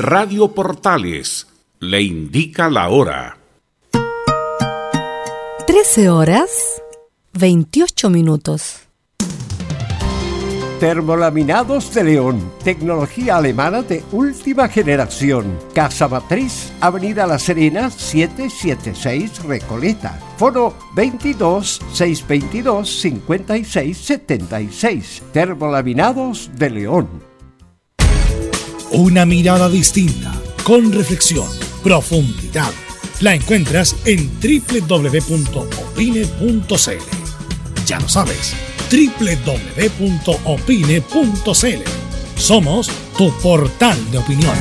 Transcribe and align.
Radio 0.00 0.54
Portales 0.54 1.48
le 1.80 2.00
indica 2.00 2.70
la 2.70 2.88
hora. 2.88 3.36
13 5.66 6.08
horas 6.08 6.80
28 7.32 8.08
minutos. 8.08 8.82
Termolaminados 10.78 11.92
de 11.92 12.04
León, 12.04 12.52
tecnología 12.62 13.38
alemana 13.38 13.82
de 13.82 14.04
última 14.12 14.68
generación. 14.68 15.58
Casa 15.74 16.06
Matriz, 16.06 16.72
Avenida 16.80 17.26
La 17.26 17.40
Serena, 17.40 17.90
776 17.90 19.42
Recoleta. 19.46 20.16
Foro 20.36 20.76
22 20.94 21.80
622 21.92 23.00
5676. 23.00 25.24
Termolaminados 25.32 26.52
de 26.54 26.70
León. 26.70 27.27
Una 28.90 29.26
mirada 29.26 29.68
distinta, 29.68 30.32
con 30.64 30.92
reflexión, 30.92 31.48
profundidad. 31.82 32.72
La 33.20 33.34
encuentras 33.34 33.94
en 34.06 34.30
www.opine.cl. 34.40 35.46
Ya 37.86 38.00
lo 38.00 38.08
sabes 38.08 38.54
www.opine.cl. 38.90 39.98
Somos 42.36 42.90
tu 43.16 43.30
portal 43.42 44.10
de 44.10 44.18
opinión. 44.18 44.56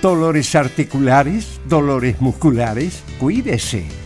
Dolores 0.00 0.54
articulares, 0.54 1.58
dolores 1.68 2.20
musculares, 2.20 3.02
cuídese. 3.18 4.05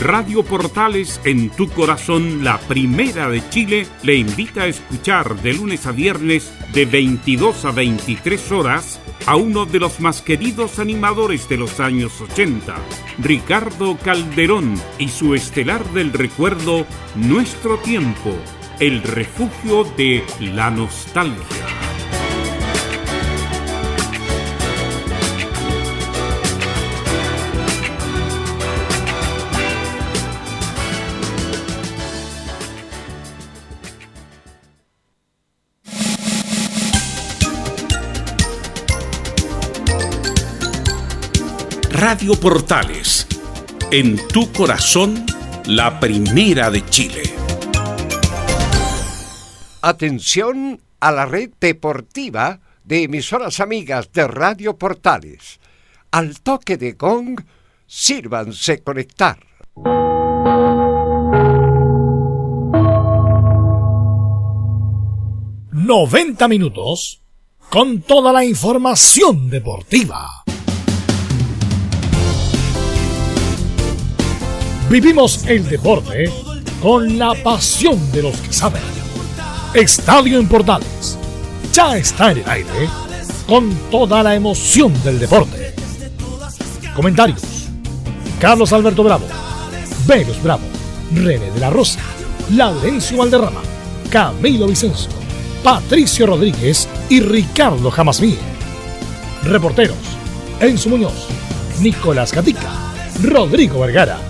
Radio 0.00 0.42
Portales 0.42 1.20
en 1.24 1.50
tu 1.50 1.68
corazón, 1.68 2.42
la 2.42 2.58
primera 2.58 3.28
de 3.28 3.46
Chile, 3.50 3.86
le 4.02 4.14
invita 4.14 4.62
a 4.62 4.66
escuchar 4.66 5.36
de 5.42 5.52
lunes 5.52 5.86
a 5.86 5.92
viernes 5.92 6.50
de 6.72 6.86
22 6.86 7.66
a 7.66 7.70
23 7.70 8.50
horas 8.52 8.98
a 9.26 9.36
uno 9.36 9.66
de 9.66 9.78
los 9.78 10.00
más 10.00 10.22
queridos 10.22 10.78
animadores 10.78 11.50
de 11.50 11.58
los 11.58 11.80
años 11.80 12.18
80, 12.18 12.76
Ricardo 13.18 13.98
Calderón 13.98 14.80
y 14.98 15.08
su 15.08 15.34
estelar 15.34 15.84
del 15.92 16.14
recuerdo 16.14 16.86
Nuestro 17.14 17.76
Tiempo, 17.76 18.34
el 18.80 19.02
refugio 19.02 19.84
de 19.98 20.24
la 20.40 20.70
nostalgia. 20.70 21.99
Radio 42.10 42.34
Portales, 42.34 43.24
en 43.92 44.16
tu 44.26 44.50
corazón, 44.50 45.24
la 45.66 46.00
primera 46.00 46.68
de 46.68 46.84
Chile. 46.86 47.22
Atención 49.80 50.80
a 50.98 51.12
la 51.12 51.24
red 51.26 51.50
deportiva 51.60 52.58
de 52.82 53.04
emisoras 53.04 53.60
amigas 53.60 54.10
de 54.10 54.26
Radio 54.26 54.76
Portales. 54.76 55.60
Al 56.10 56.40
toque 56.40 56.76
de 56.76 56.94
gong, 56.94 57.40
sírvanse 57.86 58.82
conectar. 58.82 59.38
¡90 65.70 66.48
minutos 66.48 67.22
con 67.70 68.02
toda 68.02 68.32
la 68.32 68.44
información 68.44 69.48
deportiva! 69.48 70.40
Vivimos 74.90 75.46
el 75.46 75.68
deporte 75.68 76.28
con 76.82 77.16
la 77.16 77.32
pasión 77.44 78.10
de 78.10 78.24
los 78.24 78.36
que 78.38 78.52
saben. 78.52 78.82
Estadio 79.72 80.40
en 80.40 80.48
Portales 80.48 81.16
ya 81.72 81.96
está 81.96 82.32
en 82.32 82.38
el 82.38 82.50
aire 82.50 82.88
con 83.46 83.72
toda 83.88 84.20
la 84.24 84.34
emoción 84.34 84.92
del 85.04 85.20
deporte. 85.20 85.74
Comentarios: 86.96 87.68
Carlos 88.40 88.72
Alberto 88.72 89.04
Bravo, 89.04 89.26
Venus 90.08 90.42
Bravo, 90.42 90.64
René 91.14 91.52
de 91.52 91.60
la 91.60 91.70
Rosa, 91.70 92.00
Laurencio 92.50 93.18
Valderrama, 93.18 93.62
Camilo 94.10 94.66
Vicencio, 94.66 95.10
Patricio 95.62 96.26
Rodríguez 96.26 96.88
y 97.08 97.20
Ricardo 97.20 97.92
Jamasmí. 97.92 98.36
Reporteros: 99.44 99.96
Enzo 100.58 100.88
Muñoz, 100.88 101.28
Nicolás 101.80 102.32
Gatica, 102.32 102.72
Rodrigo 103.22 103.78
Vergara. 103.78 104.29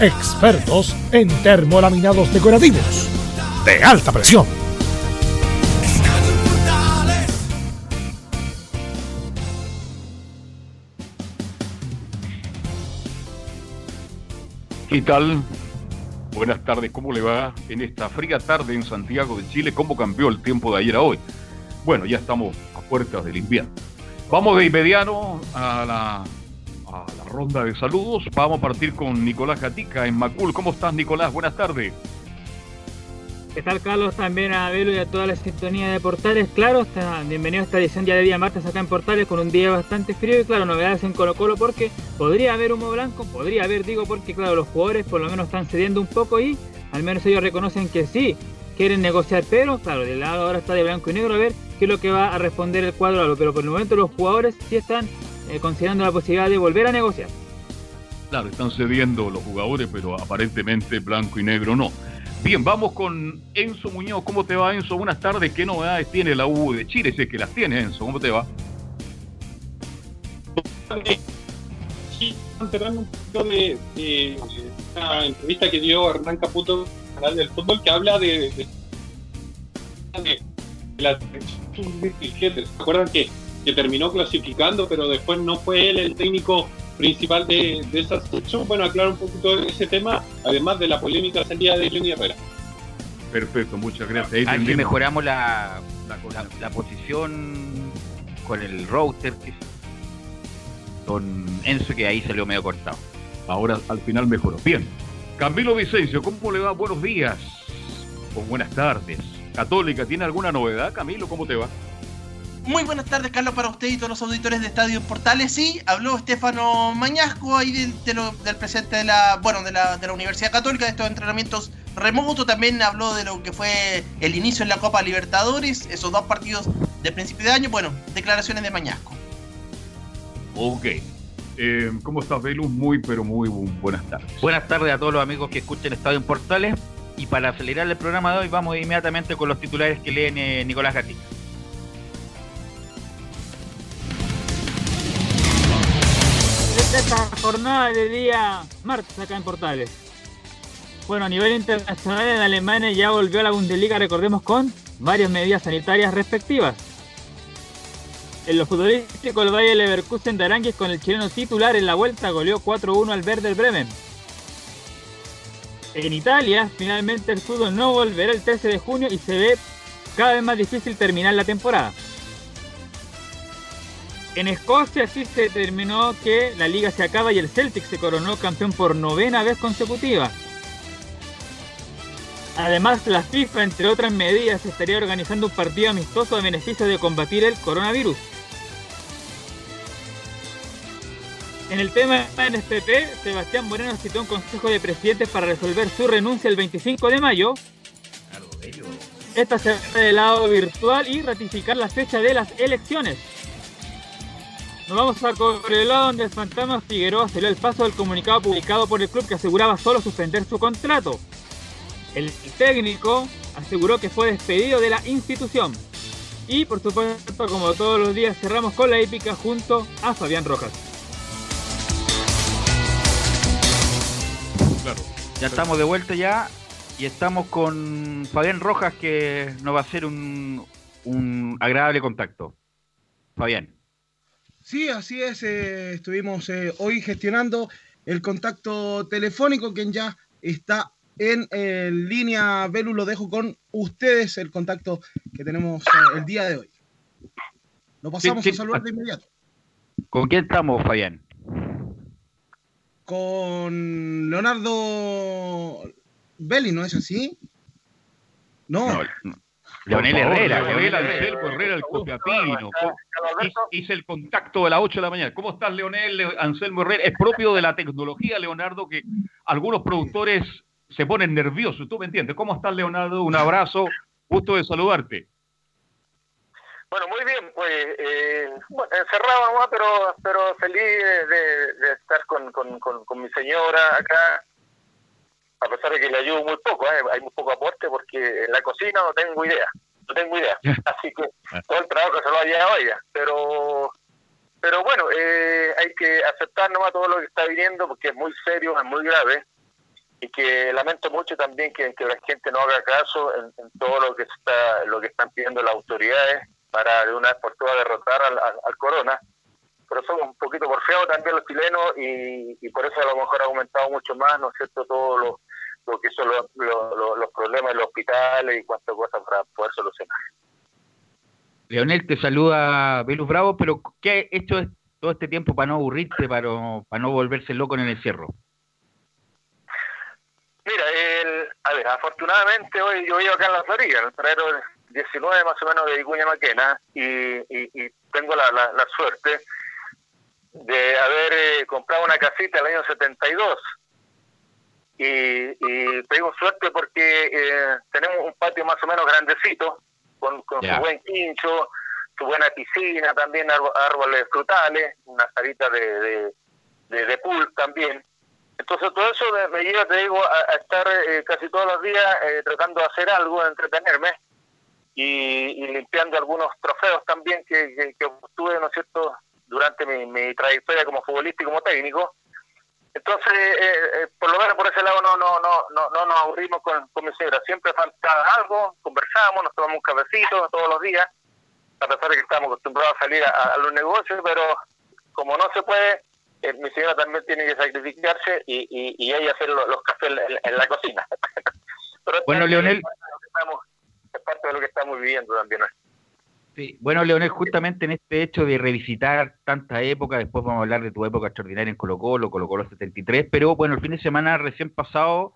expertos 0.00 0.94
en 1.12 1.28
termolaminados 1.42 2.32
decorativos 2.32 3.08
de 3.64 3.82
alta 3.82 4.12
presión. 4.12 4.46
¿Qué 14.88 15.02
tal? 15.02 15.42
Buenas 16.34 16.64
tardes, 16.64 16.90
¿cómo 16.90 17.12
le 17.12 17.20
va 17.20 17.52
en 17.68 17.80
esta 17.80 18.08
fría 18.08 18.38
tarde 18.38 18.74
en 18.74 18.84
Santiago 18.84 19.36
de 19.36 19.48
Chile? 19.48 19.72
¿Cómo 19.72 19.96
cambió 19.96 20.28
el 20.28 20.40
tiempo 20.40 20.72
de 20.72 20.82
ayer 20.82 20.96
a 20.96 21.00
hoy? 21.00 21.18
Bueno, 21.84 22.06
ya 22.06 22.18
estamos 22.18 22.56
a 22.76 22.80
puertas 22.80 23.24
del 23.24 23.36
invierno. 23.36 23.70
Vamos 24.30 24.56
de 24.58 24.66
inmediato 24.66 25.40
a 25.54 25.84
la 25.84 26.24
la 27.16 27.24
ronda 27.24 27.64
de 27.64 27.74
saludos. 27.74 28.24
Vamos 28.34 28.58
a 28.58 28.60
partir 28.60 28.94
con 28.94 29.24
Nicolás 29.24 29.60
Gatica 29.60 30.06
en 30.06 30.16
Macul. 30.16 30.52
¿Cómo 30.52 30.70
estás, 30.70 30.94
Nicolás? 30.94 31.32
Buenas 31.32 31.56
tardes. 31.56 31.92
¿Qué 33.54 33.62
tal, 33.62 33.80
Carlos? 33.80 34.16
También 34.16 34.52
a 34.52 34.68
Velo 34.70 34.90
y 34.90 34.98
a 34.98 35.06
toda 35.06 35.28
la 35.28 35.36
sintonía 35.36 35.92
de 35.92 36.00
Portales. 36.00 36.48
Claro, 36.54 36.84
bienvenido 37.28 37.62
a 37.62 37.64
esta 37.64 37.78
edición 37.78 38.04
ya 38.04 38.16
de 38.16 38.22
día 38.22 38.36
martes 38.36 38.66
acá 38.66 38.80
en 38.80 38.88
Portales 38.88 39.28
con 39.28 39.38
un 39.38 39.52
día 39.52 39.70
bastante 39.70 40.12
frío 40.12 40.40
y, 40.40 40.44
claro, 40.44 40.66
novedades 40.66 41.04
en 41.04 41.12
Colo 41.12 41.34
Colo 41.34 41.56
porque 41.56 41.92
podría 42.18 42.54
haber 42.54 42.72
humo 42.72 42.90
blanco, 42.90 43.24
podría 43.26 43.62
haber, 43.62 43.84
digo, 43.84 44.06
porque, 44.06 44.34
claro, 44.34 44.56
los 44.56 44.66
jugadores 44.66 45.06
por 45.06 45.20
lo 45.20 45.30
menos 45.30 45.46
están 45.46 45.66
cediendo 45.66 46.00
un 46.00 46.08
poco 46.08 46.40
y 46.40 46.58
al 46.90 47.04
menos 47.04 47.24
ellos 47.26 47.44
reconocen 47.44 47.88
que 47.88 48.08
sí, 48.08 48.36
quieren 48.76 49.00
negociar, 49.02 49.44
pero, 49.48 49.78
claro, 49.78 50.00
del 50.00 50.18
lado 50.18 50.46
ahora 50.46 50.58
está 50.58 50.74
de 50.74 50.82
blanco 50.82 51.10
y 51.10 51.12
negro 51.12 51.34
a 51.34 51.38
ver 51.38 51.52
qué 51.78 51.84
es 51.84 51.88
lo 51.88 52.00
que 52.00 52.10
va 52.10 52.34
a 52.34 52.38
responder 52.38 52.82
el 52.82 52.92
cuadro, 52.92 53.36
pero 53.36 53.54
por 53.54 53.62
el 53.62 53.70
momento 53.70 53.94
los 53.94 54.10
jugadores 54.10 54.56
sí 54.68 54.74
están 54.74 55.08
eh, 55.54 55.60
considerando 55.60 56.04
la 56.04 56.10
posibilidad 56.10 56.50
de 56.50 56.58
volver 56.58 56.88
a 56.88 56.92
negociar. 56.92 57.28
Claro, 58.28 58.48
están 58.48 58.72
cediendo 58.72 59.30
los 59.30 59.42
jugadores, 59.44 59.88
pero 59.92 60.20
aparentemente 60.20 60.98
blanco 60.98 61.38
y 61.38 61.44
negro 61.44 61.76
no. 61.76 61.92
Bien, 62.42 62.64
vamos 62.64 62.92
con 62.92 63.40
Enzo 63.54 63.90
Muñoz. 63.90 64.24
¿Cómo 64.24 64.44
te 64.44 64.56
va, 64.56 64.74
Enzo? 64.74 64.96
Buenas 64.96 65.20
tardes. 65.20 65.52
¿Qué 65.52 65.64
novedades 65.64 66.10
tiene 66.10 66.34
la 66.34 66.46
U 66.46 66.72
de 66.72 66.86
Chile? 66.88 67.12
Si 67.12 67.22
es 67.22 67.28
que 67.28 67.38
las 67.38 67.50
tiene, 67.50 67.80
Enzo. 67.80 68.00
¿Cómo 68.00 68.18
te 68.18 68.30
va? 68.30 68.44
Sí, 72.18 72.34
cerrando 72.70 73.00
un 73.00 73.06
poquito 73.06 73.44
de, 73.44 73.78
de, 73.94 74.36
una 74.96 75.26
entrevista 75.26 75.70
que 75.70 75.80
dio 75.80 76.10
Hernán 76.10 76.36
Caputo, 76.36 76.84
canal 77.14 77.36
del 77.36 77.48
fútbol, 77.50 77.80
que 77.82 77.90
habla 77.90 78.18
de, 78.18 78.50
de, 78.50 78.66
de 80.22 80.42
la 80.98 81.18
¿Se 81.18 82.64
acuerdan 82.78 83.08
que 83.08 83.28
que 83.64 83.72
terminó 83.72 84.12
clasificando, 84.12 84.88
pero 84.88 85.08
después 85.08 85.38
no 85.40 85.56
fue 85.56 85.90
él 85.90 85.98
el 85.98 86.14
técnico 86.14 86.68
principal 86.96 87.46
de, 87.46 87.84
esa 87.92 88.20
sección. 88.20 88.66
Bueno, 88.68 88.84
aclarar 88.84 89.12
un 89.12 89.18
poquito 89.18 89.58
ese 89.60 89.86
tema, 89.86 90.22
además 90.44 90.78
de 90.78 90.88
la 90.88 91.00
polémica 91.00 91.44
salida 91.44 91.76
de 91.76 91.90
Johnny 91.90 92.12
Herrera. 92.12 92.36
Perfecto, 93.32 93.76
muchas 93.76 94.08
gracias. 94.08 94.46
Aquí 94.46 94.74
mejoramos 94.74 95.24
la, 95.24 95.80
la, 96.60 96.70
posición 96.70 97.92
con 98.46 98.62
el 98.62 98.86
router, 98.86 99.34
con 101.04 101.46
Enzo, 101.64 101.94
que 101.94 102.06
ahí 102.06 102.20
salió 102.20 102.46
medio 102.46 102.62
cortado. 102.62 102.96
Ahora 103.48 103.78
al 103.88 104.00
final 104.00 104.26
mejoró. 104.26 104.56
Bien. 104.64 104.86
Camilo 105.36 105.74
Vicencio, 105.74 106.22
¿cómo 106.22 106.52
le 106.52 106.60
va? 106.60 106.70
Buenos 106.70 107.02
días 107.02 107.36
o 108.36 108.40
buenas 108.42 108.70
tardes. 108.70 109.18
Católica, 109.54 110.06
¿tiene 110.06 110.24
alguna 110.24 110.52
novedad? 110.52 110.92
Camilo, 110.92 111.28
¿cómo 111.28 111.44
te 111.44 111.56
va? 111.56 111.68
Muy 112.66 112.82
buenas 112.84 113.04
tardes, 113.04 113.30
Carlos, 113.30 113.52
para 113.52 113.68
usted 113.68 113.88
y 113.88 113.98
todos 113.98 114.08
los 114.08 114.22
auditores 114.22 114.62
de 114.62 114.68
Estadio 114.68 115.02
Portales. 115.02 115.52
Sí, 115.52 115.82
habló 115.84 116.16
Estefano 116.16 116.94
Mañasco 116.94 117.58
ahí 117.58 117.72
del 117.72 118.56
presidente 118.56 118.96
de 118.96 119.04
la, 119.04 119.38
bueno, 119.42 119.62
de 119.62 119.70
la, 119.70 119.98
de 119.98 120.06
la 120.06 120.14
Universidad 120.14 120.50
Católica, 120.50 120.86
de 120.86 120.92
estos 120.92 121.06
entrenamientos 121.06 121.70
remotos. 121.94 122.46
También 122.46 122.80
habló 122.80 123.14
de 123.14 123.24
lo 123.24 123.42
que 123.42 123.52
fue 123.52 124.02
el 124.20 124.34
inicio 124.34 124.62
en 124.62 124.70
la 124.70 124.78
Copa 124.78 125.02
Libertadores, 125.02 125.86
esos 125.90 126.10
dos 126.10 126.22
partidos 126.22 126.66
de 127.02 127.12
principio 127.12 127.44
de 127.44 127.52
año. 127.52 127.68
Bueno, 127.68 127.90
declaraciones 128.14 128.62
de 128.62 128.70
Mañasco. 128.70 129.12
Ok. 130.56 130.86
Eh, 131.58 131.92
¿Cómo 132.02 132.20
estás, 132.20 132.40
Velus? 132.40 132.70
Muy, 132.70 132.98
pero 132.98 133.24
muy 133.24 133.50
buenas 133.50 134.08
tardes. 134.08 134.40
Buenas 134.40 134.66
tardes 134.66 134.90
a 134.90 134.98
todos 134.98 135.12
los 135.12 135.22
amigos 135.22 135.50
que 135.50 135.58
escuchen 135.58 135.92
Estadio 135.92 136.22
Portales. 136.22 136.76
Y 137.18 137.26
para 137.26 137.50
acelerar 137.50 137.86
el 137.86 137.96
programa 137.96 138.32
de 138.32 138.38
hoy, 138.38 138.48
vamos 138.48 138.76
inmediatamente 138.76 139.36
con 139.36 139.50
los 139.50 139.60
titulares 139.60 140.00
que 140.00 140.10
leen 140.10 140.38
eh, 140.38 140.64
Nicolás 140.64 140.94
Gatica. 140.94 141.20
Esta 146.96 147.28
jornada 147.42 147.88
de 147.88 148.08
día 148.08 148.62
martes 148.84 149.18
acá 149.18 149.36
en 149.36 149.42
Portales. 149.42 149.90
Bueno, 151.08 151.24
a 151.24 151.28
nivel 151.28 151.52
internacional 151.52 152.26
en 152.28 152.40
Alemania 152.40 152.92
ya 152.92 153.10
volvió 153.10 153.40
a 153.40 153.42
la 153.42 153.50
Bundesliga, 153.50 153.98
recordemos, 153.98 154.42
con 154.42 154.72
varias 155.00 155.28
medidas 155.28 155.64
sanitarias 155.64 156.14
respectivas. 156.14 156.76
En 158.46 158.58
los 158.58 158.68
futbolísticos, 158.68 159.44
el 159.44 159.52
Valle 159.52 159.74
Leverkusen 159.74 160.36
de 160.36 160.44
Aranguis 160.44 160.76
con 160.76 160.90
el 160.90 161.00
chileno 161.00 161.28
titular 161.30 161.74
en 161.74 161.86
la 161.86 161.94
vuelta 161.94 162.30
goleó 162.30 162.60
4-1 162.60 163.12
al 163.12 163.26
Werder 163.26 163.54
Bremen. 163.54 163.88
En 165.94 166.12
Italia, 166.12 166.70
finalmente 166.76 167.32
el 167.32 167.40
fútbol 167.40 167.74
no 167.74 167.92
volverá 167.92 168.32
el 168.32 168.42
13 168.42 168.68
de 168.68 168.78
junio 168.78 169.08
y 169.10 169.18
se 169.18 169.36
ve 169.36 169.58
cada 170.16 170.34
vez 170.34 170.42
más 170.42 170.56
difícil 170.56 170.96
terminar 170.96 171.34
la 171.34 171.44
temporada. 171.44 171.92
En 174.36 174.48
Escocia 174.48 175.06
sí 175.06 175.24
se 175.24 175.42
determinó 175.42 176.14
que 176.24 176.54
la 176.56 176.66
liga 176.66 176.90
se 176.90 177.04
acaba 177.04 177.32
y 177.32 177.38
el 177.38 177.48
Celtic 177.48 177.84
se 177.84 177.98
coronó 177.98 178.36
campeón 178.36 178.72
por 178.72 178.96
novena 178.96 179.44
vez 179.44 179.58
consecutiva. 179.58 180.30
Además, 182.56 183.06
la 183.06 183.22
FIFA, 183.22 183.62
entre 183.62 183.88
otras 183.88 184.12
medidas, 184.12 184.64
estaría 184.66 184.96
organizando 184.96 185.46
un 185.46 185.52
partido 185.52 185.90
amistoso 185.90 186.36
a 186.36 186.40
beneficio 186.40 186.86
de 186.86 186.98
combatir 186.98 187.44
el 187.44 187.54
coronavirus. 187.54 188.16
En 191.70 191.80
el 191.80 191.92
tema 191.92 192.26
NSPP, 192.36 193.22
Sebastián 193.22 193.66
Moreno 193.66 193.96
citó 193.96 194.20
un 194.20 194.26
consejo 194.26 194.68
de 194.68 194.78
presidentes 194.78 195.28
para 195.28 195.46
resolver 195.46 195.88
su 195.88 196.06
renuncia 196.06 196.48
el 196.50 196.56
25 196.56 197.08
de 197.08 197.20
mayo. 197.20 197.54
Esta 199.34 199.58
será 199.58 199.78
de 199.94 200.12
lado 200.12 200.48
virtual 200.48 201.08
y 201.08 201.22
ratificar 201.22 201.76
la 201.76 201.88
fecha 201.88 202.20
de 202.20 202.34
las 202.34 202.48
elecciones. 202.60 203.16
Nos 204.86 204.98
vamos 204.98 205.24
a 205.24 205.32
Cobreloa 205.32 205.98
donde 206.00 206.24
el 206.24 206.30
fantasma 206.30 206.78
Figueroa 206.78 207.26
salió 207.28 207.48
el 207.48 207.56
paso 207.56 207.84
del 207.84 207.94
comunicado 207.94 208.42
publicado 208.42 208.86
por 208.86 209.00
el 209.00 209.08
club 209.08 209.26
que 209.26 209.34
aseguraba 209.34 209.78
solo 209.78 210.00
suspender 210.02 210.44
su 210.44 210.58
contrato. 210.58 211.18
El 212.14 212.30
técnico 212.58 213.26
aseguró 213.56 213.98
que 213.98 214.10
fue 214.10 214.32
despedido 214.32 214.80
de 214.80 214.90
la 214.90 215.06
institución. 215.06 215.72
Y 216.46 216.66
por 216.66 216.80
supuesto, 216.80 217.46
como 217.46 217.72
todos 217.72 217.98
los 217.98 218.14
días, 218.14 218.36
cerramos 218.36 218.74
con 218.74 218.90
la 218.90 218.98
épica 218.98 219.34
junto 219.34 219.86
a 220.02 220.12
Fabián 220.12 220.44
Rojas. 220.44 220.72
Ya 225.40 225.46
estamos 225.46 225.78
de 225.78 225.84
vuelta 225.84 226.14
ya 226.14 226.48
y 226.98 227.06
estamos 227.06 227.46
con 227.46 228.28
Fabián 228.30 228.60
Rojas 228.60 228.92
que 228.94 229.54
nos 229.62 229.74
va 229.74 229.78
a 229.78 229.82
hacer 229.82 230.04
un, 230.04 230.66
un 231.04 231.56
agradable 231.58 232.02
contacto. 232.02 232.54
Fabián. 233.34 233.73
Sí, 234.64 234.88
así 234.88 235.22
es. 235.22 235.42
eh, 235.42 235.92
estuvimos 235.92 236.48
eh, 236.48 236.72
hoy 236.78 237.02
gestionando 237.02 237.68
el 238.06 238.22
contacto 238.22 239.06
telefónico, 239.08 239.74
quien 239.74 239.92
ya 239.92 240.16
está 240.40 240.90
en 241.18 241.46
eh, 241.50 241.90
línea. 241.92 242.66
Belu, 242.68 242.94
lo 242.94 243.04
dejo 243.04 243.28
con 243.28 243.58
ustedes, 243.72 244.38
el 244.38 244.50
contacto 244.50 245.00
que 245.36 245.44
tenemos 245.44 245.82
eh, 245.84 246.16
el 246.18 246.24
día 246.24 246.44
de 246.44 246.56
hoy. 246.56 246.70
Lo 248.00 248.10
pasamos 248.10 248.42
Sí, 248.42 248.50
sí. 248.50 248.54
a 248.54 248.56
saludar 248.56 248.82
de 248.82 248.90
inmediato. 248.90 249.26
¿Con 250.08 250.28
quién 250.28 250.44
estamos, 250.44 250.82
Fabián? 250.82 251.20
Con 253.04 254.30
Leonardo 254.30 255.92
Belli, 256.38 256.72
¿no 256.72 256.86
es 256.86 256.94
así? 256.94 257.38
No. 258.66 258.86
Por 258.96 259.08
favor, 259.90 260.06
Herrera. 260.06 260.60
Leonel 260.62 260.92
Leonel 260.92 260.94
Anselmo 260.94 261.48
Herrera, 261.48 261.74
el 261.74 261.82
copiapino. 261.82 262.70
Co- 262.80 262.94
hice- 263.70 263.92
el 263.92 264.04
contacto 264.04 264.64
de 264.64 264.70
las 264.70 264.80
8 264.80 264.94
de 264.96 265.02
la 265.02 265.10
mañana. 265.10 265.34
¿Cómo 265.34 265.50
estás, 265.50 265.72
Leonel 265.72 266.16
Le- 266.16 266.36
Anselmo 266.38 266.82
Herrera? 266.82 267.04
Es 267.04 267.12
propio 267.18 267.54
de 267.54 267.62
la 267.62 267.74
tecnología, 267.76 268.38
Leonardo, 268.38 268.88
que 268.88 269.02
algunos 269.44 269.82
productores 269.82 270.42
se 270.90 271.06
ponen 271.06 271.34
nerviosos. 271.34 271.88
¿Tú 271.88 271.98
me 271.98 272.06
entiendes? 272.06 272.36
¿Cómo 272.36 272.54
estás, 272.54 272.74
Leonardo? 272.74 273.22
Un 273.22 273.36
abrazo. 273.36 273.86
Gusto 274.28 274.56
de 274.56 274.64
saludarte. 274.64 275.26
Bueno, 276.90 277.08
muy 277.08 277.24
bien, 277.24 277.50
pues 277.54 277.86
eh, 277.98 278.48
bueno, 278.68 278.90
encerrado 278.92 279.52
nomás, 279.52 279.66
pero, 279.70 280.14
pero 280.22 280.54
feliz 280.60 280.76
de, 280.76 281.26
de- 281.26 281.72
de 281.74 281.92
estar 281.94 282.24
con, 282.26 282.52
con, 282.52 282.78
con, 282.78 283.04
con 283.04 283.20
mi 283.22 283.28
señora 283.30 283.96
acá, 283.98 284.44
a 285.60 285.68
pesar 285.68 285.92
de 285.92 286.00
que 286.00 286.10
le 286.10 286.18
ayudo 286.18 286.44
muy 286.44 286.56
poco, 286.58 286.86
¿eh? 286.86 287.00
hay 287.12 287.20
muy 287.20 287.30
poco 287.30 287.52
aporte 287.52 287.88
porque 287.88 288.44
en 288.44 288.52
la 288.52 288.60
cocina 288.62 289.00
no 289.02 289.12
tengo 289.14 289.44
idea, 289.44 289.66
no 290.08 290.14
tengo 290.14 290.38
idea, 290.38 290.58
así 290.84 291.12
que 291.14 291.24
todo 291.68 291.78
el 291.78 291.88
trabajo 291.88 292.18
se 292.22 292.30
lo 292.30 292.38
ha 292.38 292.44
llevado 292.44 292.76
ella, 292.76 292.98
pero 293.12 293.90
pero 294.60 294.82
bueno, 294.82 295.04
eh, 295.14 295.74
hay 295.78 295.94
que 295.94 296.24
aceptar 296.24 296.70
nomás 296.70 296.90
todo 296.92 297.06
lo 297.06 297.18
que 297.18 297.26
está 297.26 297.44
viniendo 297.46 297.86
porque 297.86 298.08
es 298.08 298.14
muy 298.14 298.32
serio, 298.46 298.76
es 298.78 298.84
muy 298.84 299.04
grave 299.04 299.44
y 300.20 300.28
que 300.30 300.72
lamento 300.72 301.10
mucho 301.10 301.36
también 301.36 301.70
que, 301.74 301.94
que 301.94 302.04
la 302.06 302.16
gente 302.26 302.50
no 302.50 302.60
haga 302.60 302.80
caso 302.82 303.34
en, 303.36 303.52
en 303.58 303.70
todo 303.78 304.00
lo 304.00 304.16
que 304.16 304.22
está 304.22 304.84
lo 304.86 305.00
que 305.02 305.08
están 305.08 305.30
pidiendo 305.32 305.62
las 305.62 305.74
autoridades 305.74 306.48
para 306.70 307.04
de 307.04 307.14
una 307.14 307.32
vez 307.32 307.40
por 307.42 307.54
todas 307.56 307.76
derrotar 307.76 308.22
al, 308.22 308.38
al- 308.38 308.60
al 308.64 308.76
corona 308.78 309.20
pero 309.88 310.02
somos 310.04 310.22
un 310.28 310.34
poquito 310.36 310.66
porfiados 310.68 311.08
también 311.08 311.36
los 311.36 311.44
chilenos 311.46 311.92
y, 311.96 312.58
y 312.60 312.68
por 312.70 312.84
eso 312.86 313.00
a 313.00 313.06
lo 313.06 313.16
mejor 313.16 313.42
ha 313.42 313.46
aumentado 313.46 313.90
mucho 313.90 314.14
más 314.14 314.38
no 314.40 314.48
es 314.48 314.54
cierto 314.56 314.84
todo 314.86 315.18
lo, 315.18 315.40
lo 315.86 316.00
que 316.00 316.10
son 316.10 316.28
los, 316.28 316.46
los, 316.54 317.18
los- 317.18 317.30
problemas 317.34 317.72
en 317.72 317.76
los 317.78 317.86
hospitales 317.86 318.60
y 318.60 318.64
cuántas 318.64 318.94
cosas 318.94 319.22
para 319.28 319.44
poder 319.54 319.72
solucionar 319.74 320.18
Leonel 321.68 322.06
te 322.06 322.16
saluda 322.20 323.02
Velus 323.04 323.26
Bravo, 323.26 323.56
pero 323.56 323.80
¿qué 324.00 324.10
ha 324.32 324.36
hecho 324.36 324.56
todo 325.00 325.12
este 325.12 325.28
tiempo 325.28 325.54
para 325.54 325.66
no 325.66 325.74
aburrirte, 325.74 326.28
para, 326.28 326.42
no- 326.42 326.84
para 326.88 327.02
no 327.02 327.10
volverse 327.10 327.52
loco 327.54 327.74
en 327.74 327.80
el 327.82 327.88
encierro? 327.90 328.28
Mira, 330.66 330.84
el, 331.22 331.48
a 331.64 331.74
ver, 331.74 331.86
afortunadamente 331.88 332.80
hoy 332.80 333.06
yo 333.06 333.18
vivo 333.18 333.32
acá 333.34 333.46
en 333.46 333.52
la 333.52 333.64
Florida, 333.64 333.98
en 333.98 334.06
el 334.06 334.12
paradero 334.12 334.44
19 334.90 335.44
más 335.44 335.60
o 335.62 335.66
menos 335.66 335.86
de 335.86 335.96
Vicuña 335.98 336.24
Maquena, 336.26 336.80
y, 336.94 337.02
y, 337.04 337.70
y 337.74 337.90
tengo 338.12 338.34
la, 338.34 338.50
la, 338.52 338.72
la 338.72 338.86
suerte 338.96 339.40
de 340.54 340.98
haber 340.98 341.32
eh, 341.32 341.66
comprado 341.66 342.04
una 342.04 342.16
casita 342.16 342.60
el 342.60 342.66
año 342.66 342.84
72. 342.86 343.58
Y, 344.96 345.06
y 345.06 346.02
tengo 346.04 346.32
suerte 346.38 346.70
porque 346.70 347.24
eh, 347.32 347.78
tenemos 347.92 348.18
un 348.20 348.32
patio 348.34 348.64
más 348.64 348.76
o 348.82 348.86
menos 348.86 349.04
grandecito, 349.04 349.78
con, 350.20 350.40
con 350.42 350.60
su 350.76 350.80
buen 350.80 351.00
quincho, 351.00 351.68
su 352.16 352.24
buena 352.24 352.48
piscina, 352.50 353.12
también 353.14 353.48
árbo- 353.50 353.72
árboles 353.74 354.24
frutales, 354.30 354.94
una 355.06 355.28
salita 355.34 355.68
de, 355.70 355.80
de, 356.00 356.32
de, 356.88 357.04
de 357.06 357.18
pool 357.18 357.52
también. 357.56 358.04
Entonces 358.56 358.88
todo 358.94 359.10
eso 359.10 359.24
me, 359.32 359.48
me 359.48 359.64
lleva, 359.64 359.84
te 359.86 359.96
digo, 359.96 360.16
a, 360.24 360.52
a 360.52 360.54
estar 360.54 360.86
eh, 361.08 361.24
casi 361.24 361.48
todos 361.50 361.66
los 361.66 361.82
días 361.82 362.16
eh, 362.22 362.42
tratando 362.44 362.80
de 362.80 362.86
hacer 362.86 363.10
algo, 363.10 363.42
de 363.42 363.48
entretenerme 363.48 364.12
y, 364.94 365.64
y 365.64 365.66
limpiando 365.66 366.16
algunos 366.16 366.48
trofeos 366.62 367.04
también 367.04 367.44
que, 367.48 367.74
que, 367.74 367.94
que 367.98 368.04
obtuve, 368.04 368.60
¿no 368.60 368.66
es 368.68 368.72
cierto?, 368.72 369.16
durante 369.54 369.86
mi, 369.86 370.04
mi 370.06 370.34
trayectoria 370.34 370.84
como 370.84 371.02
futbolista 371.02 371.42
y 371.42 371.46
como 371.46 371.60
técnico. 371.62 372.14
Entonces, 372.92 373.32
eh, 373.32 373.90
eh, 373.94 374.08
por 374.20 374.30
lo 374.30 374.38
menos 374.38 374.54
por 374.54 374.66
ese 374.66 374.80
lado 374.82 375.00
no 375.02 375.16
no 375.16 375.40
no 375.40 375.66
no, 375.70 375.90
no 375.90 376.06
nos 376.06 376.16
aburrimos 376.20 376.60
con, 376.62 376.86
con 376.88 377.04
mi 377.04 377.12
señora. 377.14 377.40
Siempre 377.44 377.72
falta 377.72 378.22
algo, 378.36 378.76
conversamos, 378.82 379.42
nos 379.42 379.54
tomamos 379.54 379.76
un 379.76 379.82
cafecito 379.82 380.48
todos 380.50 380.68
los 380.68 380.80
días, 380.80 381.06
a 381.80 381.86
pesar 381.88 382.08
de 382.10 382.14
que 382.16 382.22
estamos 382.22 382.46
acostumbrados 382.48 382.94
a 382.94 383.04
salir 383.04 383.24
a, 383.24 383.30
a 383.30 383.58
los 383.58 383.72
negocios, 383.72 384.20
pero 384.22 384.42
como 385.12 385.36
no 385.36 385.48
se 385.52 385.62
puede, 385.62 386.04
eh, 386.42 386.52
mi 386.52 386.70
señora 386.70 386.94
también 386.94 387.24
tiene 387.26 387.46
que 387.46 387.56
sacrificarse 387.56 388.42
y, 388.46 388.60
y, 388.70 388.94
y 388.98 389.12
ella 389.12 389.32
hacer 389.32 389.48
lo- 389.48 389.66
los, 389.66 389.82
cafés 389.82 390.10
en, 390.44 390.56
la 390.56 390.66
cocina. 390.68 391.06
Pero 392.04 392.18
Bueno, 392.26 392.44
es 392.44 392.50
Leonel. 392.50 392.82
parte 392.82 393.00
de 393.00 393.10
lo 393.10 393.18
que 393.18 393.26
estamos- 393.26 393.60
Es 394.12 394.20
parte 394.22 394.46
de 394.48 394.52
lo 394.52 394.60
que 394.60 394.66
estamos 394.66 395.00
viviendo 395.00 395.34
también. 395.36 395.62
¿no? 395.62 395.66
Sí. 396.54 396.78
Bueno, 396.80 397.04
Leonel, 397.04 397.30
justamente 397.30 397.84
en 397.84 397.92
este 397.92 398.22
hecho 398.22 398.44
de 398.44 398.58
revisitar 398.58 399.36
tanta 399.44 399.82
época, 399.82 400.18
después 400.18 400.44
vamos 400.44 400.60
a 400.60 400.62
hablar 400.62 400.82
de 400.82 400.92
tu 400.92 401.04
época 401.04 401.26
extraordinaria 401.26 401.70
en 401.70 401.76
Colo 401.76 401.98
Colo, 401.98 402.30
Colo 402.30 402.46
Colo 402.46 402.68
73, 402.68 403.26
pero 403.30 403.56
bueno, 403.56 403.74
el 403.74 403.80
fin 403.80 403.90
de 403.90 403.98
semana 403.98 404.38
recién 404.38 404.70
pasado 404.70 405.34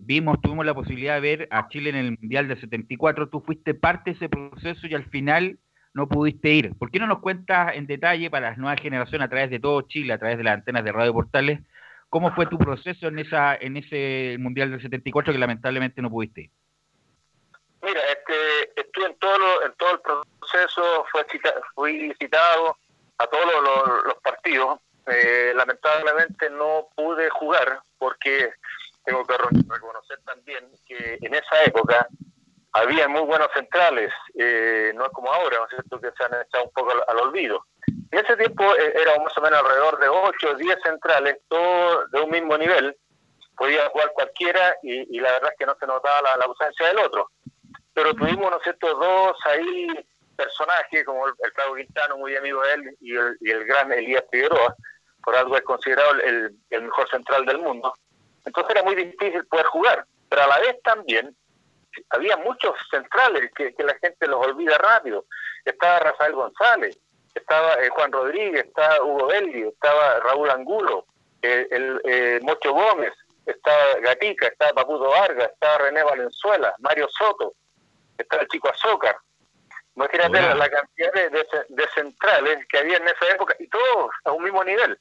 vimos, 0.00 0.40
tuvimos 0.40 0.66
la 0.66 0.74
posibilidad 0.74 1.14
de 1.14 1.20
ver 1.20 1.48
a 1.50 1.68
Chile 1.68 1.90
en 1.90 1.96
el 1.96 2.18
Mundial 2.20 2.48
del 2.48 2.60
74, 2.60 3.28
tú 3.28 3.40
fuiste 3.40 3.74
parte 3.74 4.10
de 4.10 4.16
ese 4.16 4.28
proceso 4.28 4.86
y 4.86 4.94
al 4.94 5.04
final 5.04 5.58
no 5.94 6.08
pudiste 6.08 6.52
ir. 6.52 6.74
¿Por 6.74 6.90
qué 6.90 6.98
no 6.98 7.06
nos 7.06 7.20
cuentas 7.20 7.74
en 7.74 7.86
detalle 7.86 8.30
para 8.30 8.50
las 8.50 8.58
nuevas 8.58 8.80
generaciones 8.80 9.26
a 9.26 9.30
través 9.30 9.50
de 9.50 9.60
todo 9.60 9.82
Chile, 9.82 10.12
a 10.12 10.18
través 10.18 10.38
de 10.38 10.44
las 10.44 10.54
antenas 10.54 10.84
de 10.84 10.92
Radio 10.92 11.12
Portales, 11.12 11.60
cómo 12.08 12.32
fue 12.34 12.46
tu 12.46 12.58
proceso 12.58 13.08
en 13.08 13.18
esa 13.18 13.56
en 13.56 13.76
ese 13.76 14.36
Mundial 14.38 14.70
del 14.70 14.80
74 14.80 15.32
que 15.32 15.38
lamentablemente 15.38 16.02
no 16.02 16.10
pudiste 16.10 16.42
ir? 16.42 16.50
Mira, 17.82 18.00
este, 18.06 18.80
estuve 18.80 19.06
en 19.06 19.18
todo, 19.18 19.38
lo- 19.38 19.62
en 19.64 19.72
todo 19.74 19.90
el 19.92 20.00
proceso, 20.00 21.06
fue 21.12 21.24
cita- 21.30 21.54
fui 21.74 22.12
citado 22.18 22.76
a 23.18 23.26
todos 23.26 23.44
los, 24.04 24.14
partidos. 24.22 24.80
Eh, 25.06 25.52
lamentablemente 25.54 26.50
no 26.50 26.88
pude 26.94 27.30
jugar 27.30 27.80
porque 27.98 28.52
tengo 29.04 29.24
que 29.24 29.38
re- 29.38 29.46
reconocer 29.68 30.18
también 30.24 30.68
que 30.86 31.18
en 31.22 31.34
esa 31.34 31.62
época 31.64 32.06
había 32.72 33.08
muy 33.08 33.22
buenos 33.22 33.48
centrales, 33.54 34.12
eh, 34.38 34.92
no 34.94 35.06
es 35.06 35.10
como 35.12 35.32
ahora, 35.32 35.56
¿no 35.58 35.64
es 35.64 35.70
cierto?, 35.70 35.98
que 36.00 36.10
se 36.12 36.24
han 36.24 36.42
echado 36.42 36.64
un 36.64 36.72
poco 36.72 36.92
al, 37.08 37.18
olvido. 37.18 37.64
En 38.10 38.18
ese 38.18 38.36
tiempo 38.36 38.62
eh, 38.76 38.92
era 39.00 39.18
más 39.20 39.36
o 39.38 39.40
menos 39.40 39.60
alrededor 39.60 39.98
de 39.98 40.08
8 40.08 40.50
o 40.50 40.54
10 40.54 40.78
centrales, 40.82 41.38
todos 41.48 42.10
de 42.10 42.20
un 42.20 42.30
mismo 42.30 42.58
nivel, 42.58 42.94
podía 43.56 43.88
jugar 43.88 44.12
cualquiera 44.12 44.76
y, 44.82 45.16
y 45.16 45.20
la 45.20 45.32
verdad 45.32 45.50
es 45.52 45.58
que 45.58 45.66
no 45.66 45.76
se 45.80 45.86
notaba 45.86 46.36
la 46.36 46.44
ausencia 46.44 46.86
del 46.88 46.98
otro 46.98 47.30
pero 47.98 48.14
tuvimos, 48.14 48.48
¿no 48.48 48.56
es 48.58 48.62
cierto?, 48.62 48.94
dos 48.94 49.36
ahí 49.44 49.88
personajes, 50.36 51.04
como 51.04 51.26
el, 51.26 51.34
el 51.42 51.52
Claudio 51.52 51.84
Quintano, 51.84 52.16
muy 52.16 52.36
amigo 52.36 52.62
de 52.62 52.74
él, 52.74 52.96
y 53.00 53.16
el, 53.16 53.36
y 53.40 53.50
el 53.50 53.64
gran 53.64 53.90
Elías 53.90 54.22
Figueroa, 54.30 54.76
por 55.24 55.34
algo 55.34 55.56
es 55.56 55.62
considerado 55.62 56.12
el, 56.12 56.56
el 56.70 56.82
mejor 56.82 57.10
central 57.10 57.44
del 57.44 57.58
mundo. 57.58 57.92
Entonces 58.44 58.70
era 58.70 58.84
muy 58.84 58.94
difícil 58.94 59.44
poder 59.46 59.66
jugar, 59.66 60.04
pero 60.28 60.42
a 60.42 60.46
la 60.46 60.60
vez 60.60 60.80
también 60.84 61.36
había 62.10 62.36
muchos 62.36 62.76
centrales 62.88 63.50
que, 63.56 63.74
la 63.78 63.98
gente 63.98 64.28
los 64.28 64.46
olvida 64.46 64.78
rápido. 64.78 65.24
Estaba 65.64 65.98
Rafael 65.98 66.34
González, 66.34 66.96
estaba 67.34 67.74
eh, 67.82 67.88
Juan 67.88 68.12
Rodríguez, 68.12 68.64
estaba 68.64 69.02
Hugo 69.02 69.26
Belli, 69.26 69.62
estaba 69.62 70.20
Raúl 70.20 70.50
Angulo, 70.50 71.04
eh, 71.42 71.66
el 71.68 72.00
eh, 72.04 72.38
Mocho 72.42 72.72
Gómez, 72.72 73.12
estaba 73.44 73.94
Gatica, 74.02 74.46
estaba 74.46 74.72
Papudo 74.72 75.10
Vargas, 75.10 75.50
estaba 75.52 75.78
René 75.78 76.04
Valenzuela, 76.04 76.74
Mario 76.78 77.08
Soto, 77.10 77.54
estaba 78.22 78.42
el 78.42 78.48
chico 78.48 78.68
Azócar. 78.70 79.16
Imagínate 79.96 80.40
la, 80.40 80.54
la 80.54 80.68
cantidad 80.70 81.12
de, 81.12 81.28
de, 81.30 81.46
de 81.68 81.88
centrales 81.94 82.66
que 82.68 82.78
había 82.78 82.98
en 82.98 83.08
esa 83.08 83.28
época 83.30 83.54
y 83.58 83.66
todos 83.68 84.10
a 84.24 84.32
un 84.32 84.44
mismo 84.44 84.62
nivel. 84.62 84.98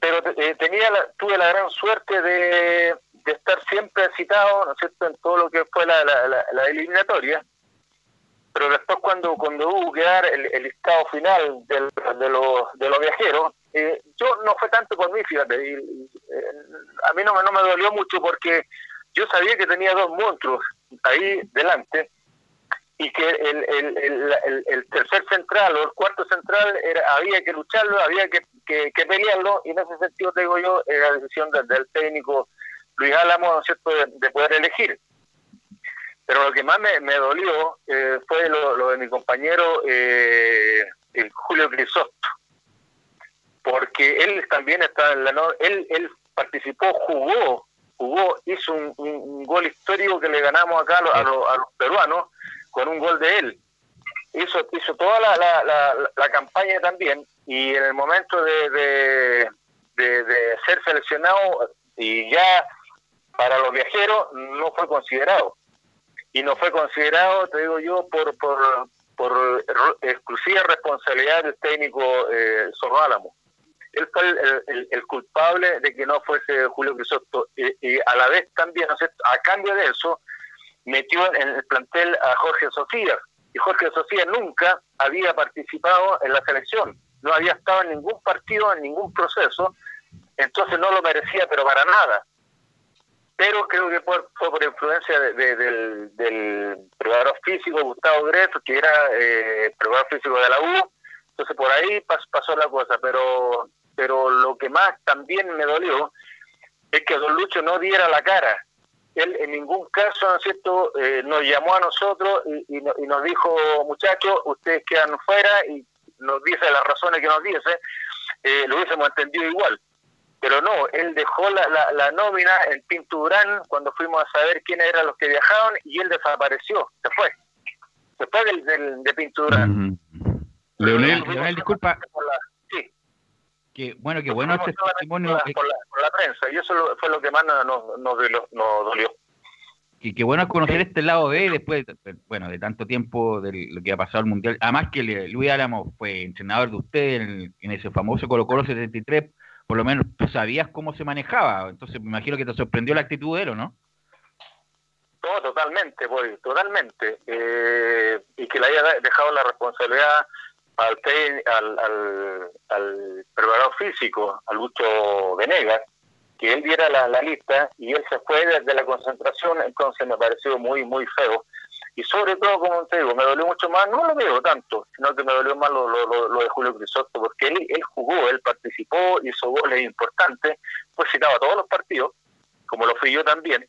Pero 0.00 0.18
eh, 0.36 0.54
tenía 0.56 0.90
la- 0.90 1.12
tuve 1.18 1.36
la 1.38 1.48
gran 1.48 1.70
suerte 1.70 2.20
de, 2.22 2.96
de 3.12 3.32
estar 3.32 3.60
siempre 3.68 4.08
citado, 4.16 4.64
¿no 4.64 4.72
es 4.72 4.78
cierto?, 4.78 5.06
en 5.06 5.16
todo 5.16 5.36
lo 5.38 5.50
que 5.50 5.64
fue 5.72 5.86
la, 5.86 6.04
la, 6.04 6.64
eliminatoria. 6.66 7.44
Pero 8.52 8.68
después 8.70 8.98
cuando 9.00 9.34
cuando 9.36 9.68
hubo 9.68 9.92
que 9.92 10.02
dar 10.02 10.26
el, 10.26 10.46
el 10.52 10.62
listado 10.64 11.04
final 11.12 11.64
del- 11.66 11.90
de, 12.18 12.28
los, 12.28 12.62
de 12.74 12.88
los 12.88 12.98
viajeros, 12.98 13.52
eh, 13.72 14.00
yo 14.16 14.36
no 14.44 14.56
fue 14.58 14.68
tanto 14.70 14.96
por 14.96 15.12
mí, 15.12 15.20
fíjate, 15.28 15.54
y, 15.54 15.72
eh, 15.74 16.52
a 17.08 17.12
mí 17.12 17.22
no, 17.24 17.34
me- 17.34 17.42
no 17.44 17.52
me 17.52 17.60
dolió 17.60 17.92
mucho 17.92 18.20
porque 18.20 18.62
yo 19.18 19.26
sabía 19.26 19.56
que 19.56 19.66
tenía 19.66 19.92
dos 19.94 20.10
monstruos 20.10 20.64
ahí 21.02 21.40
delante 21.52 22.10
y 22.98 23.10
que 23.12 23.28
el, 23.28 23.64
el, 23.68 24.64
el, 24.66 24.88
tercer 24.88 25.24
central 25.30 25.76
o 25.76 25.82
el 25.84 25.92
cuarto 25.92 26.24
central 26.26 26.76
era, 26.82 27.14
había 27.16 27.42
que 27.42 27.52
lucharlo, 27.52 28.00
había 28.00 28.28
que, 28.28 28.40
que, 28.66 29.06
pelearlo 29.06 29.62
y 29.64 29.70
en 29.70 29.78
ese 29.78 29.98
sentido 29.98 30.32
te 30.32 30.40
digo 30.40 30.58
yo, 30.58 30.82
era 30.86 31.12
decisión 31.12 31.50
del, 31.50 31.88
técnico 31.92 32.48
Luis 32.96 33.14
Álamo, 33.14 33.52
¿no 33.52 33.60
es 33.60 33.66
cierto?, 33.66 33.90
de, 33.90 34.06
de 34.06 34.30
poder 34.30 34.52
elegir. 34.54 35.00
Pero 36.26 36.42
lo 36.44 36.52
que 36.52 36.64
más 36.64 36.78
me, 36.80 37.00
me 37.00 37.14
dolió 37.14 37.78
eh, 37.86 38.18
fue 38.26 38.48
lo, 38.48 38.88
de 38.90 38.98
mi 38.98 39.08
compañero 39.08 39.82
eh, 39.86 40.84
el 41.14 41.30
Julio 41.32 41.70
Crisóstomo 41.70 42.12
porque 43.62 44.16
él 44.16 44.46
también 44.48 44.82
está 44.82 45.12
en 45.12 45.24
la 45.24 45.54
él 45.60 45.86
él 45.90 46.10
participó 46.34 46.92
jugó 47.06 47.67
jugó 47.98 48.36
hizo 48.46 48.72
un, 48.72 48.94
un- 48.96 49.44
gol 49.44 49.66
histórico 49.66 50.18
que 50.20 50.28
le 50.28 50.40
ganamos 50.40 50.80
acá 50.80 50.98
a 50.98 51.02
los, 51.02 51.14
a 51.14 51.22
los- 51.22 51.68
peruanos 51.76 52.28
con 52.70 52.88
un 52.88 52.98
gol 52.98 53.18
de 53.18 53.36
él. 53.38 53.58
Hizo 54.32 54.66
hizo 54.72 54.94
toda 54.94 55.18
la, 55.20 55.36
la, 55.36 56.10
la, 56.16 56.28
campaña 56.28 56.80
también 56.80 57.26
y 57.46 57.74
en 57.74 57.84
el 57.84 57.94
momento 57.94 58.42
de, 58.44 58.70
de, 59.96 60.56
ser 60.64 60.80
seleccionado 60.84 61.70
y 61.96 62.30
ya 62.30 62.64
para 63.36 63.58
los 63.58 63.72
viajeros 63.72 64.28
no 64.32 64.72
fue 64.72 64.86
considerado. 64.86 65.56
Y 66.32 66.42
no 66.42 66.54
fue 66.56 66.70
considerado 66.70 67.48
te 67.48 67.58
digo 67.58 67.80
yo 67.80 68.06
por 68.08 68.36
por 68.38 68.58
por 69.16 69.64
exclusiva 70.02 70.62
responsabilidad 70.62 71.42
del 71.42 71.56
técnico 71.56 72.02
eh, 72.30 72.70
Zorro 72.78 73.00
Álamo 73.00 73.34
él 73.92 74.08
fue 74.12 74.28
el, 74.90 75.06
culpable 75.06 75.80
de 75.80 75.94
que 75.94 76.06
no 76.06 76.20
fuese 76.22 76.66
Julio 76.66 76.94
Crisóstomo 76.96 77.44
y, 77.56 77.98
a 78.00 78.16
la 78.16 78.28
vez 78.28 78.48
también, 78.54 78.86
¿no 78.88 78.94
a 79.24 79.38
cambio 79.38 79.74
de 79.74 79.86
eso, 79.86 80.20
metió 80.84 81.34
en 81.34 81.48
el 81.48 81.64
plantel 81.66 82.16
a 82.22 82.34
Jorge 82.36 82.68
Sofía. 82.70 83.18
Y 83.54 83.58
Jorge 83.58 83.90
Sofía 83.94 84.24
nunca 84.26 84.80
había 84.98 85.34
participado 85.34 86.18
en 86.22 86.32
la 86.32 86.42
selección, 86.44 86.98
no 87.22 87.32
había 87.32 87.52
estado 87.52 87.82
en 87.82 87.90
ningún 87.90 88.22
partido, 88.22 88.72
en 88.74 88.82
ningún 88.82 89.12
proceso, 89.12 89.74
entonces 90.36 90.78
no 90.78 90.90
lo 90.92 91.02
merecía, 91.02 91.46
pero 91.48 91.64
para 91.64 91.84
nada. 91.84 92.24
Pero 93.36 93.66
creo 93.68 93.88
que 93.88 94.00
fue, 94.00 94.22
por 94.50 94.62
influencia 94.62 95.18
de- 95.20 95.32
de- 95.32 95.56
del, 95.56 96.16
del 96.16 96.76
preparador 96.98 97.38
físico 97.44 97.82
Gustavo 97.82 98.24
Greto, 98.24 98.60
que 98.64 98.78
era 98.78 98.90
eh, 99.12 99.74
preparador 99.78 100.08
físico 100.10 100.40
de 100.40 100.48
la 100.48 100.60
U, 100.60 100.92
entonces 101.38 101.56
por 101.56 101.70
ahí 101.70 102.00
pas- 102.00 102.26
pasó 102.30 102.56
la 102.56 102.66
cosa, 102.68 102.98
pero 103.00 103.70
pero 103.94 104.28
lo 104.30 104.56
que 104.58 104.68
más 104.68 104.92
también 105.04 105.48
me 105.56 105.64
dolió 105.64 106.12
es 106.92 107.02
que 107.04 107.16
Don 107.18 107.34
Lucho 107.34 107.62
no 107.62 107.78
diera 107.78 108.08
la 108.08 108.22
cara. 108.22 108.56
Él 109.14 109.36
en 109.40 109.50
ningún 109.50 109.88
caso, 109.90 110.28
¿no 110.30 110.36
es 110.36 110.42
cierto?, 110.42 110.92
eh, 110.98 111.22
nos 111.24 111.42
llamó 111.42 111.74
a 111.74 111.80
nosotros 111.80 112.42
y, 112.46 112.76
y 112.76 112.80
no- 112.80 112.94
y 112.98 113.06
nos 113.06 113.22
dijo, 113.24 113.56
muchachos, 113.86 114.34
ustedes 114.44 114.84
quedan 114.86 115.18
fuera 115.26 115.50
y 115.68 115.84
nos 116.18 116.42
dice 116.44 116.70
las 116.70 116.84
razones 116.84 117.20
que 117.20 117.26
nos 117.26 117.42
dice, 117.42 117.80
eh, 118.44 118.64
lo 118.68 118.76
hubiésemos 118.76 119.08
entendido 119.08 119.44
igual. 119.50 119.80
Pero 120.40 120.60
no, 120.60 120.86
él 120.92 121.14
dejó 121.16 121.50
la, 121.50 121.90
la, 121.92 122.12
nómina 122.12 122.52
en 122.70 122.80
Pinturán 122.82 123.62
cuando 123.68 123.90
fuimos 123.92 124.22
a 124.22 124.38
saber 124.38 124.62
quiénes 124.62 124.86
eran 124.88 125.06
los 125.06 125.16
que 125.16 125.26
viajaban 125.28 125.74
y 125.84 126.00
él 126.00 126.08
desapareció, 126.08 126.88
se 127.02 127.10
fue. 127.16 127.32
Fue 128.30 128.44
del, 128.44 128.64
del- 128.64 129.02
de 129.02 129.14
Pinturán. 129.14 129.98
Leonel, 130.78 131.22
Leonel, 131.26 131.54
disculpa. 131.54 131.98
Sí. 132.70 132.90
Que, 133.74 133.94
bueno, 133.98 134.22
que 134.22 134.30
bueno 134.30 134.54
este 134.54 134.72
testimonio. 134.72 135.30
por 135.30 135.46
la, 135.46 135.52
por 135.54 135.66
la- 135.66 135.74
por 135.90 136.02
la 136.02 136.10
prensa 136.10 136.46
y 136.52 136.56
eso 136.56 136.74
lo- 136.74 136.96
fue 136.96 137.08
lo 137.08 137.20
que 137.20 137.30
más 137.30 137.44
nos, 137.44 137.64
nos, 137.98 138.16
nos 138.52 138.84
dolió. 138.84 139.12
Y 140.00 140.14
qué 140.14 140.22
bueno 140.22 140.44
es 140.44 140.48
conocer 140.48 140.80
este 140.80 141.02
lado 141.02 141.28
de 141.30 141.50
después, 141.50 141.84
de, 141.84 142.14
bueno, 142.28 142.48
de 142.48 142.58
tanto 142.60 142.86
tiempo 142.86 143.40
de 143.40 143.66
lo 143.72 143.82
que 143.82 143.90
ha 143.92 143.96
pasado 143.96 144.20
el 144.20 144.26
Mundial. 144.30 144.56
Además 144.60 144.90
que 144.92 145.02
Luis 145.02 145.50
Álamo 145.50 145.92
fue 145.98 146.22
entrenador 146.22 146.70
de 146.70 146.76
usted 146.76 147.12
en, 147.20 147.54
en 147.58 147.70
ese 147.72 147.90
famoso 147.90 148.28
Colo 148.28 148.46
Colo 148.46 148.64
73, 148.64 149.24
por 149.66 149.76
lo 149.76 149.84
menos 149.84 150.06
tú 150.16 150.28
sabías 150.28 150.68
cómo 150.68 150.94
se 150.94 151.04
manejaba. 151.04 151.68
Entonces 151.70 152.00
me 152.00 152.08
imagino 152.10 152.36
que 152.36 152.46
te 152.46 152.54
sorprendió 152.54 152.94
la 152.94 153.00
actitud 153.00 153.36
de 153.36 153.42
él, 153.42 153.48
¿o 153.48 153.54
no? 153.56 153.74
No, 155.24 155.42
totalmente, 155.42 156.08
pues, 156.08 156.40
totalmente. 156.42 157.18
Eh, 157.26 158.22
y 158.36 158.46
que 158.46 158.60
le 158.60 158.66
haya 158.66 158.82
de- 158.84 159.00
dejado 159.00 159.32
la 159.32 159.42
responsabilidad 159.42 160.26
al, 160.78 160.98
al, 161.46 161.78
al, 161.78 162.50
al 162.70 163.26
preparador 163.34 163.74
físico, 163.76 164.40
al 164.46 164.56
Lucho 164.56 165.36
Venegas, 165.36 165.80
que 166.38 166.52
él 166.52 166.62
diera 166.62 166.88
la, 166.88 167.08
la 167.08 167.20
lista 167.22 167.68
y 167.78 167.92
él 167.92 168.04
se 168.08 168.18
fue 168.20 168.46
desde 168.46 168.74
la 168.74 168.84
concentración, 168.84 169.60
entonces 169.62 170.06
me 170.06 170.16
pareció 170.16 170.58
muy, 170.58 170.84
muy 170.84 171.04
feo. 171.16 171.44
Y 171.96 172.04
sobre 172.04 172.36
todo, 172.36 172.60
como 172.60 172.86
te 172.86 172.98
digo, 172.98 173.12
me 173.16 173.24
dolió 173.24 173.44
mucho 173.46 173.68
más, 173.68 173.88
no 173.88 174.04
lo 174.06 174.14
digo 174.14 174.40
tanto, 174.40 174.86
sino 174.94 175.14
que 175.16 175.24
me 175.24 175.32
dolió 175.32 175.56
más 175.56 175.68
lo, 175.70 175.88
lo, 175.88 176.28
lo- 176.28 176.40
de 176.40 176.48
Julio 176.50 176.76
Crisóstomo, 176.76 177.24
porque 177.24 177.48
él, 177.48 177.66
él 177.68 177.82
jugó, 177.94 178.28
él 178.28 178.40
participó, 178.40 179.18
hizo 179.24 179.48
goles 179.50 179.80
importantes, 179.82 180.58
fue 180.94 181.08
citado 181.08 181.34
a 181.34 181.40
todos 181.40 181.56
los 181.56 181.66
partidos, 181.66 182.12
como 182.66 182.86
lo 182.86 182.94
fui 182.96 183.10
yo 183.10 183.24
también, 183.24 183.68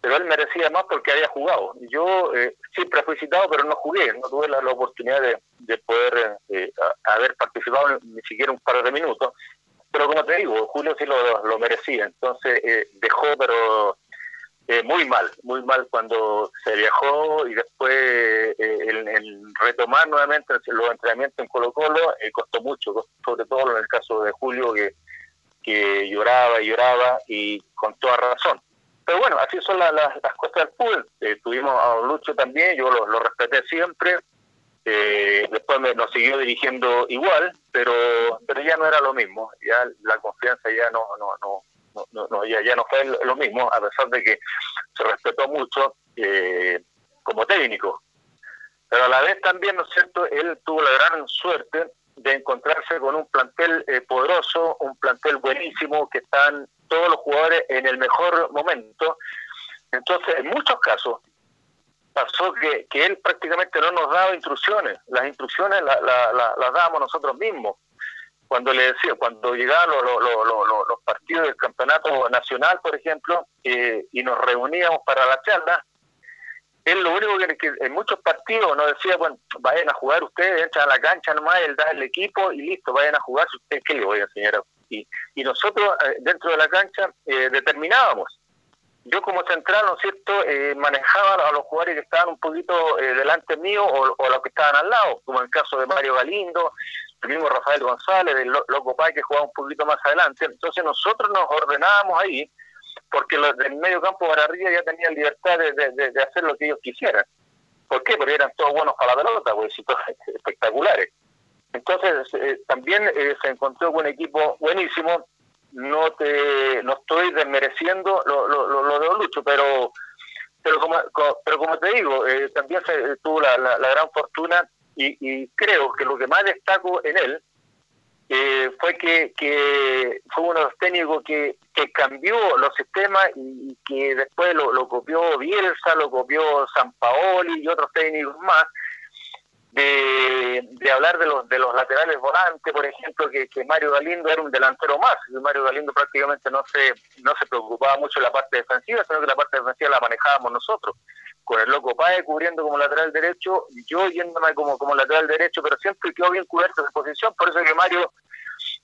pero 0.00 0.16
él 0.16 0.24
merecía 0.24 0.70
más 0.70 0.84
porque 0.88 1.12
había 1.12 1.28
jugado. 1.28 1.74
Yo 1.90 2.32
eh, 2.34 2.56
siempre 2.74 3.02
fui 3.02 3.16
citado, 3.16 3.48
pero 3.50 3.64
no 3.64 3.74
jugué, 3.76 4.12
no 4.12 4.28
tuve 4.28 4.48
la, 4.48 4.58
oportunidad 4.58 5.20
de, 5.20 5.38
de 5.58 5.78
poder 5.78 6.38
eh, 6.48 6.70
a- 6.80 7.14
haber 7.14 7.34
participado 7.36 7.98
ni 8.02 8.20
siquiera 8.22 8.52
un 8.52 8.60
par 8.60 8.82
de 8.82 8.92
minutos. 8.92 9.32
Pero 9.90 10.06
como 10.06 10.24
te 10.24 10.36
digo, 10.36 10.66
Julio 10.68 10.94
sí 10.98 11.06
lo, 11.06 11.44
lo 11.46 11.58
merecía, 11.58 12.04
entonces 12.04 12.60
eh, 12.62 12.88
dejó, 12.94 13.36
pero 13.38 13.96
eh, 14.68 14.82
muy 14.82 15.06
mal, 15.06 15.30
muy 15.44 15.62
mal 15.62 15.88
cuando 15.90 16.52
se 16.62 16.76
viajó 16.76 17.48
y 17.48 17.54
después 17.54 17.94
eh, 17.94 18.54
el, 18.58 19.42
retomar 19.60 20.06
nuevamente 20.08 20.54
los 20.66 20.90
entrenamientos 20.90 21.38
en 21.38 21.48
Colo 21.48 21.72
Colo 21.72 22.14
eh, 22.20 22.30
costó 22.30 22.60
mucho, 22.60 22.94
sobre 23.24 23.46
todo 23.46 23.70
en 23.72 23.78
el 23.78 23.88
caso 23.88 24.22
de 24.22 24.30
Julio 24.32 24.74
que, 24.74 24.94
que 25.62 26.08
lloraba 26.10 26.60
y 26.60 26.66
lloraba 26.66 27.18
y 27.26 27.60
con 27.74 27.98
toda 27.98 28.18
razón. 28.18 28.60
Pero 29.08 29.20
bueno, 29.20 29.38
así 29.38 29.58
son 29.62 29.78
la- 29.78 29.90
la- 29.90 30.20
las 30.22 30.34
cosas 30.34 30.54
del 30.66 30.68
fútbol. 30.76 31.08
Eh, 31.20 31.40
tuvimos 31.42 31.72
a 31.82 31.94
Don 31.94 32.08
Lucho 32.08 32.34
también, 32.34 32.76
yo 32.76 32.90
lo, 32.90 33.18
respeté 33.20 33.62
siempre. 33.66 34.18
Eh, 34.84 35.48
después 35.50 35.80
me, 35.80 35.94
nos 35.94 36.10
siguió 36.10 36.36
dirigiendo 36.36 37.06
igual, 37.08 37.50
pero 37.72 37.90
pero 38.46 38.60
ya 38.60 38.76
no 38.76 38.84
era 38.84 39.00
lo 39.00 39.14
mismo. 39.14 39.50
Ya 39.66 39.86
la 40.02 40.18
confianza 40.18 40.68
ya 40.70 40.90
no 40.90 41.06
no 41.18 41.30
no, 41.40 41.62
no, 41.94 42.06
no- 42.12 42.28
no, 42.30 42.44
ya, 42.44 42.60
ya 42.62 42.76
no 42.76 42.84
fue 42.90 43.02
lo 43.24 43.34
mismo, 43.36 43.70
a 43.72 43.80
pesar 43.80 44.10
de 44.10 44.22
que 44.22 44.38
se 44.94 45.04
respetó 45.04 45.48
mucho 45.48 45.96
eh, 46.16 46.78
como 47.22 47.46
técnico. 47.46 48.02
Pero 48.90 49.04
a 49.04 49.08
la 49.08 49.22
vez 49.22 49.40
también, 49.40 49.74
¿no 49.76 49.84
es 49.84 49.88
cierto?, 49.94 50.26
él 50.26 50.58
tuvo 50.66 50.82
la 50.82 50.90
gran 50.90 51.26
suerte 51.28 51.92
de 52.22 52.32
encontrarse 52.34 52.98
con 52.98 53.14
un 53.14 53.26
plantel 53.26 53.84
eh, 53.86 54.00
poderoso, 54.02 54.76
un 54.80 54.96
plantel 54.96 55.36
buenísimo, 55.38 56.08
que 56.10 56.18
están 56.18 56.68
todos 56.88 57.08
los 57.08 57.16
jugadores 57.18 57.64
en 57.68 57.86
el 57.86 57.98
mejor 57.98 58.50
momento. 58.52 59.18
Entonces, 59.92 60.36
en 60.38 60.46
muchos 60.48 60.78
casos, 60.80 61.18
pasó 62.12 62.52
que, 62.54 62.86
que 62.90 63.06
él 63.06 63.18
prácticamente 63.18 63.80
no 63.80 63.92
nos 63.92 64.10
daba 64.12 64.34
instrucciones. 64.34 64.98
Las 65.08 65.26
instrucciones 65.26 65.82
la- 65.82 66.00
la- 66.00 66.32
la- 66.32 66.54
las 66.58 66.72
dábamos 66.72 67.00
nosotros 67.00 67.36
mismos. 67.36 67.76
Cuando 68.48 68.72
le 68.72 68.92
decía, 68.92 69.14
cuando 69.14 69.54
llegaban 69.54 69.88
los, 69.90 70.02
los- 70.02 70.46
los- 70.46 70.88
los- 70.88 71.02
partidos 71.04 71.44
del 71.44 71.56
campeonato 71.56 72.28
nacional, 72.30 72.80
por 72.82 72.94
ejemplo, 72.94 73.46
eh, 73.62 74.06
y 74.12 74.22
nos 74.22 74.38
reuníamos 74.38 75.00
para 75.04 75.26
la 75.26 75.40
charla, 75.42 75.84
él 76.92 77.02
lo 77.02 77.12
único 77.12 77.38
que, 77.38 77.56
que 77.56 77.72
en 77.80 77.92
muchos 77.92 78.18
partidos 78.20 78.76
nos 78.76 78.86
decía, 78.94 79.16
bueno, 79.16 79.38
vayan 79.60 79.88
a 79.88 79.94
jugar 79.94 80.22
ustedes, 80.24 80.62
entran 80.62 80.88
a 80.88 80.94
la 80.94 80.98
cancha 81.00 81.34
nomás, 81.34 81.60
él 81.60 81.76
da 81.76 81.84
el 81.90 82.02
equipo 82.02 82.52
y 82.52 82.58
listo, 82.62 82.92
vayan 82.92 83.14
a 83.14 83.20
jugar, 83.20 83.46
si 83.50 83.56
ustedes 83.58 83.82
qué 83.84 83.94
le 83.94 84.04
voy 84.04 84.20
a 84.20 84.24
enseñar. 84.24 84.62
Y, 84.90 85.06
y 85.34 85.42
nosotros 85.42 85.96
eh, 86.06 86.16
dentro 86.20 86.50
de 86.50 86.56
la 86.56 86.68
cancha 86.68 87.10
eh, 87.26 87.50
determinábamos. 87.50 88.38
Yo 89.04 89.22
como 89.22 89.42
central, 89.46 89.86
¿no 89.86 89.94
es 89.94 90.00
cierto?, 90.02 90.44
eh, 90.44 90.74
manejaba 90.74 91.48
a 91.48 91.52
los 91.52 91.62
jugadores 91.62 91.94
que 91.94 92.00
estaban 92.02 92.28
un 92.28 92.38
poquito 92.38 92.98
eh, 92.98 93.14
delante 93.14 93.56
mío 93.56 93.84
o, 93.84 94.14
o 94.18 94.28
los 94.28 94.42
que 94.42 94.50
estaban 94.50 94.76
al 94.76 94.90
lado, 94.90 95.22
como 95.24 95.38
en 95.38 95.44
el 95.44 95.50
caso 95.50 95.78
de 95.78 95.86
Mario 95.86 96.14
Galindo, 96.14 96.72
el 97.22 97.28
mismo 97.30 97.48
Rafael 97.48 97.82
González, 97.82 98.34
el 98.36 98.48
Lo- 98.48 98.64
Loco 98.68 98.94
Pai 98.94 99.14
que 99.14 99.22
jugaba 99.22 99.46
un 99.46 99.52
poquito 99.52 99.86
más 99.86 99.96
adelante. 100.04 100.44
Entonces 100.44 100.84
nosotros 100.84 101.30
nos 101.32 101.46
ordenábamos 101.48 102.22
ahí 102.22 102.50
porque 103.10 103.36
los 103.38 103.56
del 103.56 103.76
medio 103.76 104.00
campo 104.00 104.28
para 104.28 104.44
arriba 104.44 104.70
ya 104.70 104.82
tenían 104.82 105.14
libertad 105.14 105.58
de, 105.58 105.72
de- 105.72 106.22
hacer 106.22 106.42
lo 106.44 106.56
que 106.56 106.66
ellos 106.66 106.78
quisieran. 106.82 107.24
¿Por 107.88 108.02
qué? 108.02 108.16
Porque 108.16 108.34
eran 108.34 108.52
todos 108.56 108.72
buenos 108.72 108.94
para 108.98 109.14
la 109.14 109.22
pelota, 109.22 109.54
pues, 109.54 109.72
espectaculares. 110.34 111.08
Entonces, 111.72 112.28
eh, 112.34 112.60
también 112.66 113.04
eh, 113.14 113.36
se 113.42 113.48
encontró 113.48 113.92
con 113.92 114.00
un 114.02 114.06
equipo 114.12 114.56
buenísimo. 114.60 115.26
No 115.72 116.12
te 116.12 116.82
no 116.82 116.94
estoy 116.94 117.30
desmereciendo 117.32 118.22
lo, 118.26 118.48
lo, 118.48 118.68
lo, 118.68 118.82
lo 118.84 118.98
de 119.00 119.06
Lucho, 119.18 119.42
pero 119.42 119.92
pero 120.62 120.80
como, 120.80 120.96
co- 121.12 121.40
pero 121.44 121.58
como 121.58 121.78
te 121.78 121.90
digo, 121.92 122.26
eh, 122.26 122.48
también 122.50 122.82
se 122.86 123.16
tuvo 123.18 123.40
la, 123.42 123.56
la, 123.58 123.78
la 123.78 123.90
gran 123.90 124.10
fortuna 124.10 124.68
y 124.96 125.46
creo 125.50 125.92
que 125.92 126.04
lo 126.04 126.18
que 126.18 126.26
más 126.26 126.42
destaco 126.44 127.04
en 127.04 127.16
él 127.18 127.42
eh, 128.30 128.70
fue 128.78 128.94
que, 128.94 129.32
que 129.36 130.20
fue 130.34 130.44
uno 130.44 130.54
de 130.54 130.64
los 130.64 130.78
técnicos 130.78 131.22
que, 131.24 131.56
que 131.74 131.90
cambió 131.92 132.36
los 132.58 132.74
sistemas 132.76 133.30
y, 133.36 133.76
que 133.86 134.14
después 134.14 134.54
lo, 134.54 134.72
lo 134.72 134.86
copió 134.86 135.38
Bielsa, 135.38 135.94
lo 135.96 136.10
copió 136.10 136.42
San 136.74 136.92
Paoli 136.92 137.62
y 137.62 137.68
otros 137.68 137.90
técnicos 137.92 138.36
más, 138.40 138.64
de, 139.72 140.68
de 140.70 140.90
hablar 140.90 141.18
de 141.18 141.26
los, 141.26 141.48
de 141.48 141.58
los 141.58 141.74
laterales 141.74 142.18
volantes, 142.18 142.72
por 142.72 142.84
ejemplo, 142.84 143.30
que, 143.30 143.48
que 143.48 143.64
Mario 143.64 143.92
Galindo 143.92 144.28
era 144.28 144.42
un 144.42 144.50
delantero 144.50 144.98
más, 144.98 145.16
y 145.28 145.32
Mario 145.34 145.64
Galindo 145.64 145.92
prácticamente 145.92 146.50
no 146.50 146.62
se, 146.72 146.94
no 147.22 147.32
se 147.38 147.46
preocupaba 147.46 147.96
mucho 147.98 148.18
de 148.18 148.24
la 148.24 148.32
parte 148.32 148.58
defensiva, 148.58 149.04
sino 149.04 149.20
que 149.20 149.26
la 149.26 149.36
parte 149.36 149.58
defensiva 149.58 149.90
la 149.90 150.00
manejábamos 150.00 150.52
nosotros, 150.52 150.96
con 151.44 151.60
el 151.60 151.68
loco 151.70 151.96
Pae 151.96 152.22
cubriendo 152.24 152.62
como 152.62 152.78
lateral 152.78 153.12
derecho, 153.12 153.66
yo 153.86 154.08
yéndome 154.08 154.54
como, 154.54 154.76
como 154.76 154.94
lateral 154.94 155.26
derecho, 155.26 155.62
pero 155.62 155.76
siempre 155.78 156.12
quedó 156.12 156.30
bien 156.30 156.44
cubierto 156.44 156.82
esa 156.82 156.90
posición, 156.90 157.34
por 157.38 157.48
eso 157.48 157.62
que 157.62 157.74
Mario 157.74 158.12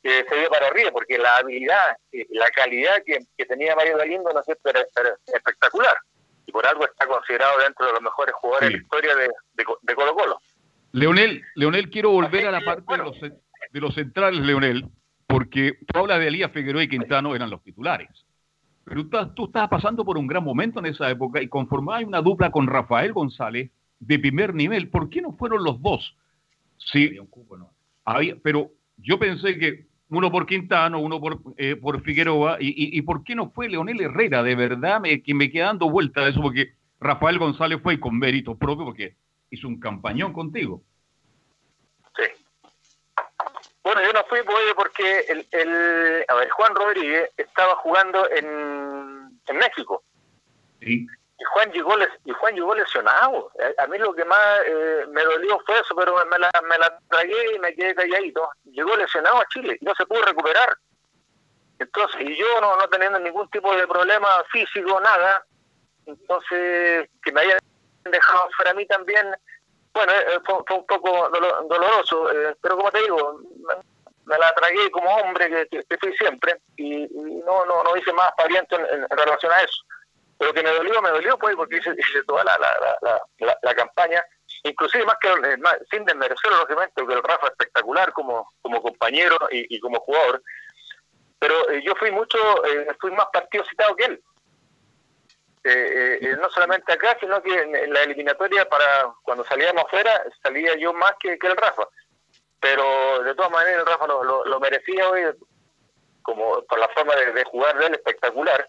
eh, 0.03 0.25
se 0.29 0.35
dio 0.37 0.49
para 0.49 0.69
arriba, 0.69 0.91
porque 0.93 1.19
la 1.19 1.37
habilidad, 1.37 1.97
eh, 2.13 2.27
la 2.31 2.49
calidad 2.51 3.03
que, 3.05 3.19
que 3.37 3.47
tenía 3.47 3.77
Mario 3.77 3.99
Galindo 3.99 4.33
no 4.33 4.43
sé, 4.43 4.57
era, 4.65 4.81
era 4.81 5.17
espectacular, 5.27 5.97
y 6.47 6.53
por 6.53 6.67
algo 6.67 6.85
está 6.85 7.07
considerado 7.07 7.59
dentro 7.59 7.87
de 7.87 7.93
los 7.93 8.03
mejores 8.03 8.35
jugadores 8.37 8.69
de 8.69 8.77
la 8.77 8.83
historia 8.83 9.15
de, 9.17 9.29
de, 9.55 9.65
de 9.83 9.95
Colo 9.95 10.15
Colo. 10.15 10.41
Leonel, 10.93 11.43
Leonel, 11.57 11.91
quiero 11.91 12.11
volver 12.11 12.47
a 12.47 12.53
la 12.53 12.61
parte 12.61 12.85
de 12.89 12.99
los, 12.99 13.21
de 13.21 13.81
los 13.81 13.95
centrales, 13.95 14.41
Leonel, 14.41 14.87
porque 15.27 15.79
tú 15.87 15.99
hablas 15.99 16.21
de 16.21 16.29
Elías 16.29 16.53
Figueroa 16.53 16.85
y 16.85 16.89
Quintano 16.89 17.35
eran 17.35 17.51
los 17.51 17.63
titulares. 17.63 18.09
Pero 18.85 19.07
tú, 19.07 19.19
tú 19.35 19.45
estabas 19.47 19.71
pasando 19.71 20.05
por 20.05 20.19
un 20.19 20.27
gran 20.27 20.45
momento 20.45 20.79
en 20.79 20.87
esa 20.87 21.11
época 21.11 21.43
y 21.43 21.49
conformabas 21.49 22.05
una 22.05 22.21
dupla 22.21 22.51
con 22.51 22.67
Rafael 22.67 23.13
González 23.13 23.71
de 23.99 24.19
primer 24.19 24.55
nivel. 24.55 24.89
¿Por 24.89 25.09
qué 25.09 25.23
no 25.23 25.33
fueron 25.33 25.65
los 25.65 25.81
dos? 25.81 26.17
Sí, 26.77 27.19
había, 28.05 28.37
pero 28.43 28.71
yo 28.99 29.19
pensé 29.19 29.59
que 29.59 29.87
uno 30.09 30.31
por 30.31 30.47
Quintano, 30.47 31.01
uno 31.01 31.21
por, 31.21 31.41
eh, 31.57 31.77
por 31.77 32.03
Figueroa, 32.03 32.59
y, 32.61 32.69
y, 32.69 32.99
y 32.99 33.03
por 33.03 33.25
qué 33.25 33.35
no 33.35 33.51
fue 33.51 33.69
Leonel 33.69 34.01
Herrera? 34.01 34.43
De 34.43 34.55
verdad, 34.55 35.01
me, 35.01 35.23
que 35.23 35.35
me 35.35 35.51
queda 35.51 35.67
dando 35.67 35.91
vuelta 35.91 36.25
de 36.25 36.31
eso, 36.31 36.43
porque 36.43 36.73
Rafael 37.01 37.39
González 37.39 37.81
fue 37.83 37.99
con 37.99 38.19
mérito 38.19 38.57
propio, 38.57 38.85
porque 38.85 39.17
hizo 39.51 39.67
un 39.67 39.81
campañón 39.81 40.33
contigo. 40.33 40.83
Bueno, 43.85 44.03
yo 44.03 44.13
no 44.15 44.25
fui 44.25 44.43
pues, 44.43 44.75
porque 44.75 45.27
el, 45.29 45.47
el, 45.51 46.25
a 46.27 46.35
ver, 46.37 46.49
Juan 46.51 46.75
Rodríguez 46.75 47.31
estaba 47.37 47.77
jugando 47.77 48.29
en, 48.31 49.39
en 49.47 49.57
México. 49.57 50.03
Sí. 50.81 51.07
Y 51.39 51.45
Juan 51.53 51.71
llegó, 51.71 51.95
y 52.25 52.33
Juan 52.33 52.55
llegó 52.55 52.75
lesionado. 52.75 53.53
A, 53.79 53.83
a 53.83 53.87
mí 53.87 53.99
lo 53.99 54.15
que 54.15 54.25
más 54.25 54.61
eh, 54.67 55.05
me 55.11 55.23
dolió 55.23 55.61
fue 55.67 55.79
eso, 55.79 55.95
pero 55.95 56.17
me 56.27 56.39
la, 56.39 56.51
me 56.67 56.79
la 56.79 56.99
tragué 57.11 57.55
y 57.55 57.59
me 57.59 57.75
quedé 57.75 57.95
calladito. 57.95 58.49
Llegó 58.65 58.97
lesionado 58.97 59.37
a 59.37 59.47
Chile 59.49 59.77
y 59.79 59.85
no 59.85 59.95
se 59.95 60.07
pudo 60.07 60.23
recuperar. 60.23 60.79
Entonces, 61.79 62.23
y 62.23 62.37
yo 62.37 62.61
no, 62.63 62.77
no 62.77 62.89
teniendo 62.89 63.19
ningún 63.19 63.51
tipo 63.51 63.77
de 63.77 63.87
problema 63.87 64.29
físico, 64.51 64.99
nada, 65.01 65.45
entonces 66.07 67.11
que 67.23 67.33
me 67.33 67.43
hayan 67.43 67.59
dejado 68.05 68.49
fuera 68.57 68.71
a 68.71 68.75
mí 68.75 68.87
también, 68.87 69.27
bueno, 69.95 70.13
eh, 70.13 70.41
fue, 70.45 70.57
fue 70.67 70.77
un 70.77 70.87
poco 70.87 71.29
dolo- 71.31 71.63
doloroso, 71.69 72.31
eh, 72.33 72.57
pero 72.61 72.77
como 72.77 72.91
te 72.91 73.01
digo, 73.03 73.41
me, 74.27 74.39
la 74.39 74.53
tragué 74.55 74.91
como 74.91 75.09
hombre 75.17 75.49
que, 75.49 75.69
que- 75.69 75.85
que 75.89 75.99
fui 75.99 76.13
siempre 76.17 76.61
y, 76.77 77.07
no, 77.45 77.65
no, 77.67 77.83
no 77.85 77.97
hice 77.97 78.13
más 78.13 78.33
pariente 78.37 78.75
en, 78.75 79.07
relación 79.09 79.53
a 79.53 79.61
eso. 79.63 79.83
Pero 80.37 80.53
que 80.53 80.63
me 80.65 80.71
dolió, 80.71 81.01
me 81.01 81.11
dolió, 81.11 81.39
pues, 81.39 81.55
porque 81.55 81.77
hice, 81.77 81.95
toda 82.27 82.43
la, 82.43 82.59
la, 82.59 82.77
la, 83.03 83.23
la, 83.39 83.59
la- 83.63 83.75
campaña, 83.75 84.25
inclusive 84.65 85.05
más 85.05 85.17
que 85.21 85.29
eh, 85.29 85.57
más- 85.59 85.79
sin 85.91 86.05
desmerecerlo, 86.05 86.57
lógicamente, 86.59 86.95
porque 86.97 87.15
el 87.15 87.23
Rafa 87.23 87.47
es 87.47 87.53
espectacular 87.53 88.13
como, 88.13 88.51
como 88.61 88.83
compañero 88.83 89.37
y, 89.53 89.77
y 89.77 89.79
como 89.81 90.01
jugador, 90.01 90.43
pero 91.39 91.71
eh, 91.71 91.83
yo 91.85 91.95
fui 91.97 92.11
mucho, 92.11 92.39
eh, 92.67 92.89
fui 93.01 93.11
más 93.13 93.27
partido 93.33 93.65
citado 93.65 93.95
que 93.95 94.05
él. 94.07 94.23
Eh, 95.67 95.71
eh, 95.73 96.19
eh, 96.21 96.37
no 96.39 96.51
solamente 96.51 96.93
acá, 96.93 97.17
sino 97.19 97.43
que 97.43 97.59
en, 97.59 97.75
en 97.75 97.93
la 97.93 98.03
eliminatoria 98.03 98.69
para 98.69 99.11
cuando 99.23 99.45
salíamos 99.45 99.85
afuera, 99.85 100.23
salía 100.43 100.77
yo 100.77 100.93
más 100.93 101.15
que, 101.19 101.39
que 101.39 101.47
el 101.47 101.57
Rafa. 101.57 101.89
Pero 102.61 103.23
de 103.23 103.35
todas 103.35 103.51
maneras 103.51 103.81
el 103.81 103.87
Rafa 103.87 104.07
lo, 104.07 104.23
lo, 104.23 104.45
lo 104.45 104.61
merecía 104.61 105.09
hoy, 105.09 105.23
como 106.21 106.63
por 106.65 106.79
la 106.79 106.89
forma 106.89 107.15
de, 107.17 107.33
de 107.33 107.45
jugar 107.45 107.79
de 107.79 107.87
él 107.87 107.95
espectacular. 107.95 108.69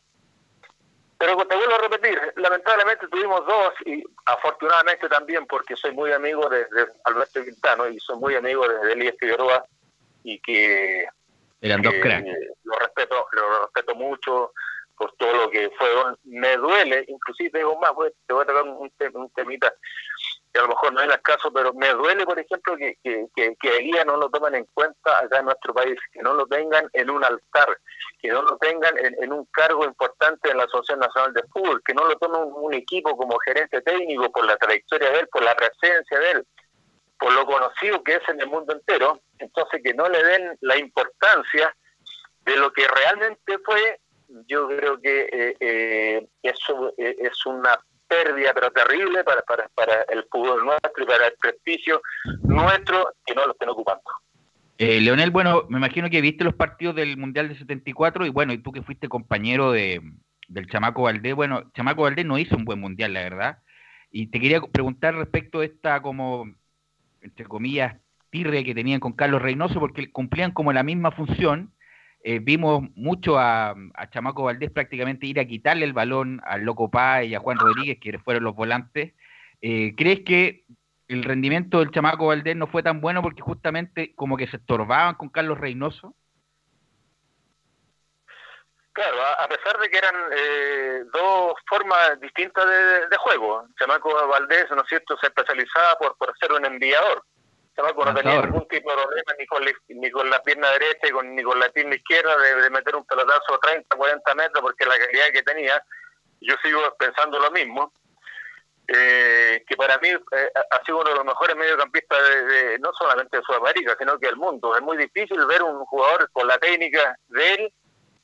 Pero 1.17 1.37
te 1.47 1.55
vuelvo 1.55 1.75
a 1.75 1.79
repetir, 1.79 2.17
lamentablemente 2.37 3.07
tuvimos 3.07 3.45
dos 3.45 3.73
y 3.85 4.03
afortunadamente 4.25 5.07
también 5.09 5.45
porque 5.47 5.75
soy 5.75 5.91
muy 5.91 6.11
amigo 6.13 6.49
de, 6.49 6.59
de 6.65 6.87
Alberto 7.05 7.43
Quintano 7.43 7.87
y 7.87 7.99
soy 7.99 8.17
muy 8.17 8.35
amigo 8.35 8.67
de, 8.67 8.79
de 8.79 8.93
Elías 8.93 9.15
Figueroa 9.19 9.65
y 10.23 10.39
que 10.39 11.07
Eran 11.61 11.81
dos 11.81 11.93
cracks. 12.01 12.25
eh, 12.27 12.49
lo 12.63 12.79
respeto 12.79 13.27
lo 13.31 13.61
respeto 13.63 13.95
mucho 13.95 14.53
por 14.97 15.11
todo 15.17 15.33
lo 15.33 15.49
que 15.49 15.69
fueron 15.77 16.17
me 16.23 16.55
duele 16.57 17.05
inclusive 17.07 17.59
digo 17.59 17.77
más 17.79 17.91
pues, 17.93 18.13
te 18.25 18.33
voy 18.33 18.43
a 18.43 18.45
tocar 18.47 18.63
un, 18.63 18.89
te- 18.91 19.09
un 19.09 19.29
temita 19.31 19.73
que 20.53 20.59
a 20.59 20.63
lo 20.63 20.69
mejor 20.69 20.93
no 20.93 21.01
es 21.01 21.09
el 21.11 21.21
caso 21.21 21.51
pero 21.51 21.73
me 21.73 21.89
duele 21.93 22.25
por 22.25 22.39
ejemplo 22.39 22.75
que 22.77 22.97
que, 23.03 23.27
que, 23.35 23.55
que 23.59 23.69
a 23.69 23.75
Elías 23.77 24.05
no 24.05 24.17
lo 24.17 24.29
tomen 24.29 24.55
en 24.55 24.65
cuenta 24.73 25.19
acá 25.19 25.39
en 25.39 25.45
nuestro 25.45 25.73
país 25.73 25.97
que 26.13 26.21
no 26.21 26.33
lo 26.33 26.45
tengan 26.47 26.89
en 26.93 27.09
un 27.09 27.23
altar 27.23 27.77
que 28.21 28.29
no 28.29 28.41
lo 28.41 28.57
tengan 28.57 28.97
en, 28.97 29.15
en 29.21 29.33
un 29.33 29.45
cargo 29.45 29.85
importante 29.85 30.49
en 30.49 30.57
la 30.57 30.63
Asociación 30.63 30.99
Nacional 30.99 31.33
de 31.33 31.43
Fútbol 31.51 31.81
que 31.83 31.93
no 31.93 32.05
lo 32.05 32.15
tome 32.17 32.37
un, 32.37 32.53
un 32.55 32.73
equipo 32.73 33.15
como 33.17 33.37
gerente 33.39 33.81
técnico 33.81 34.31
por 34.31 34.45
la 34.45 34.57
trayectoria 34.57 35.09
de 35.11 35.19
él 35.19 35.27
por 35.27 35.43
la 35.43 35.55
presencia 35.55 36.19
de 36.19 36.31
él 36.31 36.47
por 37.17 37.31
lo 37.31 37.45
conocido 37.45 38.03
que 38.03 38.15
es 38.15 38.27
en 38.27 38.41
el 38.41 38.47
mundo 38.47 38.73
entero, 38.73 39.21
entonces 39.39 39.81
que 39.81 39.93
no 39.93 40.09
le 40.09 40.21
den 40.21 40.57
la 40.59 40.77
importancia 40.77 41.73
de 42.41 42.57
lo 42.57 42.73
que 42.73 42.85
realmente 42.85 43.57
fue, 43.59 44.01
yo 44.47 44.67
creo 44.67 44.99
que 44.99 45.29
eh, 45.31 45.55
eh, 45.59 46.27
eso 46.41 46.93
eh, 46.97 47.15
es 47.19 47.45
una 47.45 47.77
pérdida 48.07 48.53
pero 48.53 48.71
terrible 48.71 49.23
para, 49.23 49.41
para, 49.41 49.67
para 49.69 50.03
el 50.09 50.25
fútbol 50.31 50.65
nuestro 50.65 51.03
y 51.03 51.07
para 51.07 51.27
el 51.27 51.33
prestigio 51.39 52.01
nuestro 52.43 53.13
que 53.25 53.33
no 53.33 53.45
lo 53.45 53.53
estén 53.53 53.69
ocupando. 53.69 54.03
Eh, 54.77 54.99
Leonel, 54.99 55.31
bueno, 55.31 55.65
me 55.69 55.77
imagino 55.77 56.09
que 56.09 56.21
viste 56.21 56.43
los 56.43 56.53
partidos 56.53 56.95
del 56.95 57.17
Mundial 57.17 57.47
de 57.47 57.57
74 57.57 58.25
y 58.25 58.29
bueno, 58.29 58.51
y 58.51 58.57
tú 58.57 58.71
que 58.71 58.81
fuiste 58.81 59.07
compañero 59.07 59.71
de, 59.71 60.01
del 60.49 60.69
Chamaco 60.69 61.03
Valdés, 61.03 61.33
bueno, 61.33 61.71
Chamaco 61.73 62.03
Valdés 62.03 62.25
no 62.25 62.37
hizo 62.37 62.57
un 62.57 62.65
buen 62.65 62.79
Mundial, 62.79 63.13
la 63.13 63.21
verdad. 63.21 63.57
Y 64.11 64.27
te 64.27 64.39
quería 64.39 64.61
preguntar 64.61 65.15
respecto 65.15 65.59
a 65.59 65.65
esta 65.65 66.01
como, 66.01 66.45
entre 67.21 67.45
comillas, 67.45 67.95
tirre 68.29 68.65
que 68.65 68.75
tenían 68.75 68.99
con 68.99 69.13
Carlos 69.13 69.41
Reynoso, 69.41 69.79
porque 69.79 70.11
cumplían 70.11 70.51
como 70.51 70.73
la 70.73 70.83
misma 70.83 71.11
función. 71.11 71.71
Eh, 72.27 72.39
vimos 72.41 72.81
mucho 72.95 73.37
a, 73.37 73.75
Chamaco 74.09 74.45
Valdés 74.45 74.71
prácticamente 74.71 75.27
ir 75.27 75.39
a 75.39 75.45
quitarle 75.45 75.85
el 75.85 75.93
balón 75.93 76.41
al 76.43 76.63
Loco 76.63 76.89
Paz 76.89 77.23
y 77.25 77.35
a 77.35 77.39
Juan 77.39 77.59
Rodríguez, 77.59 77.99
que 78.01 78.17
fueron 78.17 78.43
los 78.43 78.55
volantes. 78.55 79.13
Eh, 79.61 79.93
¿Crees 79.95 80.21
que 80.21 80.65
el 81.07 81.23
rendimiento 81.23 81.77
del 81.77 81.91
Chamaco 81.91 82.25
Valdés 82.25 82.55
no 82.55 82.65
fue 82.65 82.81
tan 82.81 82.99
bueno 82.99 83.21
porque 83.21 83.43
justamente 83.43 84.15
como 84.15 84.37
que 84.37 84.47
se 84.47 84.57
estorbaban 84.57 85.13
con 85.13 85.29
Carlos 85.29 85.59
Reynoso? 85.59 86.15
Claro, 88.91 89.17
a, 89.37 89.47
pesar 89.47 89.77
de 89.77 89.87
que 89.87 89.97
eran 89.99 90.15
eh, 90.35 91.03
dos 91.13 91.53
formas 91.67 92.19
distintas 92.21 92.65
de, 92.65 93.07
de 93.07 93.17
juego. 93.17 93.67
Chamaco 93.77 94.11
Valdés, 94.29 94.65
¿no 94.71 94.81
es 94.81 94.87
cierto?, 94.89 95.15
se 95.21 95.27
especializaba 95.27 95.95
por, 95.99 96.17
por 96.17 96.35
ser 96.39 96.53
un 96.53 96.65
enviador. 96.65 97.23
Chamaco 97.75 98.05
no 98.05 98.13
tenía 98.15 98.33
ningún 98.51 98.67
tipo 98.67 98.89
de 98.89 98.95
problema 99.03 99.33
ni 99.37 99.45
con, 99.47 99.65
la- 99.65 99.73
ni 99.89 100.11
con 100.11 100.29
la 100.29 100.41
pierna 100.43 100.71
derecha 100.71 101.07
y 101.07 101.11
con, 101.11 101.35
ni 101.35 101.43
con 101.43 101.59
la 101.59 101.69
pierna 101.69 101.95
izquierda 101.95 102.37
de, 102.37 102.55
de 102.61 102.69
meter 102.69 102.95
un 102.95 103.05
pelotazo 103.05 103.53
a 103.55 103.59
30, 103.59 103.95
40 103.95 104.35
metros 104.35 104.61
porque 104.61 104.85
la 104.85 104.97
calidad 104.97 105.27
que 105.33 105.43
tenía, 105.43 105.83
yo 106.41 106.55
sigo 106.63 106.79
pensando 106.97 107.39
lo 107.39 107.51
mismo. 107.51 107.91
Eh, 108.87 109.63
que 109.67 109.75
para 109.75 109.97
mí 109.97 110.09
eh, 110.09 110.51
ha 110.69 110.83
sido 110.85 110.99
uno 110.99 111.09
de 111.09 111.15
los 111.15 111.25
mejores 111.25 111.55
mediocampistas 111.55 112.19
de, 112.29 112.43
de- 112.45 112.79
no 112.79 112.93
solamente 112.93 113.37
de 113.37 113.43
Sudamérica, 113.43 113.95
sino 113.97 114.19
que 114.19 114.27
del 114.27 114.35
mundo. 114.35 114.75
Es 114.75 114.81
muy 114.83 114.95
difícil 114.95 115.43
ver 115.47 115.63
un 115.63 115.83
jugador 115.85 116.29
con 116.31 116.47
la 116.47 116.59
técnica 116.59 117.17
de 117.29 117.53
él 117.55 117.73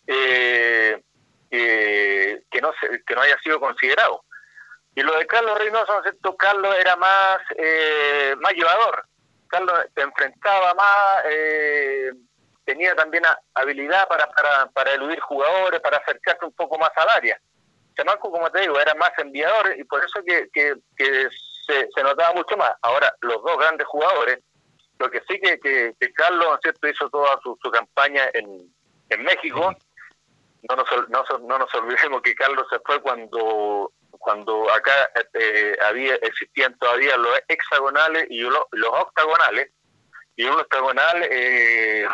eh, 0.05 1.01
que, 1.49 2.43
que 2.51 2.61
no 2.61 2.71
se- 2.79 3.03
que 3.03 3.15
no 3.15 3.21
haya 3.21 3.37
sido 3.39 3.59
considerado. 3.59 4.23
Y 4.93 5.01
lo 5.01 5.17
de 5.17 5.25
Carlos 5.25 5.57
Reynoso, 5.57 5.91
¿no 5.93 5.99
es 5.99 6.03
cierto? 6.03 6.35
Carlos 6.37 6.75
era 6.79 6.95
más, 6.95 7.39
eh, 7.57 8.35
más 8.39 8.53
llevador. 8.53 9.05
Carlos 9.51 9.79
se 9.93 10.01
enfrentaba 10.01 10.73
más, 10.73 11.23
eh, 11.25 12.11
tenía 12.65 12.95
también 12.95 13.25
a- 13.25 13.39
habilidad 13.53 14.07
para, 14.07 14.25
para, 14.31 14.65
para 14.67 14.93
eludir 14.93 15.19
jugadores, 15.19 15.79
para 15.81 15.97
acercarse 15.97 16.45
un 16.45 16.53
poco 16.53 16.77
más 16.79 16.91
al 16.95 17.09
área. 17.09 17.39
Chamaco, 17.95 18.31
como 18.31 18.49
te 18.49 18.61
digo, 18.61 18.79
era 18.79 18.95
más 18.95 19.11
enviador 19.17 19.75
y 19.77 19.83
por 19.83 20.03
eso 20.03 20.23
que, 20.25 20.49
que, 20.53 20.75
que 20.95 21.27
se, 21.67 21.89
se 21.93 22.03
notaba 22.03 22.33
mucho 22.33 22.55
más. 22.55 22.71
Ahora, 22.81 23.13
los 23.19 23.43
dos 23.43 23.57
grandes 23.57 23.85
jugadores, 23.87 24.39
lo 24.97 25.11
que 25.11 25.21
sí 25.27 25.39
que, 25.39 25.59
que, 25.59 25.93
que 25.99 26.13
Carlos, 26.13 26.45
¿no 26.47 26.55
es 26.55 26.61
cierto?, 26.61 26.87
hizo 26.87 27.09
toda 27.09 27.37
su, 27.43 27.57
su 27.61 27.69
campaña 27.69 28.29
en, 28.33 28.73
en 29.09 29.23
México. 29.23 29.75
No 30.69 30.75
nos, 30.75 30.87
no, 31.09 31.23
no 31.47 31.57
nos 31.57 31.73
olvidemos 31.75 32.21
que 32.21 32.35
Carlos 32.35 32.65
se 32.69 32.79
fue 32.85 33.01
cuando 33.01 33.91
cuando 34.21 34.71
acá 34.71 35.11
eh, 35.33 35.75
había 35.83 36.15
existían 36.15 36.77
todavía 36.77 37.17
los 37.17 37.37
hexagonales 37.47 38.27
y 38.29 38.41
lo- 38.41 38.67
los 38.71 38.89
octagonales 38.93 39.71
y 40.35 40.45
un 40.45 40.59
octagonal 40.59 41.23
eh, 41.29 42.07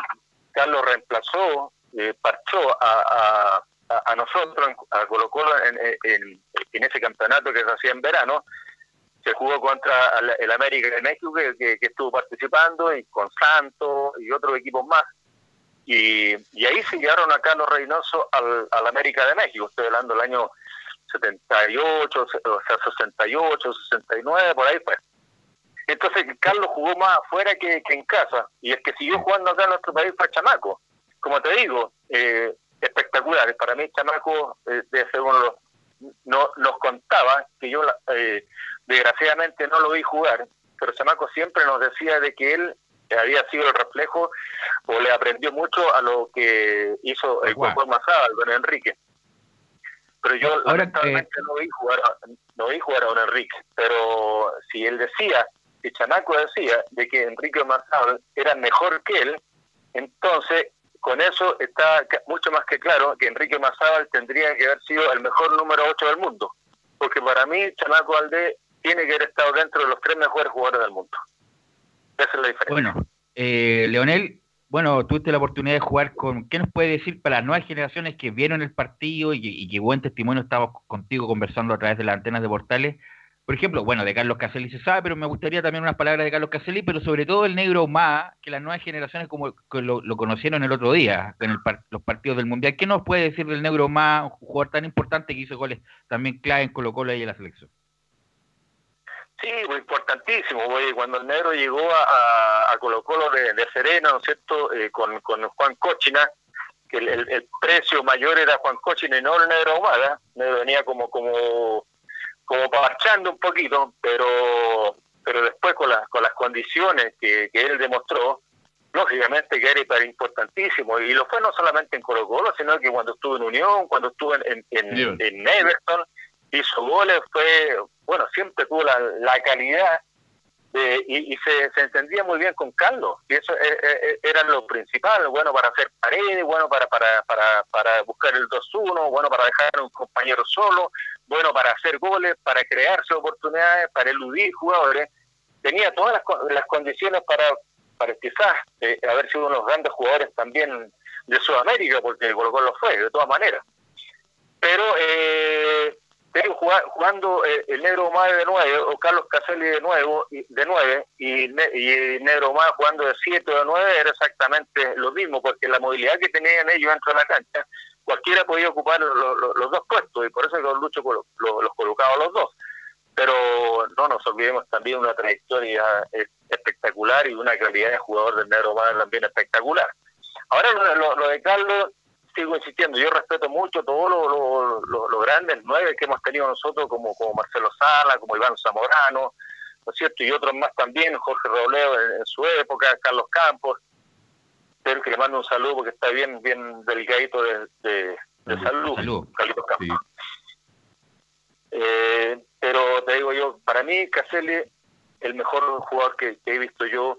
Carlos 0.51 0.83
reemplazó 0.85 1.73
eh, 1.97 2.13
parchó 2.21 2.71
a, 2.81 3.57
a, 3.89 4.03
a- 4.05 4.15
nosotros 4.15 4.69
a 4.91 5.05
Colo 5.05 5.29
Colo 5.29 5.51
en, 5.65 5.77
en, 6.03 6.41
ese 6.83 6.99
campeonato 6.99 7.53
que 7.53 7.59
se 7.63 7.71
hacía 7.71 7.91
en 7.91 8.01
verano 8.01 8.43
se 9.23 9.33
jugó 9.33 9.59
contra 9.59 9.93
el, 10.39 10.51
América 10.51 10.89
de 10.95 11.01
México, 11.01 11.33
que, 11.33 11.55
que- 11.57 11.77
que 11.77 11.87
estuvo 11.87 12.11
participando, 12.11 12.95
y 12.95 13.03
con 13.05 13.27
Santos 13.37 14.13
y 14.19 14.31
otros 14.31 14.57
equipos 14.57 14.85
más. 14.87 15.03
Y, 15.85 16.35
y 16.53 16.65
ahí 16.65 16.81
se 16.83 16.97
llevaron 16.97 17.31
a 17.31 17.39
Carlos 17.39 17.67
Reynoso 17.69 18.29
al, 18.31 18.67
al 18.71 18.87
América 18.87 19.25
de 19.27 19.35
México, 19.35 19.67
estoy 19.69 19.87
hablando 19.87 20.13
del 20.13 20.23
año 20.23 20.49
78, 21.11 22.27
se- 22.31 22.49
o 22.49 22.59
sea, 22.67 22.77
68, 22.83 23.73
69, 23.73 24.55
por 24.55 24.67
ahí 24.67 24.79
fue. 24.85 24.95
Entonces 25.87 26.25
Carlos 26.39 26.67
jugó 26.73 26.95
más 26.97 27.17
afuera 27.19 27.55
que, 27.55 27.81
que 27.83 27.93
en 27.93 28.03
casa, 28.05 28.47
y 28.61 28.71
el 28.71 28.81
que 28.83 28.93
siguió 28.97 29.19
jugando 29.19 29.51
acá 29.51 29.63
en 29.63 29.69
nuestro 29.69 29.93
país 29.93 30.13
fue 30.17 30.29
Chamaco. 30.31 30.81
Como 31.19 31.41
te 31.41 31.51
digo, 31.55 31.93
eh, 32.09 32.55
espectaculares. 32.81 33.55
Para 33.55 33.75
mí 33.75 33.89
Chamaco 33.95 34.57
eh, 34.67 34.83
debe 34.91 35.09
ser 35.11 35.21
uno 35.21 35.33
de 35.39 35.45
los... 35.45 35.53
No, 36.25 36.51
nos 36.57 36.77
contaba 36.77 37.47
que 37.59 37.69
yo, 37.71 37.81
eh, 38.13 38.45
desgraciadamente, 38.85 39.67
no 39.67 39.79
lo 39.79 39.91
vi 39.91 40.03
jugar, 40.03 40.47
pero 40.79 40.91
Chamaco 40.91 41.27
siempre 41.29 41.65
nos 41.65 41.79
decía 41.79 42.19
de 42.19 42.35
que 42.35 42.53
él 42.53 42.75
había 43.17 43.43
sido 43.49 43.67
el 43.67 43.73
reflejo 43.73 44.29
o 44.85 44.99
le 44.99 45.09
aprendió 45.11 45.51
mucho 45.53 45.95
a 45.95 46.01
lo 46.01 46.29
que 46.35 46.97
hizo 47.03 47.43
el. 47.45 47.55
Coco 47.73 47.87
Mazábal, 47.87 48.31
don 48.35 48.51
Enrique. 48.51 48.97
Pero 50.27 50.39
yo 50.39 50.53
Ahora, 50.65 50.83
lamentablemente 50.83 51.41
no 51.47 51.53
vi 51.55 51.69
jugar 51.69 51.99
a, 51.99 52.17
no 52.55 52.67
vi 52.67 52.79
jugar 52.79 53.03
a 53.03 53.07
don 53.07 53.19
Enrique, 53.19 53.57
pero 53.75 54.51
si 54.69 54.85
él 54.85 54.97
decía, 54.97 55.47
si 55.81 55.89
Chamaco 55.91 56.35
decía 56.37 56.83
de 56.91 57.07
que 57.07 57.23
Enrique 57.23 57.63
Mazábal 57.63 58.19
era 58.35 58.55
mejor 58.55 59.01
que 59.03 59.19
él, 59.19 59.35
entonces 59.93 60.67
con 60.99 61.21
eso 61.21 61.57
está 61.59 62.05
mucho 62.27 62.51
más 62.51 62.65
que 62.65 62.77
claro 62.77 63.15
que 63.17 63.27
Enrique 63.27 63.57
Mazábal 63.57 64.09
tendría 64.11 64.53
que 64.57 64.65
haber 64.65 64.81
sido 64.83 65.13
el 65.13 65.21
mejor 65.21 65.55
número 65.55 65.83
8 65.91 66.07
del 66.07 66.17
mundo, 66.17 66.51
porque 66.97 67.21
para 67.21 67.45
mí 67.45 67.71
Chamaco 67.77 68.11
Valdés 68.11 68.55
tiene 68.81 69.05
que 69.05 69.15
haber 69.15 69.29
estado 69.29 69.53
dentro 69.53 69.81
de 69.81 69.87
los 69.87 70.01
tres 70.01 70.17
mejores 70.17 70.51
jugadores 70.51 70.81
del 70.81 70.91
mundo. 70.91 71.17
Esa 72.17 72.31
es 72.33 72.41
la 72.41 72.47
diferencia. 72.49 72.73
Bueno, 72.73 73.07
eh, 73.33 73.85
Leonel, 73.87 74.41
bueno, 74.69 75.05
tuviste 75.07 75.31
la 75.31 75.37
oportunidad 75.37 75.75
de 75.75 75.79
jugar 75.79 76.13
con. 76.15 76.49
¿Qué 76.49 76.59
nos 76.59 76.71
puede 76.71 76.89
decir 76.89 77.21
para 77.21 77.37
las 77.37 77.45
nuevas 77.45 77.65
generaciones 77.67 78.15
que 78.15 78.31
vieron 78.31 78.61
el 78.61 78.73
partido 78.73 79.33
y, 79.33 79.39
y 79.43 79.67
que 79.69 79.79
buen 79.79 80.01
testimonio 80.01 80.43
estamos 80.43 80.71
contigo 80.87 81.27
conversando 81.27 81.73
a 81.73 81.79
través 81.79 81.97
de 81.97 82.03
las 82.03 82.15
antenas 82.17 82.41
de 82.41 82.49
portales? 82.49 82.97
Por 83.45 83.55
ejemplo, 83.55 83.85
bueno, 83.85 84.03
de 84.03 84.13
Carlos 84.13 84.37
Caselli 84.37 84.69
se 84.69 84.79
sabe, 84.79 85.01
pero 85.03 85.15
me 85.15 85.25
gustaría 85.25 85.61
también 85.61 85.81
unas 85.83 85.95
palabras 85.95 86.25
de 86.25 86.31
Carlos 86.31 86.49
Caselli, 86.49 86.81
pero 86.81 86.99
sobre 86.99 87.25
todo 87.25 87.45
el 87.45 87.55
negro 87.55 87.87
más, 87.87 88.33
que 88.41 88.51
las 88.51 88.61
nuevas 88.61 88.81
generaciones 88.83 89.29
como 89.29 89.55
lo, 89.71 90.01
lo 90.01 90.17
conocieron 90.17 90.63
el 90.65 90.71
otro 90.73 90.91
día 90.91 91.35
en 91.39 91.51
el 91.51 91.61
par- 91.61 91.85
los 91.89 92.01
partidos 92.03 92.35
del 92.37 92.45
Mundial. 92.45 92.75
¿Qué 92.75 92.85
nos 92.85 93.03
puede 93.03 93.23
decir 93.23 93.45
del 93.47 93.61
negro 93.61 93.87
más, 93.87 94.23
un 94.23 94.29
jugador 94.31 94.69
tan 94.71 94.83
importante 94.85 95.33
que 95.33 95.41
hizo 95.41 95.57
goles 95.57 95.79
también 96.09 96.39
clave 96.39 96.63
en 96.63 96.73
Colo 96.73 96.91
Colo 96.93 97.13
y 97.13 97.21
en 97.21 97.27
la 97.27 97.35
selección? 97.35 97.69
Sí, 99.41 99.49
importantísimo. 99.49 100.65
Oye, 100.67 100.93
cuando 100.93 101.19
el 101.19 101.27
negro 101.27 101.53
llegó 101.53 101.79
a, 101.91 102.03
a- 102.03 102.73
a 102.73 102.77
Colo 102.79 103.03
Colo 103.03 103.29
de, 103.29 103.53
de 103.53 103.67
Serena, 103.71 104.09
¿no 104.11 104.17
es 104.17 104.23
cierto?, 104.23 104.73
Eh, 104.73 104.89
con, 104.91 105.19
con 105.21 105.47
Juan 105.49 105.75
Cochina, 105.75 106.27
que 106.89 106.97
el, 106.97 107.07
el- 107.09 107.29
el 107.29 107.49
precio 107.61 108.03
mayor 108.03 108.39
era 108.39 108.57
Juan 108.57 108.77
Cochina 108.77 109.17
y 109.17 109.21
no 109.21 109.41
el 109.41 109.47
negro 109.47 109.73
Ahumada. 109.73 110.19
El 110.35 110.41
negro 110.41 110.59
venía 110.59 110.83
como, 110.83 111.09
como, 111.09 111.85
como 112.45 112.69
parchando 112.71 113.31
un 113.31 113.39
poquito, 113.39 113.93
pero 114.01 114.95
pero 115.23 115.41
después 115.41 115.73
con, 115.73 115.89
las 115.89 116.07
con 116.07 116.23
las 116.23 116.31
condiciones 116.31 117.13
que, 117.19 117.49
que 117.51 117.61
él 117.61 117.77
demostró, 117.77 118.41
lógicamente 118.93 119.59
que 119.59 119.69
era 119.71 120.05
importantísimo. 120.05 120.99
Y 120.99 121.13
lo 121.13 121.25
fue 121.25 121.41
no 121.41 121.51
solamente 121.51 121.97
en 121.97 122.01
Colo 122.01 122.25
Colo, 122.25 122.53
sino 122.57 122.79
que 122.79 122.89
cuando 122.89 123.13
estuvo 123.13 123.35
en 123.35 123.43
Unión, 123.43 123.89
cuando 123.89 124.07
estuvo 124.07 124.33
en, 124.35 124.43
en, 124.45 124.65
en- 124.71 125.17
en 125.19 125.47
Everton, 125.47 126.05
hizo 126.51 126.81
goles, 126.81 127.19
fue, 127.33 127.77
bueno, 128.07 128.25
siempre 128.33 128.65
tuvo 128.65 128.83
la, 128.83 128.99
la 129.19 129.39
calidad 129.43 130.01
y, 131.07 131.33
y 131.33 131.37
se, 131.37 131.71
se 131.73 131.81
entendía 131.81 132.23
muy 132.23 132.37
bien 132.39 132.53
con 132.53 132.71
Carlos, 132.71 133.17
y 133.27 133.35
eso 133.35 133.53
eh, 133.53 134.19
era 134.21 134.43
lo 134.43 134.67
principal, 134.67 135.27
bueno 135.29 135.51
para 135.53 135.69
hacer 135.69 135.91
paredes, 135.99 136.43
bueno 136.43 136.69
para, 136.69 136.87
para, 136.87 137.23
para, 137.23 137.63
para 137.71 138.01
buscar 138.03 138.35
el 138.35 138.47
2-1, 138.47 139.09
bueno 139.09 139.29
para 139.29 139.45
dejar 139.45 139.71
a 139.77 139.83
un 139.83 139.89
compañero 139.89 140.43
solo, 140.45 140.91
bueno 141.25 141.51
para 141.53 141.71
hacer 141.71 141.97
goles, 141.97 142.35
para 142.43 142.63
crearse 142.63 143.13
oportunidades, 143.13 143.89
para 143.91 144.11
eludir 144.11 144.53
jugadores, 144.53 145.09
tenía 145.61 145.91
todas 145.93 146.13
las, 146.13 146.23
las 146.51 146.65
condiciones 146.67 147.21
para, 147.23 147.43
para 147.97 148.13
quizás 148.15 148.55
eh, 148.81 148.99
haber 149.09 149.29
sido 149.29 149.47
uno 149.47 149.49
de 149.49 149.55
los 149.55 149.65
grandes 149.65 149.91
jugadores 149.93 150.33
también 150.35 150.93
de 151.25 151.39
Sudamérica, 151.39 152.01
porque 152.01 152.33
Colo 152.33 152.51
Colo 152.51 152.67
lo 152.67 152.75
fue, 152.75 152.97
de 152.97 153.09
todas 153.09 153.27
maneras. 153.27 153.63
Pero 154.59 154.83
eh, 154.97 155.97
juga- 156.59 156.83
jugando 156.89 157.43
eh, 157.45 157.65
el 157.67 157.81
Negro 157.81 158.07
Omar 158.07 158.31
de 158.35 158.45
9 158.45 158.77
o 158.79 158.97
Carlos 158.99 159.25
Caselli 159.29 159.67
de 159.67 159.81
nuevo 159.81 160.25
de 160.29 160.65
9 160.65 161.05
y, 161.17 161.45
y 161.45 162.19
Negro 162.21 162.49
Omar 162.51 162.71
jugando 162.77 163.05
de 163.05 163.13
7 163.23 163.51
o 163.51 163.57
de 163.59 163.65
9 163.65 163.99
era 163.99 164.09
exactamente 164.09 164.93
lo 164.97 165.11
mismo, 165.11 165.41
porque 165.41 165.67
la 165.67 165.79
movilidad 165.79 166.17
que 166.19 166.29
tenían 166.29 166.69
ellos 166.69 166.91
dentro 166.91 167.13
de 167.13 167.19
la 167.19 167.25
cancha, 167.25 167.67
cualquiera 168.03 168.43
podía 168.45 168.69
ocupar 168.69 168.99
lo- 168.99 169.35
lo- 169.35 169.53
los 169.53 169.71
dos 169.71 169.81
puestos 169.89 170.25
y 170.25 170.29
por 170.29 170.45
eso 170.45 170.57
que 170.57 170.61
Lucho 170.61 171.01
colo- 171.03 171.25
lo- 171.37 171.61
los 171.61 171.73
colocaba 171.75 172.17
los 172.17 172.33
dos. 172.33 172.55
Pero 173.15 173.33
no 173.97 174.07
nos 174.07 174.25
olvidemos 174.27 174.69
también 174.69 174.99
una 174.99 175.15
trayectoria 175.15 175.83
eh, 176.11 176.27
espectacular 176.49 177.27
y 177.27 177.33
una 177.33 177.57
calidad 177.57 177.89
de 177.91 177.97
jugador 177.97 178.35
del 178.37 178.49
Negro 178.49 178.73
Omar 178.73 178.95
también 178.97 179.23
espectacular. 179.23 179.87
Ahora 180.49 180.71
lo- 180.95 181.15
lo 181.15 181.27
de 181.29 181.41
Carlos, 181.41 181.89
sigo 182.37 182.55
insistiendo, 182.55 182.97
yo 182.97 183.09
respeto 183.09 183.49
mucho 183.49 183.83
todos 183.83 184.09
los 184.09 185.09
los 185.11 185.21
grandes 185.25 185.59
nueve 185.63 185.95
que 185.97 186.05
hemos 186.05 186.21
tenido 186.21 186.47
nosotros, 186.47 186.87
como, 186.87 187.13
como 187.15 187.33
Marcelo 187.33 187.69
Sala, 187.77 188.17
como 188.19 188.35
Iván 188.37 188.55
Zamorano, 188.57 189.33
¿no 189.85 189.91
es 189.91 189.95
cierto? 189.97 190.23
Y 190.23 190.31
otros 190.31 190.53
más 190.53 190.71
también, 190.77 191.17
Jorge 191.17 191.47
Robledo 191.49 191.99
en, 192.01 192.11
en 192.19 192.25
su 192.25 192.45
época, 192.45 192.97
Carlos 193.01 193.25
Campos, 193.29 193.79
pero 194.83 195.01
que 195.01 195.11
le 195.11 195.17
mando 195.17 195.39
un 195.39 195.43
saludo 195.43 195.75
porque 195.75 195.89
está 195.89 196.09
bien 196.11 196.41
bien 196.41 196.85
delgadito 196.85 197.41
de, 197.43 197.67
de, 197.79 198.17
de 198.45 198.61
salud, 198.63 198.95
Carlitos 199.35 199.65
Campos. 199.65 199.97
Eh, 201.71 202.43
pero 202.59 203.03
te 203.03 203.15
digo 203.15 203.33
yo, 203.33 203.59
para 203.65 203.83
mí 203.83 204.09
Caselli 204.09 204.63
el 205.19 205.33
mejor 205.33 205.63
jugador 205.81 206.15
que, 206.15 206.37
que 206.45 206.55
he 206.55 206.59
visto 206.59 206.85
yo 206.85 207.17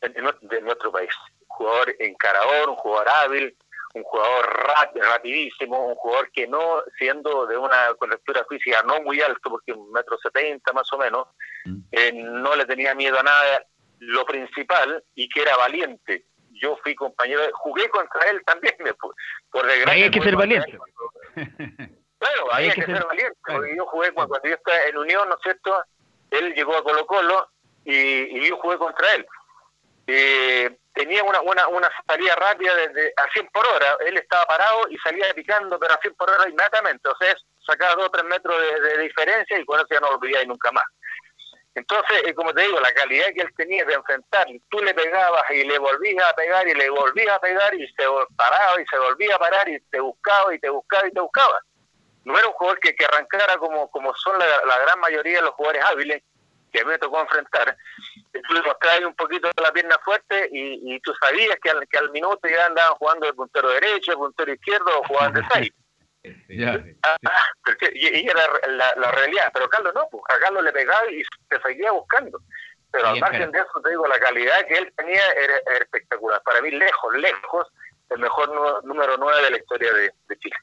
en- 0.00 0.16
en 0.16 0.24
nue- 0.24 0.38
de 0.40 0.60
nuestro 0.62 0.90
país. 0.90 1.10
Un 1.40 1.46
jugador 1.48 1.94
encarador, 2.00 2.70
un 2.70 2.76
jugador 2.76 3.08
hábil, 3.08 3.56
un 3.94 4.02
jugador 4.02 4.46
rap- 4.66 4.96
rapidísimo, 4.96 5.86
un 5.86 5.94
jugador 5.94 6.30
que 6.32 6.46
no, 6.46 6.82
siendo 6.98 7.46
de 7.46 7.56
una 7.56 7.94
colectura 7.98 8.44
física 8.48 8.82
no 8.84 9.00
muy 9.02 9.20
alto, 9.22 9.50
porque 9.50 9.72
un 9.72 9.90
metro 9.92 10.18
setenta 10.18 10.72
más 10.72 10.92
o 10.92 10.98
menos, 10.98 11.26
eh, 11.92 12.12
no 12.12 12.54
le 12.56 12.66
tenía 12.66 12.94
miedo 12.94 13.18
a 13.18 13.22
nada, 13.22 13.64
lo 14.00 14.24
principal, 14.26 15.02
y 15.14 15.28
que 15.28 15.42
era 15.42 15.56
valiente. 15.56 16.26
Yo 16.50 16.76
fui 16.82 16.94
compañero, 16.94 17.42
jugué 17.54 17.88
contra 17.88 18.28
él 18.30 18.40
también, 18.44 18.74
fu- 19.00 19.12
por 19.50 19.64
desgracia. 19.66 19.92
Ahí 19.92 20.02
hay 20.02 20.10
que 20.10 20.20
ser 20.22 20.36
valiente. 20.36 20.78
Claro, 22.18 22.52
ahí 22.52 22.64
hay 22.66 22.70
que 22.72 22.86
ser 22.86 23.04
valiente. 23.06 23.38
porque 23.44 23.76
Yo 23.76 23.86
jugué 23.86 24.12
cuando, 24.12 24.30
cuando 24.30 24.48
yo 24.48 24.54
estaba 24.54 24.78
en 24.84 24.96
Unión, 24.98 25.28
¿no 25.28 25.34
es 25.36 25.40
cierto? 25.42 25.82
Él 26.30 26.54
llegó 26.54 26.76
a 26.76 26.82
Colo 26.82 27.06
Colo 27.06 27.48
y, 27.84 27.92
y 27.94 28.48
yo 28.48 28.56
jugué 28.58 28.76
contra 28.78 29.14
él. 29.14 29.26
Eh, 30.06 30.76
tenía 30.94 31.22
una, 31.24 31.40
una, 31.40 31.68
una 31.68 31.90
salida 32.06 32.34
rápida 32.36 32.74
desde 32.74 33.12
a 33.16 33.30
100 33.32 33.48
por 33.48 33.66
hora. 33.66 33.96
Él 34.06 34.16
estaba 34.16 34.46
parado 34.46 34.86
y 34.88 34.98
salía 34.98 35.32
picando, 35.34 35.78
pero 35.78 35.94
a 35.94 35.98
100 35.98 36.14
por 36.14 36.30
hora 36.30 36.48
inmediatamente. 36.48 37.08
O 37.08 37.16
sea, 37.16 37.34
sacaba 37.66 37.94
2 37.96 38.06
o 38.06 38.10
3 38.10 38.24
metros 38.24 38.56
de, 38.60 38.98
diferencia 38.98 39.58
y 39.58 39.64
con 39.64 39.78
eso 39.78 39.88
ya 39.90 40.00
no 40.00 40.10
lo 40.10 40.16
olvidáis 40.16 40.46
nunca 40.46 40.70
más. 40.72 40.84
Entonces, 41.74 42.22
eh, 42.26 42.34
como 42.34 42.54
te 42.54 42.62
digo, 42.62 42.78
la 42.78 42.92
calidad 42.92 43.26
que 43.34 43.40
él 43.40 43.50
tenía 43.56 43.84
de 43.84 43.94
enfrentar, 43.94 44.46
tú 44.70 44.78
le 44.78 44.94
pegabas 44.94 45.42
y 45.50 45.64
le 45.64 45.76
volvías 45.78 46.24
a 46.24 46.34
pegar 46.34 46.68
y 46.68 46.74
le 46.74 46.88
volvías 46.88 47.34
a 47.34 47.40
pegar 47.40 47.74
y 47.74 47.84
se 47.94 48.04
paraba 48.36 48.80
y 48.80 48.86
se 48.86 48.96
volvía 48.96 49.34
a 49.34 49.38
parar 49.40 49.68
y 49.68 49.80
te 49.90 49.98
buscaba 49.98 50.54
y 50.54 50.60
te 50.60 50.68
buscaba 50.68 51.08
y 51.08 51.10
te 51.10 51.20
buscaba. 51.20 51.60
No 52.24 52.38
era 52.38 52.46
un 52.46 52.54
jugador 52.54 52.78
que, 52.78 52.94
que 52.94 53.04
arrancara 53.04 53.56
como, 53.56 53.90
como 53.90 54.14
son 54.14 54.38
la 54.38 54.78
gran 54.78 55.00
mayoría 55.00 55.38
de 55.38 55.42
los 55.42 55.54
jugadores 55.54 55.84
hábiles 55.84 56.22
que 56.74 56.80
a 56.80 56.84
mí 56.84 56.90
me 56.90 56.98
tocó 56.98 57.20
enfrentar. 57.20 57.76
Tú 58.32 58.52
le 58.54 58.62
mostrabas 58.62 59.00
un 59.06 59.14
poquito 59.14 59.48
la 59.62 59.72
pierna 59.72 59.96
fuerte 60.04 60.48
y, 60.52 60.94
y 60.94 61.00
tú 61.00 61.12
sabías 61.22 61.56
que 61.62 61.70
al, 61.70 61.86
que 61.88 61.98
al 61.98 62.10
minuto 62.10 62.48
ya 62.48 62.66
andaban 62.66 62.94
jugando 62.96 63.26
de 63.26 63.32
puntero 63.32 63.68
derecho, 63.70 64.10
de 64.10 64.16
puntero 64.16 64.52
izquierdo 64.52 64.86
o 65.00 65.04
jugaban 65.04 65.32
de 65.34 65.42
seis. 65.52 65.72
Ah, 67.02 67.16
ah, 67.26 67.44
porque- 67.66 67.92
y, 67.94 68.26
era 68.26 68.40
la, 68.68 68.94
la 68.96 69.10
realidad. 69.12 69.50
Pero 69.52 69.68
Carlos 69.68 69.92
no, 69.94 70.08
pues 70.10 70.22
a 70.34 70.38
Carlos 70.40 70.64
le 70.64 70.72
pegaba 70.72 71.02
y 71.12 71.22
se 71.22 71.60
seguía 71.60 71.92
buscando. 71.92 72.40
Pero 72.90 73.08
al 73.08 73.20
margen 73.20 73.50
de 73.50 73.58
eso, 73.58 73.80
te 73.82 73.90
digo, 73.90 74.06
la 74.06 74.18
calidad 74.18 74.66
que 74.66 74.78
él 74.78 74.90
tenía 74.96 75.20
era, 75.32 75.54
era 75.66 75.84
espectacular. 75.84 76.40
Para 76.42 76.62
mí, 76.62 76.70
lejos, 76.70 77.14
lejos, 77.16 77.66
el 78.08 78.20
mejor 78.20 78.84
número 78.86 79.16
9 79.18 79.42
de 79.42 79.50
la 79.50 79.56
historia 79.58 79.92
de, 79.92 80.10
de 80.28 80.38
Chile. 80.38 80.56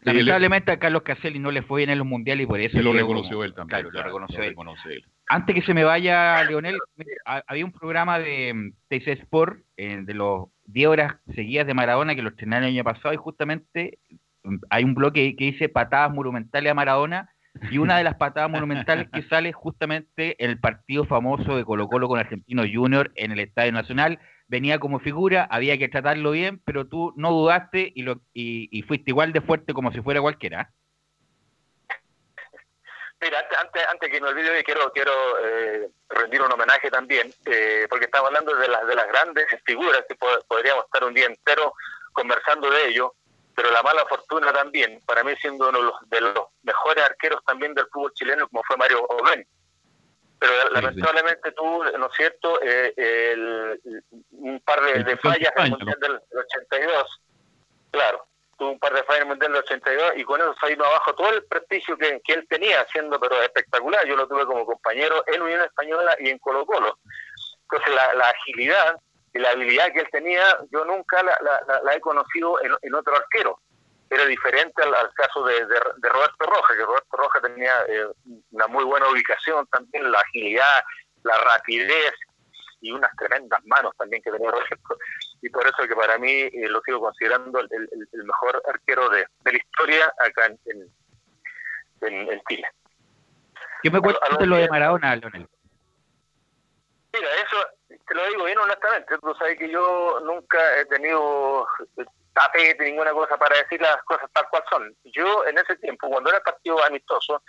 Lamentablemente 0.00 0.72
a 0.72 0.78
Carlos 0.78 1.02
Caselli 1.02 1.40
no 1.40 1.50
le 1.50 1.60
fue 1.62 1.78
bien 1.80 1.90
en 1.90 1.98
los 1.98 2.06
mundiales 2.06 2.44
y 2.44 2.46
por 2.46 2.60
eso 2.60 2.78
Y 2.78 2.82
lo 2.82 2.92
reconoció 2.94 3.32
como- 3.32 3.44
él 3.44 3.54
también. 3.54 3.68
Claro, 3.68 3.84
lo 3.88 3.90
claro, 3.90 4.06
reconoció 4.08 4.38
lo 4.38 4.44
él. 4.44 4.50
reconoce 4.50 4.92
él. 4.94 5.04
Antes 5.28 5.54
que 5.54 5.62
se 5.62 5.74
me 5.74 5.84
vaya, 5.84 6.44
Leonel, 6.44 6.78
ha- 7.24 7.42
había 7.48 7.64
un 7.64 7.72
programa 7.72 8.18
de 8.18 8.54
mm, 8.54 8.72
TC 8.88 9.08
Sport 9.22 9.60
eh, 9.76 10.00
de 10.02 10.14
los 10.14 10.48
10 10.66 10.88
horas 10.88 11.16
seguidas 11.34 11.66
de 11.66 11.74
Maradona 11.74 12.14
que 12.14 12.22
lo 12.22 12.30
estrenaron 12.30 12.64
el 12.68 12.74
año 12.74 12.84
pasado 12.84 13.12
y 13.12 13.16
justamente 13.16 13.98
mm, 14.44 14.56
hay 14.70 14.84
un 14.84 14.94
bloque 14.94 15.34
que 15.36 15.44
dice 15.46 15.68
patadas 15.68 16.12
monumentales 16.14 16.70
a 16.70 16.74
Maradona 16.74 17.30
Y 17.70 17.78
una 17.78 17.96
de 17.98 18.04
las 18.04 18.16
patadas 18.16 18.50
monumentales 18.50 19.08
que 19.12 19.22
sale 19.22 19.52
justamente 19.52 20.36
en 20.44 20.50
el 20.50 20.60
partido 20.60 21.04
famoso 21.06 21.56
de 21.56 21.64
Colo 21.64 21.88
Colo 21.88 22.06
con 22.08 22.18
Argentino 22.20 22.62
Junior 22.70 23.10
en 23.16 23.32
el 23.32 23.40
Estadio 23.40 23.72
Nacional. 23.72 24.18
Venía 24.46 24.78
como 24.78 25.00
figura, 25.00 25.44
había 25.50 25.76
que 25.78 25.88
tratarlo 25.88 26.30
bien, 26.32 26.60
pero 26.64 26.86
tú 26.86 27.12
no 27.16 27.30
dudaste 27.32 27.90
y, 27.94 28.02
lo, 28.02 28.20
y 28.34 28.82
fuiste 28.82 29.10
igual 29.10 29.32
de 29.32 29.40
fuerte 29.40 29.72
como 29.74 29.90
si 29.90 30.02
fuera 30.02 30.20
cualquiera. 30.20 30.70
Mira, 33.20 33.38
antes, 33.40 33.58
antes, 33.58 33.86
antes 33.88 34.10
que 34.10 34.20
me 34.20 34.28
olvide, 34.28 34.62
quiero 34.62 34.92
quiero 34.92 35.12
eh, 35.42 35.88
rendir 36.10 36.42
un 36.42 36.52
homenaje 36.52 36.90
también, 36.90 37.32
eh, 37.46 37.86
porque 37.88 38.04
estamos 38.04 38.28
hablando 38.28 38.54
de 38.54 38.68
las 38.68 38.86
de 38.86 38.94
las 38.94 39.08
grandes 39.08 39.46
figuras 39.64 40.04
que 40.06 40.14
po- 40.16 40.44
podríamos 40.46 40.84
estar 40.84 41.02
un 41.04 41.14
día 41.14 41.26
entero 41.26 41.72
conversando 42.12 42.70
de 42.70 42.88
ello, 42.88 43.14
pero 43.54 43.70
la 43.70 43.82
mala 43.82 44.04
fortuna 44.06 44.52
también, 44.52 45.00
para 45.06 45.24
mí 45.24 45.34
siendo 45.36 45.68
uno 45.70 45.78
de 45.78 45.84
los, 45.84 46.10
de 46.10 46.20
los 46.20 46.46
mejores 46.62 47.04
arqueros 47.04 47.42
también 47.44 47.72
del 47.74 47.86
fútbol 47.88 48.12
chileno, 48.12 48.48
como 48.48 48.62
fue 48.64 48.76
Mario 48.76 49.02
Oben. 49.08 49.46
Pero 50.38 50.52
lamentablemente 50.70 51.52
tuvo, 51.52 51.84
¿no 51.84 52.06
es 52.08 52.12
cierto?, 52.14 52.60
eh, 52.62 52.92
el- 52.96 53.80
un 54.32 54.60
par 54.60 54.82
de, 54.82 54.92
de 55.04 55.16
fallas 55.16 55.52
en 55.56 55.62
el 55.64 55.70
Mundial 55.70 55.98
del, 56.00 56.20
del 56.30 56.38
82. 56.40 57.20
Claro, 57.90 58.26
tuvo 58.58 58.70
un 58.72 58.78
par 58.78 58.92
de 58.94 59.02
fallas 59.04 59.16
en 59.22 59.22
el 59.22 59.28
Mundial 59.28 59.52
del 59.52 59.62
82 59.62 60.12
y 60.16 60.24
con 60.24 60.40
eso 60.40 60.54
se 60.60 60.68
vino 60.68 60.84
abajo 60.84 61.14
todo 61.14 61.30
el 61.30 61.44
prestigio 61.44 61.96
que, 61.98 62.20
que 62.24 62.32
él 62.34 62.46
tenía 62.48 62.80
haciendo, 62.80 63.18
pero 63.20 63.40
espectacular. 63.42 64.06
Yo 64.06 64.16
lo 64.16 64.26
tuve 64.26 64.46
como 64.46 64.64
compañero 64.66 65.22
en 65.26 65.42
Unión 65.42 65.60
Española 65.62 66.16
y 66.20 66.30
en 66.30 66.38
Colo 66.38 66.64
Colo. 66.66 66.98
Entonces 67.62 67.94
la, 67.94 68.14
la 68.14 68.28
agilidad 68.30 68.96
y 69.34 69.38
la 69.38 69.50
habilidad 69.50 69.92
que 69.92 70.00
él 70.00 70.08
tenía, 70.10 70.58
yo 70.70 70.84
nunca 70.84 71.22
la, 71.22 71.38
la- 71.82 71.94
he 71.94 72.00
conocido 72.00 72.62
en, 72.62 72.72
en 72.82 72.94
otro 72.94 73.14
arquero. 73.16 73.60
Era 74.08 74.24
diferente 74.24 74.82
al, 74.82 74.94
al 74.94 75.12
caso 75.14 75.44
de, 75.44 75.54
de- 75.66 75.80
de 75.96 76.08
Roberto 76.08 76.46
Roja, 76.46 76.74
que 76.74 76.84
Roberto 76.84 77.16
Roja 77.16 77.40
tenía 77.40 77.72
eh, 77.88 78.06
una 78.52 78.66
muy 78.68 78.84
buena 78.84 79.08
ubicación 79.10 79.66
también, 79.66 80.10
la 80.10 80.20
agilidad, 80.20 80.84
la 81.24 81.36
rapidez 81.38 82.12
y 82.80 82.92
unas 82.92 83.10
tremendas 83.16 83.60
manos 83.64 83.92
también 83.98 84.22
que 84.22 84.30
tenía 84.30 84.50
Roberto. 84.50 84.96
Y 85.46 85.50
por 85.50 85.64
eso 85.64 85.86
que 85.86 85.94
para 85.94 86.18
mí 86.18 86.32
eh, 86.32 86.50
lo 86.68 86.80
sigo 86.82 86.98
considerando 87.00 87.60
el, 87.60 87.68
el- 87.70 88.08
el 88.12 88.24
mejor 88.24 88.60
arquero 88.68 89.08
de, 89.10 89.18
de 89.44 89.52
la 89.52 89.58
historia 89.58 90.12
acá 90.18 90.46
en, 90.46 90.58
en, 90.66 90.90
en- 92.00 92.32
en 92.32 92.42
Chile. 92.48 92.66
¿Qué 93.82 93.90
me 93.92 94.00
cuentas 94.00 94.38
de 94.38 94.46
lo 94.46 94.56
de 94.56 94.68
Maradona, 94.68 95.14
Leonel? 95.14 95.46
Mira, 97.12 97.28
eso 97.36 97.96
te 98.08 98.14
lo 98.14 98.26
digo 98.28 98.44
bien 98.44 98.58
honestamente. 98.58 99.16
Tú 99.18 99.34
sabes 99.38 99.56
que 99.56 99.70
yo 99.70 100.18
nunca 100.24 100.58
he 100.78 100.84
tenido 100.86 101.66
eh, 101.98 102.04
tapete, 102.34 102.84
ninguna 102.84 103.12
cosa 103.12 103.36
para 103.38 103.56
decir 103.56 103.80
las 103.80 104.02
cosas 104.02 104.28
tal 104.32 104.48
cual 104.50 104.64
son. 104.68 104.96
Yo 105.04 105.46
en 105.46 105.58
ese 105.58 105.76
tiempo, 105.76 106.08
cuando 106.08 106.30
era 106.30 106.40
partido 106.40 106.82
amistoso, 106.84 107.40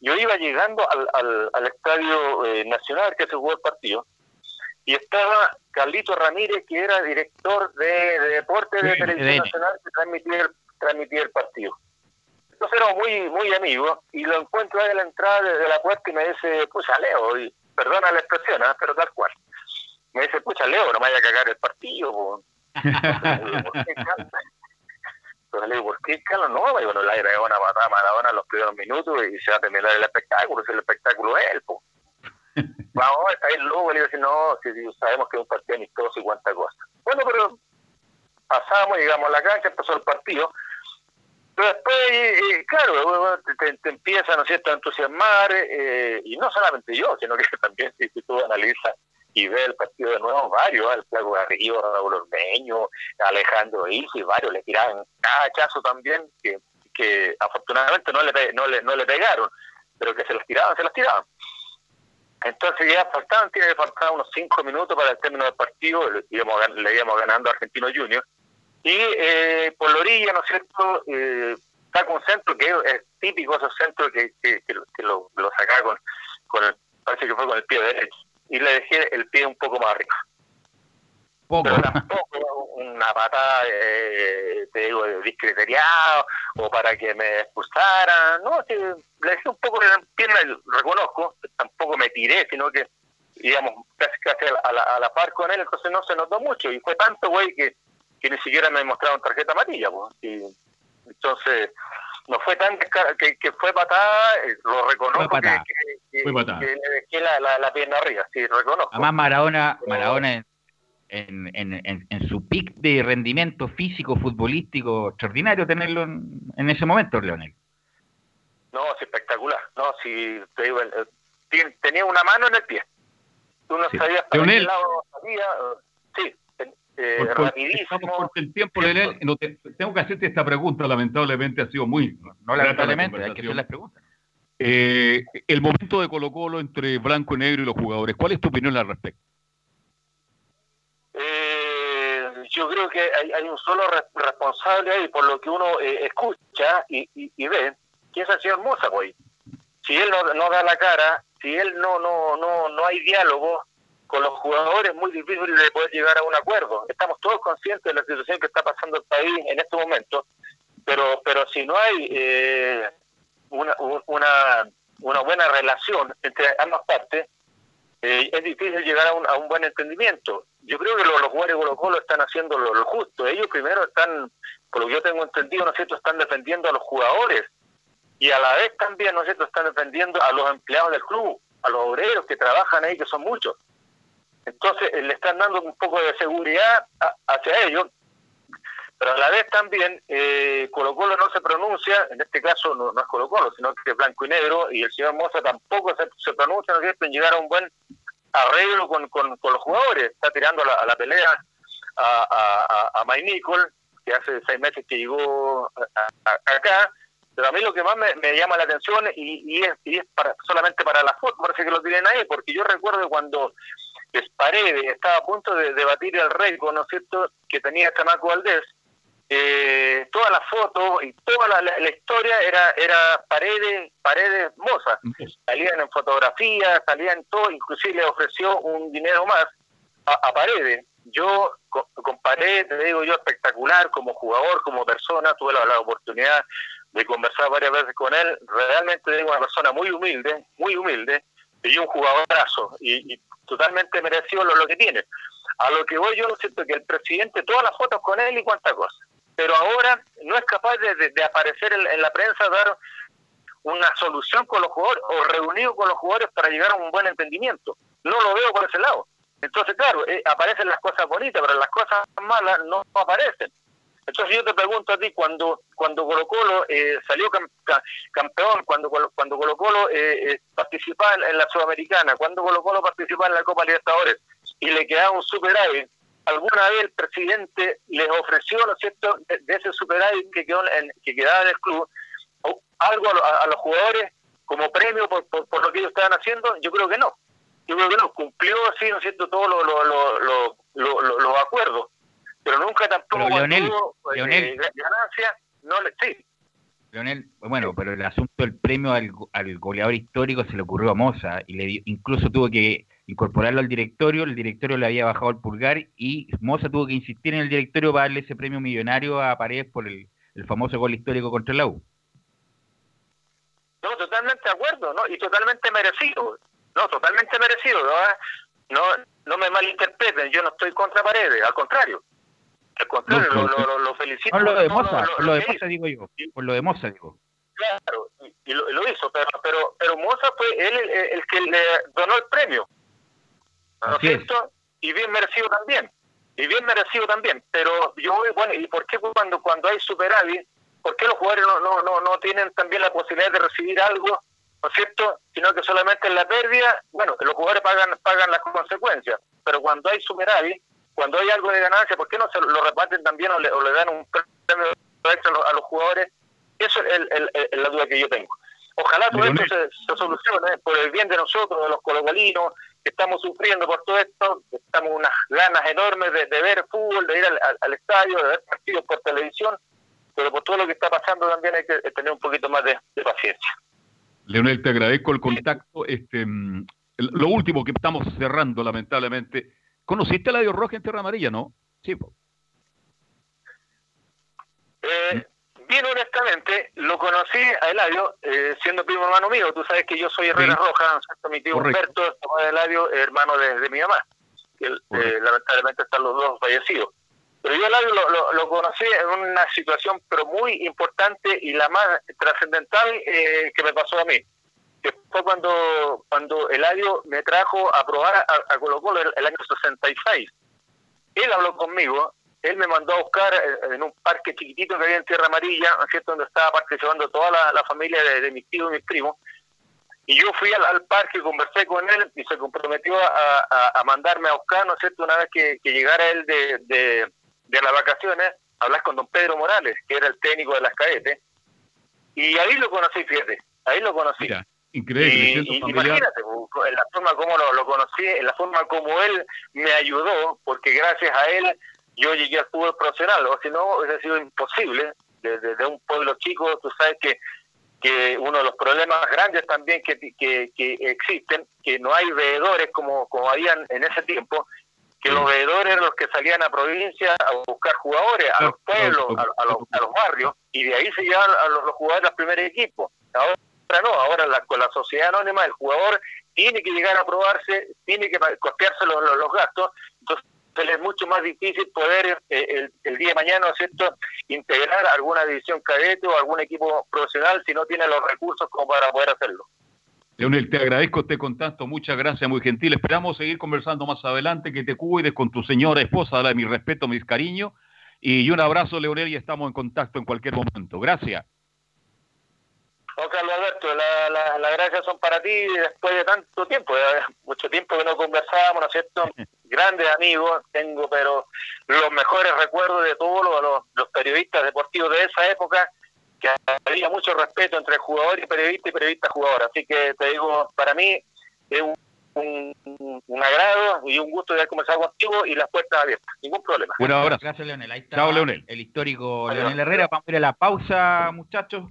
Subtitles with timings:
[0.00, 4.06] yo iba llegando al, al, al estadio eh, nacional que se jugó el partido
[4.88, 7.84] y estaba Carlito Ramírez, que era director de,
[8.20, 9.36] de deporte de Sí, Televisión.
[9.44, 11.76] Nacional, que transmitía el, transmitía el partido.
[12.52, 15.82] Entonces éramos muy, muy amigos y lo encuentro ahí a la entrada de, de la
[15.82, 18.74] puerta y me dice, pucha Leo, y perdona la expresión, ¿ah?
[18.80, 19.30] pero tal cual.
[20.14, 22.10] Me dice, pucha Leo, no me vaya a cagar el partido.
[22.10, 22.42] po".
[25.44, 26.48] Entonces le digo, ¿por qué Carlos?
[26.48, 29.38] No, me digo, no le agregó una patada a Maradona en los primeros minutos y
[29.40, 31.60] se va a terminar el espectáculo, si el espectáculo es él.
[31.60, 31.82] Po.
[32.94, 36.22] Vamos, está ahí luego, le digo, no, si, sabemos que es un partido amistoso y
[36.22, 36.76] cuánta cosa.
[37.04, 37.58] Bueno, pero
[38.46, 40.52] pasamos, llegamos a la cancha, empezó el partido.
[41.54, 46.50] Pero después, eh, eh, claro, bueno, te, te- empieza, ¿no a entusiasmar, eh, y no
[46.52, 48.94] solamente yo, sino que también si, si tú analizas
[49.34, 54.52] y ves el partido de nuevo, varios, el Flaco Garrido, Raúl Ormeño, Alejandro y varios
[54.52, 56.58] le tiraban cada hachazo también, que,
[56.94, 59.48] que afortunadamente no le, no, le, no le pegaron,
[59.98, 61.24] pero que se las tiraban, se las tiraban.
[62.44, 66.24] Entonces ya faltaban, tiene que faltar unos cinco minutos para el término del partido, le
[66.30, 68.24] íbamos, le íbamos ganando a Argentino Junior,
[68.84, 71.56] y eh, por la orilla, ¿no es cierto?, eh,
[71.92, 75.98] saca un centro que es típico esos centros que, que, que lo, lo sacaba con,
[76.46, 78.16] con el, parece que fue con el pie derecho,
[78.50, 80.14] y le dejé el pie un poco más arriba.
[81.48, 82.38] Pero tampoco
[82.76, 88.42] una patada, eh, te digo, de discriteriado o para que me expulsaran.
[88.42, 92.86] No, sí, le dejé un poco de pierna, y reconozco, tampoco me tiré, sino que,
[93.36, 96.70] digamos, casi, casi a, la, a la par con él, entonces no se notó mucho.
[96.70, 97.76] Y fue tanto, güey, que,
[98.20, 99.90] que ni siquiera me mostraron tarjeta amarilla.
[99.90, 100.14] Pues.
[100.22, 100.42] Y,
[101.06, 101.70] entonces,
[102.28, 105.64] no fue tan que, que fue patada, eh, lo reconozco Fue patada.
[105.66, 106.60] que- que- Fue patada.
[106.60, 108.90] que le dejé la, la, la pierna arriba, sí, reconozco.
[108.92, 110.44] Además, Maradona, Maradona
[111.08, 116.84] en, en, en, en- su pic de rendimiento físico, futbolístico, extraordinario tenerlo en, en ese
[116.86, 117.54] momento, Leonel.
[118.72, 119.58] No, es espectacular.
[119.76, 120.78] No, si te digo,
[121.82, 122.82] tenía una mano en el pie.
[123.66, 123.98] Tú no Sí.
[123.98, 124.60] sabías para Leonel.
[124.60, 125.44] qué lado salía.
[126.16, 126.34] Sí,
[126.98, 127.82] eh, Por- rapidísimo.
[127.90, 129.18] estamos por el tiempo, Leonel.
[129.22, 132.18] No te- tengo que hacerte esta pregunta, lamentablemente ha sido muy...
[132.46, 134.02] No, lamentablemente, hay que hacer las preguntas.
[134.58, 138.40] Eh, el momento de Colo Colo entre blanco y negro y los jugadores, ¿cuál es
[138.40, 139.20] tu opinión al respecto?
[141.20, 146.06] Eh, yo creo que hay, un solo re- responsable ahí, por lo que uno eh,
[146.06, 147.74] escucha y, y- ve,
[148.14, 148.88] que es el señor Moza.
[149.84, 153.64] Si él no, da la cara, si él no, no, no, no hay diálogo
[154.06, 156.86] con los jugadores, es muy difícil de poder llegar a un acuerdo.
[156.88, 160.26] Estamos todos conscientes de la situación que está pasando el país en este momento,
[160.84, 162.90] pero, pero si no hay eh,
[163.50, 164.68] una, un- una,
[165.02, 167.26] una buena relación entre ambas partes,
[168.02, 170.46] eh, es difícil llegar a un, a un buen entendimiento.
[170.62, 173.26] Yo creo que los, jugadores de Colo Colo están haciendo lo, lo justo.
[173.26, 174.30] Ellos primero están,
[174.70, 177.44] por lo que yo tengo entendido, ¿no es cierto?, están defendiendo a los jugadores
[178.18, 181.40] y a la vez también, ¿no es cierto?, están defendiendo a los empleados del club,
[181.62, 183.56] a los obreros que trabajan ahí, que son muchos.
[184.44, 187.86] Entonces, eh, le están dando un poco de seguridad a- hacia ellos,
[188.98, 192.92] pero a la vez también eh, Colo Colo no se pronuncia, en este caso no,
[192.92, 195.94] no es Colo Colo, sino que es blanco y negro, y el señor Moza tampoco
[195.96, 197.70] se, pronuncia, ¿no en llegar a un buen
[198.32, 200.10] arreglo con, con, los jugadores.
[200.10, 201.30] Está tirando la, a la pelea
[201.96, 203.72] a, a, a, Mike Nicol,
[204.04, 206.92] que hace seis meses que llegó a- acá,
[207.34, 210.04] Pero a mí lo que más me, llama la atención y, y es, y es
[210.14, 213.54] para, solamente para la foto, parece que lo tienen ahí, porque yo recuerdo cuando
[214.38, 218.62] Paredes estaba a punto de debatir el récord, ¿no es cierto?, que tenía Camaco Valdés,
[219.28, 224.98] eh, toda la foto y toda la, la- la historia era era Paredes, Paredes Moza.
[225.46, 229.46] Salían en fotografías, salían todo, inclusive le ofreció un dinero más
[230.06, 230.84] a, a Paredes.
[231.04, 235.80] Yo con, con Paredes, te digo yo, espectacular como jugador, como persona, tuve la, la
[235.80, 236.44] oportunidad
[236.92, 238.38] de conversar varias veces con él.
[238.46, 241.24] Realmente digo una persona muy humilde, muy humilde,
[241.62, 245.04] y un jugadorazo, y, y totalmente merecido lo, lo que tiene.
[245.58, 248.38] A lo que voy yo, lo siento que el presidente, todas las fotos con él
[248.38, 248.96] y cuánta cosa.
[249.38, 252.76] Pero ahora no es capaz de, de- aparecer en, la prensa, dar
[253.62, 257.06] una solución con los jugadores o reunido con los jugadores para llegar a un buen
[257.06, 257.76] entendimiento.
[258.02, 259.06] No lo veo por ese lado.
[259.40, 263.52] Entonces, claro, eh, aparecen las cosas bonitas, pero las cosas malas no aparecen.
[264.08, 268.64] Entonces yo te pregunto a ti, cuando cuando Colo Colo eh, salió cam- ca- campeón,
[268.64, 273.28] cuando cuando Colo Colo eh, eh, participaba en, en la Sudamericana, cuando Colo Colo participaba
[273.28, 274.16] en la Copa Libertadores
[274.58, 275.88] y le quedaba un superávit,
[276.28, 280.62] ¿alguna vez el presidente les ofreció, ¿no es cierto?, de, de ese superávit que, quedó
[280.72, 281.88] en- que quedaba en el club,
[282.78, 284.12] algo a, lo- a- los jugadores
[284.44, 286.48] como premio por, por, por lo que ellos estaban haciendo?
[286.62, 287.12] Yo creo que no.
[287.66, 288.12] Yo creo que no.
[288.12, 291.86] Cumplió, sí, ¿no es cierto?, todos los lo, lo, lo- lo- lo- los acuerdos
[292.44, 293.70] pero nunca tampoco Pero, Leonel, eh,
[294.14, 294.56] Leonel.
[294.56, 296.24] ganancia, no le, sí,
[296.92, 301.40] Leonel, bueno, pero el asunto del premio al goleador histórico se le ocurrió a Moza
[301.46, 305.38] y le dio- incluso tuvo que incorporarlo al directorio, el directorio le había bajado el
[305.38, 309.36] pulgar y Moza tuvo que insistir en el directorio para darle ese premio millonario a
[309.36, 311.82] Paredes por el, el famoso gol histórico contra la U.
[313.82, 315.02] no, totalmente de acuerdo, ¿no?
[315.08, 316.38] Y totalmente merecido,
[316.74, 317.90] no, totalmente merecido, ¿no?
[318.70, 318.82] No,
[319.24, 322.02] no me malinterpreten, yo no estoy contra Paredes, al contrario,
[322.76, 324.36] al contrario, No, lo, por- lo, felicito.
[324.38, 326.90] No, lo de por Moza, lo- por de Moza digo yo, por lo de Moza
[326.90, 327.18] digo.
[327.54, 331.26] Claro, y, y lo, y lo hizo, pero pero pero Moza fue él el, el
[331.26, 331.58] que le
[331.96, 332.68] donó el premio,
[333.86, 334.52] ¿no es cierto?
[334.80, 335.90] Y bien merecido también,
[336.36, 340.48] y bien merecido también, pero yo voy, bueno, ¿y por qué cuando cuando hay superávit,
[340.82, 344.22] por qué los jugadores no, no, no, no tienen también la posibilidad de recibir algo,
[344.62, 345.20] ¿no es cierto?
[345.34, 349.90] Sino que solamente en la pérdida, bueno, los jugadores pagan pagan las consecuencias, pero cuando
[349.90, 350.62] hay superávit,
[350.94, 353.60] cuando hay algo de ganancia, ¿por qué no se lo reparten también o le, o
[353.62, 354.06] le dan un
[354.46, 354.66] premio
[355.04, 356.08] extra a los, a los jugadores?
[356.58, 358.34] Eso es el- el- el- la duda que yo tengo.
[358.80, 362.52] Ojalá todo esto se, se solucione por el bien de nosotros, de los colocolinos,
[362.84, 367.18] que estamos sufriendo por todo esto, estamos unas ganas enormes de, de ver fútbol, de
[367.18, 369.56] ir al, al- al estadio, de ver partidos por televisión,
[370.14, 372.78] pero por todo lo que está pasando también hay que tener un poquito más de,
[372.94, 373.50] de paciencia.
[374.26, 375.84] Leonel, te agradezco el contacto.
[375.84, 376.66] Este, mm,
[376.98, 379.54] lo último que estamos cerrando, lamentablemente.
[379.84, 381.52] ¿Conociste a Ladio Roja en Tierra Amarilla, no?
[381.82, 381.96] Sí.
[384.82, 385.26] Eh,
[385.68, 389.52] bien honestamente, lo conocí a Eladio eh, siendo primo hermano mío.
[389.52, 390.58] Tú sabes que yo soy Herrera Sí.
[390.66, 391.00] Roja,
[391.30, 392.02] mi tío Correcto.
[392.02, 392.16] Humberto,
[392.48, 394.04] Eladio, hermano de, de mi mamá.
[394.58, 396.88] que eh, lamentablemente están los dos fallecidos.
[397.42, 401.52] Pero yo a Eladio lo, lo, lo conocí en una situación pero muy importante y
[401.52, 401.86] la más
[402.18, 404.18] trascendental eh, que me pasó a mí.
[404.82, 409.26] Que fue cuando, cuando Eladio me trajo a probar a, a Colo Colo el, el
[409.26, 410.30] año 66
[411.24, 414.96] él habló conmigo, él me mandó a buscar eh, en un parque chiquitito que había
[414.96, 418.30] en Tierra Amarilla, ¿no es cierto?, donde estaba participando toda la, la familia de, de
[418.30, 419.16] mis tíos y mis primos,
[420.06, 423.84] y yo fui al, al parque, conversé con él y se comprometió a, a- a
[423.84, 427.12] mandarme a buscar, ¿no es cierto?, una vez que, que llegara él de, de,
[427.44, 428.30] de las vacaciones,
[428.60, 431.18] a hablar con don Pedro Morales, que era el técnico de las cadetes,
[432.14, 434.24] y ahí lo conocí, fíjate, ahí lo conocí.
[434.24, 435.08] Mira, increíble.
[435.14, 439.00] Y- y- imagínate, bu- en la forma como lo, lo conocí, en la forma como
[439.02, 441.58] él me ayudó, porque gracias a él
[441.98, 444.92] yo llegué al fútbol profesional, o si no hubiese sido imposible,
[445.22, 447.18] desde de un pueblo chico, tú sabes que
[447.80, 452.70] que uno de los problemas grandes también que, que, que existen, que no hay veedores
[452.72, 454.46] como, como habían en ese tiempo,
[455.00, 459.06] que los veedores eran los que salían a provincia a buscar jugadores, a los pueblos,
[459.16, 462.10] a, a los, a los barrios, y de ahí se llevaban a los, los jugadores
[462.10, 462.90] al primer equipo.
[463.14, 466.00] Ahora no, ahora la, con la sociedad anónima el jugador
[466.34, 469.70] tiene que llegar a probarse, tiene que costearse los, los, los gastos,
[470.00, 470.26] entonces
[470.64, 473.94] le es mucho más difícil poder eh, el, día de mañana, ¿no cierto?,
[474.28, 478.90] integrar alguna división cadete o algún equipo profesional si no tiene los recursos como para
[478.90, 479.44] poder hacerlo.
[480.16, 482.72] Leonel, te agradezco este contacto, muchas gracias, muy gentil.
[482.72, 486.88] Esperamos seguir conversando más adelante, que te cuides con tu señora esposa, dale mi respeto,
[486.88, 487.52] mis cariños,
[488.00, 490.80] y un abrazo, Leonel, y estamos en contacto en cualquier momento.
[490.80, 491.24] Gracias.
[493.00, 496.74] Oh, Carlos Alberto, la, la, las gracias son para ti después de tanto tiempo,
[497.22, 499.08] mucho tiempo que no conversábamos, ¿no es cierto?
[499.44, 501.26] Grandes amigos, tengo, pero
[501.68, 505.70] los mejores recuerdos de todos los, los, los periodistas deportivos de esa época,
[506.20, 506.28] que
[506.64, 509.44] había mucho respeto entre jugador y periodista y periodista-jugador.
[509.44, 511.00] Así que te digo, para mí
[511.50, 511.74] es un,
[513.06, 516.14] un, agrado y un gusto de haber conversado contigo y las puertas abiertas.
[516.20, 516.74] Ningún problema.
[516.80, 517.16] Bueno, ahora.
[517.20, 517.70] Gracias, Leonel.
[517.70, 518.44] Ahí está Chao, Leonel.
[518.48, 519.86] el histórico Leonel Herrera.
[519.88, 521.70] Vamos a ir a la pausa, muchachos,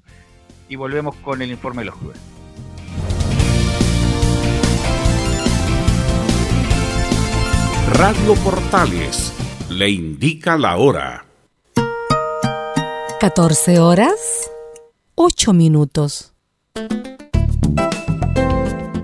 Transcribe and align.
y 0.70 0.76
volvemos 0.76 1.16
con 1.18 1.42
el 1.42 1.52
informe 1.52 1.82
de 1.82 1.86
los 1.86 1.96
clubes. 1.96 2.20
Radio 7.94 8.36
Portales 8.36 9.34
le 9.70 9.90
indica 9.90 10.58
la 10.58 10.78
hora. 10.78 11.26
14 13.20 13.80
horas, 13.80 14.52
8 15.16 15.54
minutos. 15.54 16.34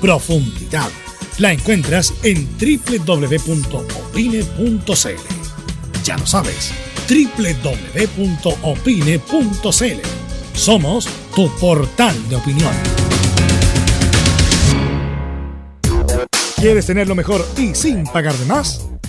profundidad. 0.00 0.90
La 1.38 1.52
encuentras 1.52 2.14
en 2.22 2.48
www.opine.cl. 2.58 3.68
Ya 6.04 6.16
lo 6.16 6.26
sabes, 6.26 6.72
www.opine.cl. 7.08 7.78
Somos 10.54 11.08
tu 11.34 11.48
portal 11.58 12.28
de 12.28 12.36
opinión. 12.36 12.72
¿Quieres 16.56 16.86
tener 16.86 17.06
lo 17.06 17.14
mejor 17.14 17.46
y 17.56 17.72
sin 17.74 18.02
pagar 18.04 18.34
de 18.34 18.44
más? 18.46 18.88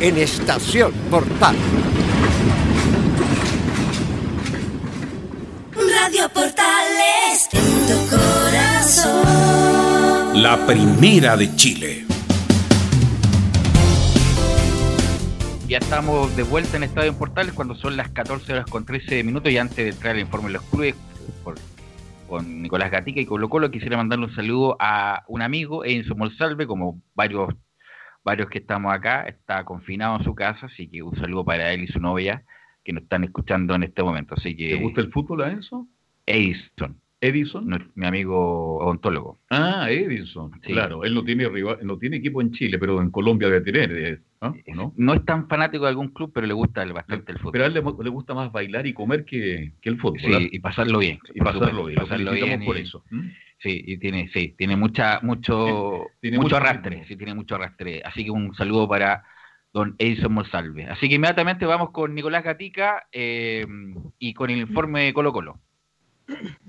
en 0.00 0.16
Estación 0.18 0.92
Portal. 1.10 1.56
Radio 5.76 6.28
Portales 6.32 7.48
en 7.52 7.86
tu 7.86 7.96
corazón. 8.10 9.22
La 10.42 10.64
primera 10.66 11.36
de 11.36 11.54
Chile. 11.56 12.04
Ya 15.68 15.78
estamos 15.78 16.34
de 16.36 16.42
vuelta 16.42 16.76
en 16.76 16.82
Estadio 16.84 17.10
en 17.10 17.16
Portales 17.18 17.52
cuando 17.54 17.74
son 17.74 17.96
las 17.96 18.10
14 18.10 18.52
horas 18.52 18.66
con 18.66 18.84
13 18.84 19.24
minutos 19.24 19.50
y 19.50 19.56
antes 19.58 19.76
de 19.76 19.88
entrar 19.88 20.14
al 20.14 20.20
informe 20.20 20.48
de 20.48 20.52
los 20.54 20.62
clubes 20.64 20.94
por- 21.42 21.54
con 22.28 22.62
Nicolás 22.62 22.90
Gatica 22.90 23.20
y 23.20 23.26
Colo 23.26 23.48
Colo 23.48 23.70
quisiera 23.70 23.96
mandarle 23.96 24.26
un 24.26 24.34
saludo 24.34 24.76
a 24.78 25.24
un 25.28 25.40
amigo, 25.42 25.84
Enzo 25.84 26.14
Monsalve, 26.14 26.66
como 26.66 27.00
varios 27.14 27.54
varios 28.24 28.48
que 28.48 28.58
estamos 28.58 28.92
acá, 28.92 29.22
está 29.22 29.64
confinado 29.64 30.16
en 30.18 30.24
su 30.24 30.34
casa, 30.34 30.66
así 30.66 30.88
que 30.88 31.02
un 31.02 31.14
saludo 31.16 31.44
para 31.44 31.72
él 31.72 31.82
y 31.82 31.86
su 31.88 32.00
novia 32.00 32.42
que 32.82 32.92
nos 32.92 33.04
están 33.04 33.24
escuchando 33.24 33.74
en 33.74 33.82
este 33.84 34.02
momento. 34.02 34.34
Así 34.36 34.56
que 34.56 34.70
¿Te 34.70 34.82
gusta 34.82 35.00
el 35.00 35.10
fútbol 35.12 35.42
a 35.42 35.52
eso? 35.52 35.86
Edison. 36.26 36.98
Edison. 37.20 37.66
no- 37.66 37.78
mi 37.94 38.06
amigo 38.06 38.76
odontólogo. 38.78 39.38
Ah, 39.50 39.86
Edison. 39.90 40.50
Sí. 40.62 40.72
Claro, 40.72 41.04
él 41.04 41.14
no 41.14 41.24
tiene 41.24 41.48
rival, 41.48 41.78
no 41.82 41.96
tiene 41.98 42.16
equipo 42.18 42.42
en 42.42 42.52
Chile, 42.52 42.78
pero 42.78 43.00
en 43.00 43.10
Colombia 43.10 43.48
debe 43.48 43.60
tener. 43.72 44.20
Eh, 44.52 44.72
¿no? 44.74 45.14
es 45.14 45.24
tan 45.24 45.48
fanático 45.48 45.84
de 45.84 45.90
algún 45.90 46.08
club, 46.08 46.32
pero 46.34 46.46
le 46.46 46.52
gusta 46.52 46.84
bastante 46.92 47.32
el 47.32 47.38
fútbol. 47.38 47.52
Pero 47.52 47.64
a 47.64 47.66
él 47.68 47.74
le, 47.74 47.82
le 47.82 48.10
gusta 48.10 48.34
más 48.34 48.52
bailar 48.52 48.86
y 48.86 48.92
comer 48.92 49.24
que, 49.24 49.72
que 49.80 49.88
el 49.88 49.98
fútbol. 49.98 50.20
Sí, 50.20 50.48
y 50.52 50.58
pasarlo 50.58 50.98
bien. 50.98 51.18
Y 51.34 51.40
pasarlo 51.40 51.86
bien. 51.86 52.00
Pasarlo 52.00 52.32
bien 52.32 52.64
por 52.64 52.76
y- 52.76 52.80
eso. 52.80 53.04
Sí, 53.58 53.82
y 53.86 53.96
tiene, 53.96 54.28
sí, 54.28 54.54
tiene 54.58 54.76
mucha, 54.76 55.20
mucho, 55.22 56.08
Tiene 56.20 56.36
mucho 56.36 56.46
mucho 56.48 56.56
arrastre, 56.56 57.04
sí, 57.06 57.16
tiene 57.16 57.34
mucho 57.34 57.54
arrastre. 57.54 58.02
Así 58.04 58.24
que 58.24 58.30
un 58.30 58.54
saludo 58.54 58.86
para 58.86 59.24
don 59.72 59.94
Edison 59.98 60.32
Monsalve. 60.32 60.84
Así 60.84 61.08
que 61.08 61.14
inmediatamente 61.14 61.64
vamos 61.64 61.90
con 61.90 62.14
Nicolás 62.14 62.44
Gatica 62.44 63.06
eh, 63.10 63.66
y 64.18 64.34
con 64.34 64.50
el 64.50 64.58
informe 64.58 65.04
de 65.04 65.14
Colo 65.14 65.32
Colo. 65.32 65.60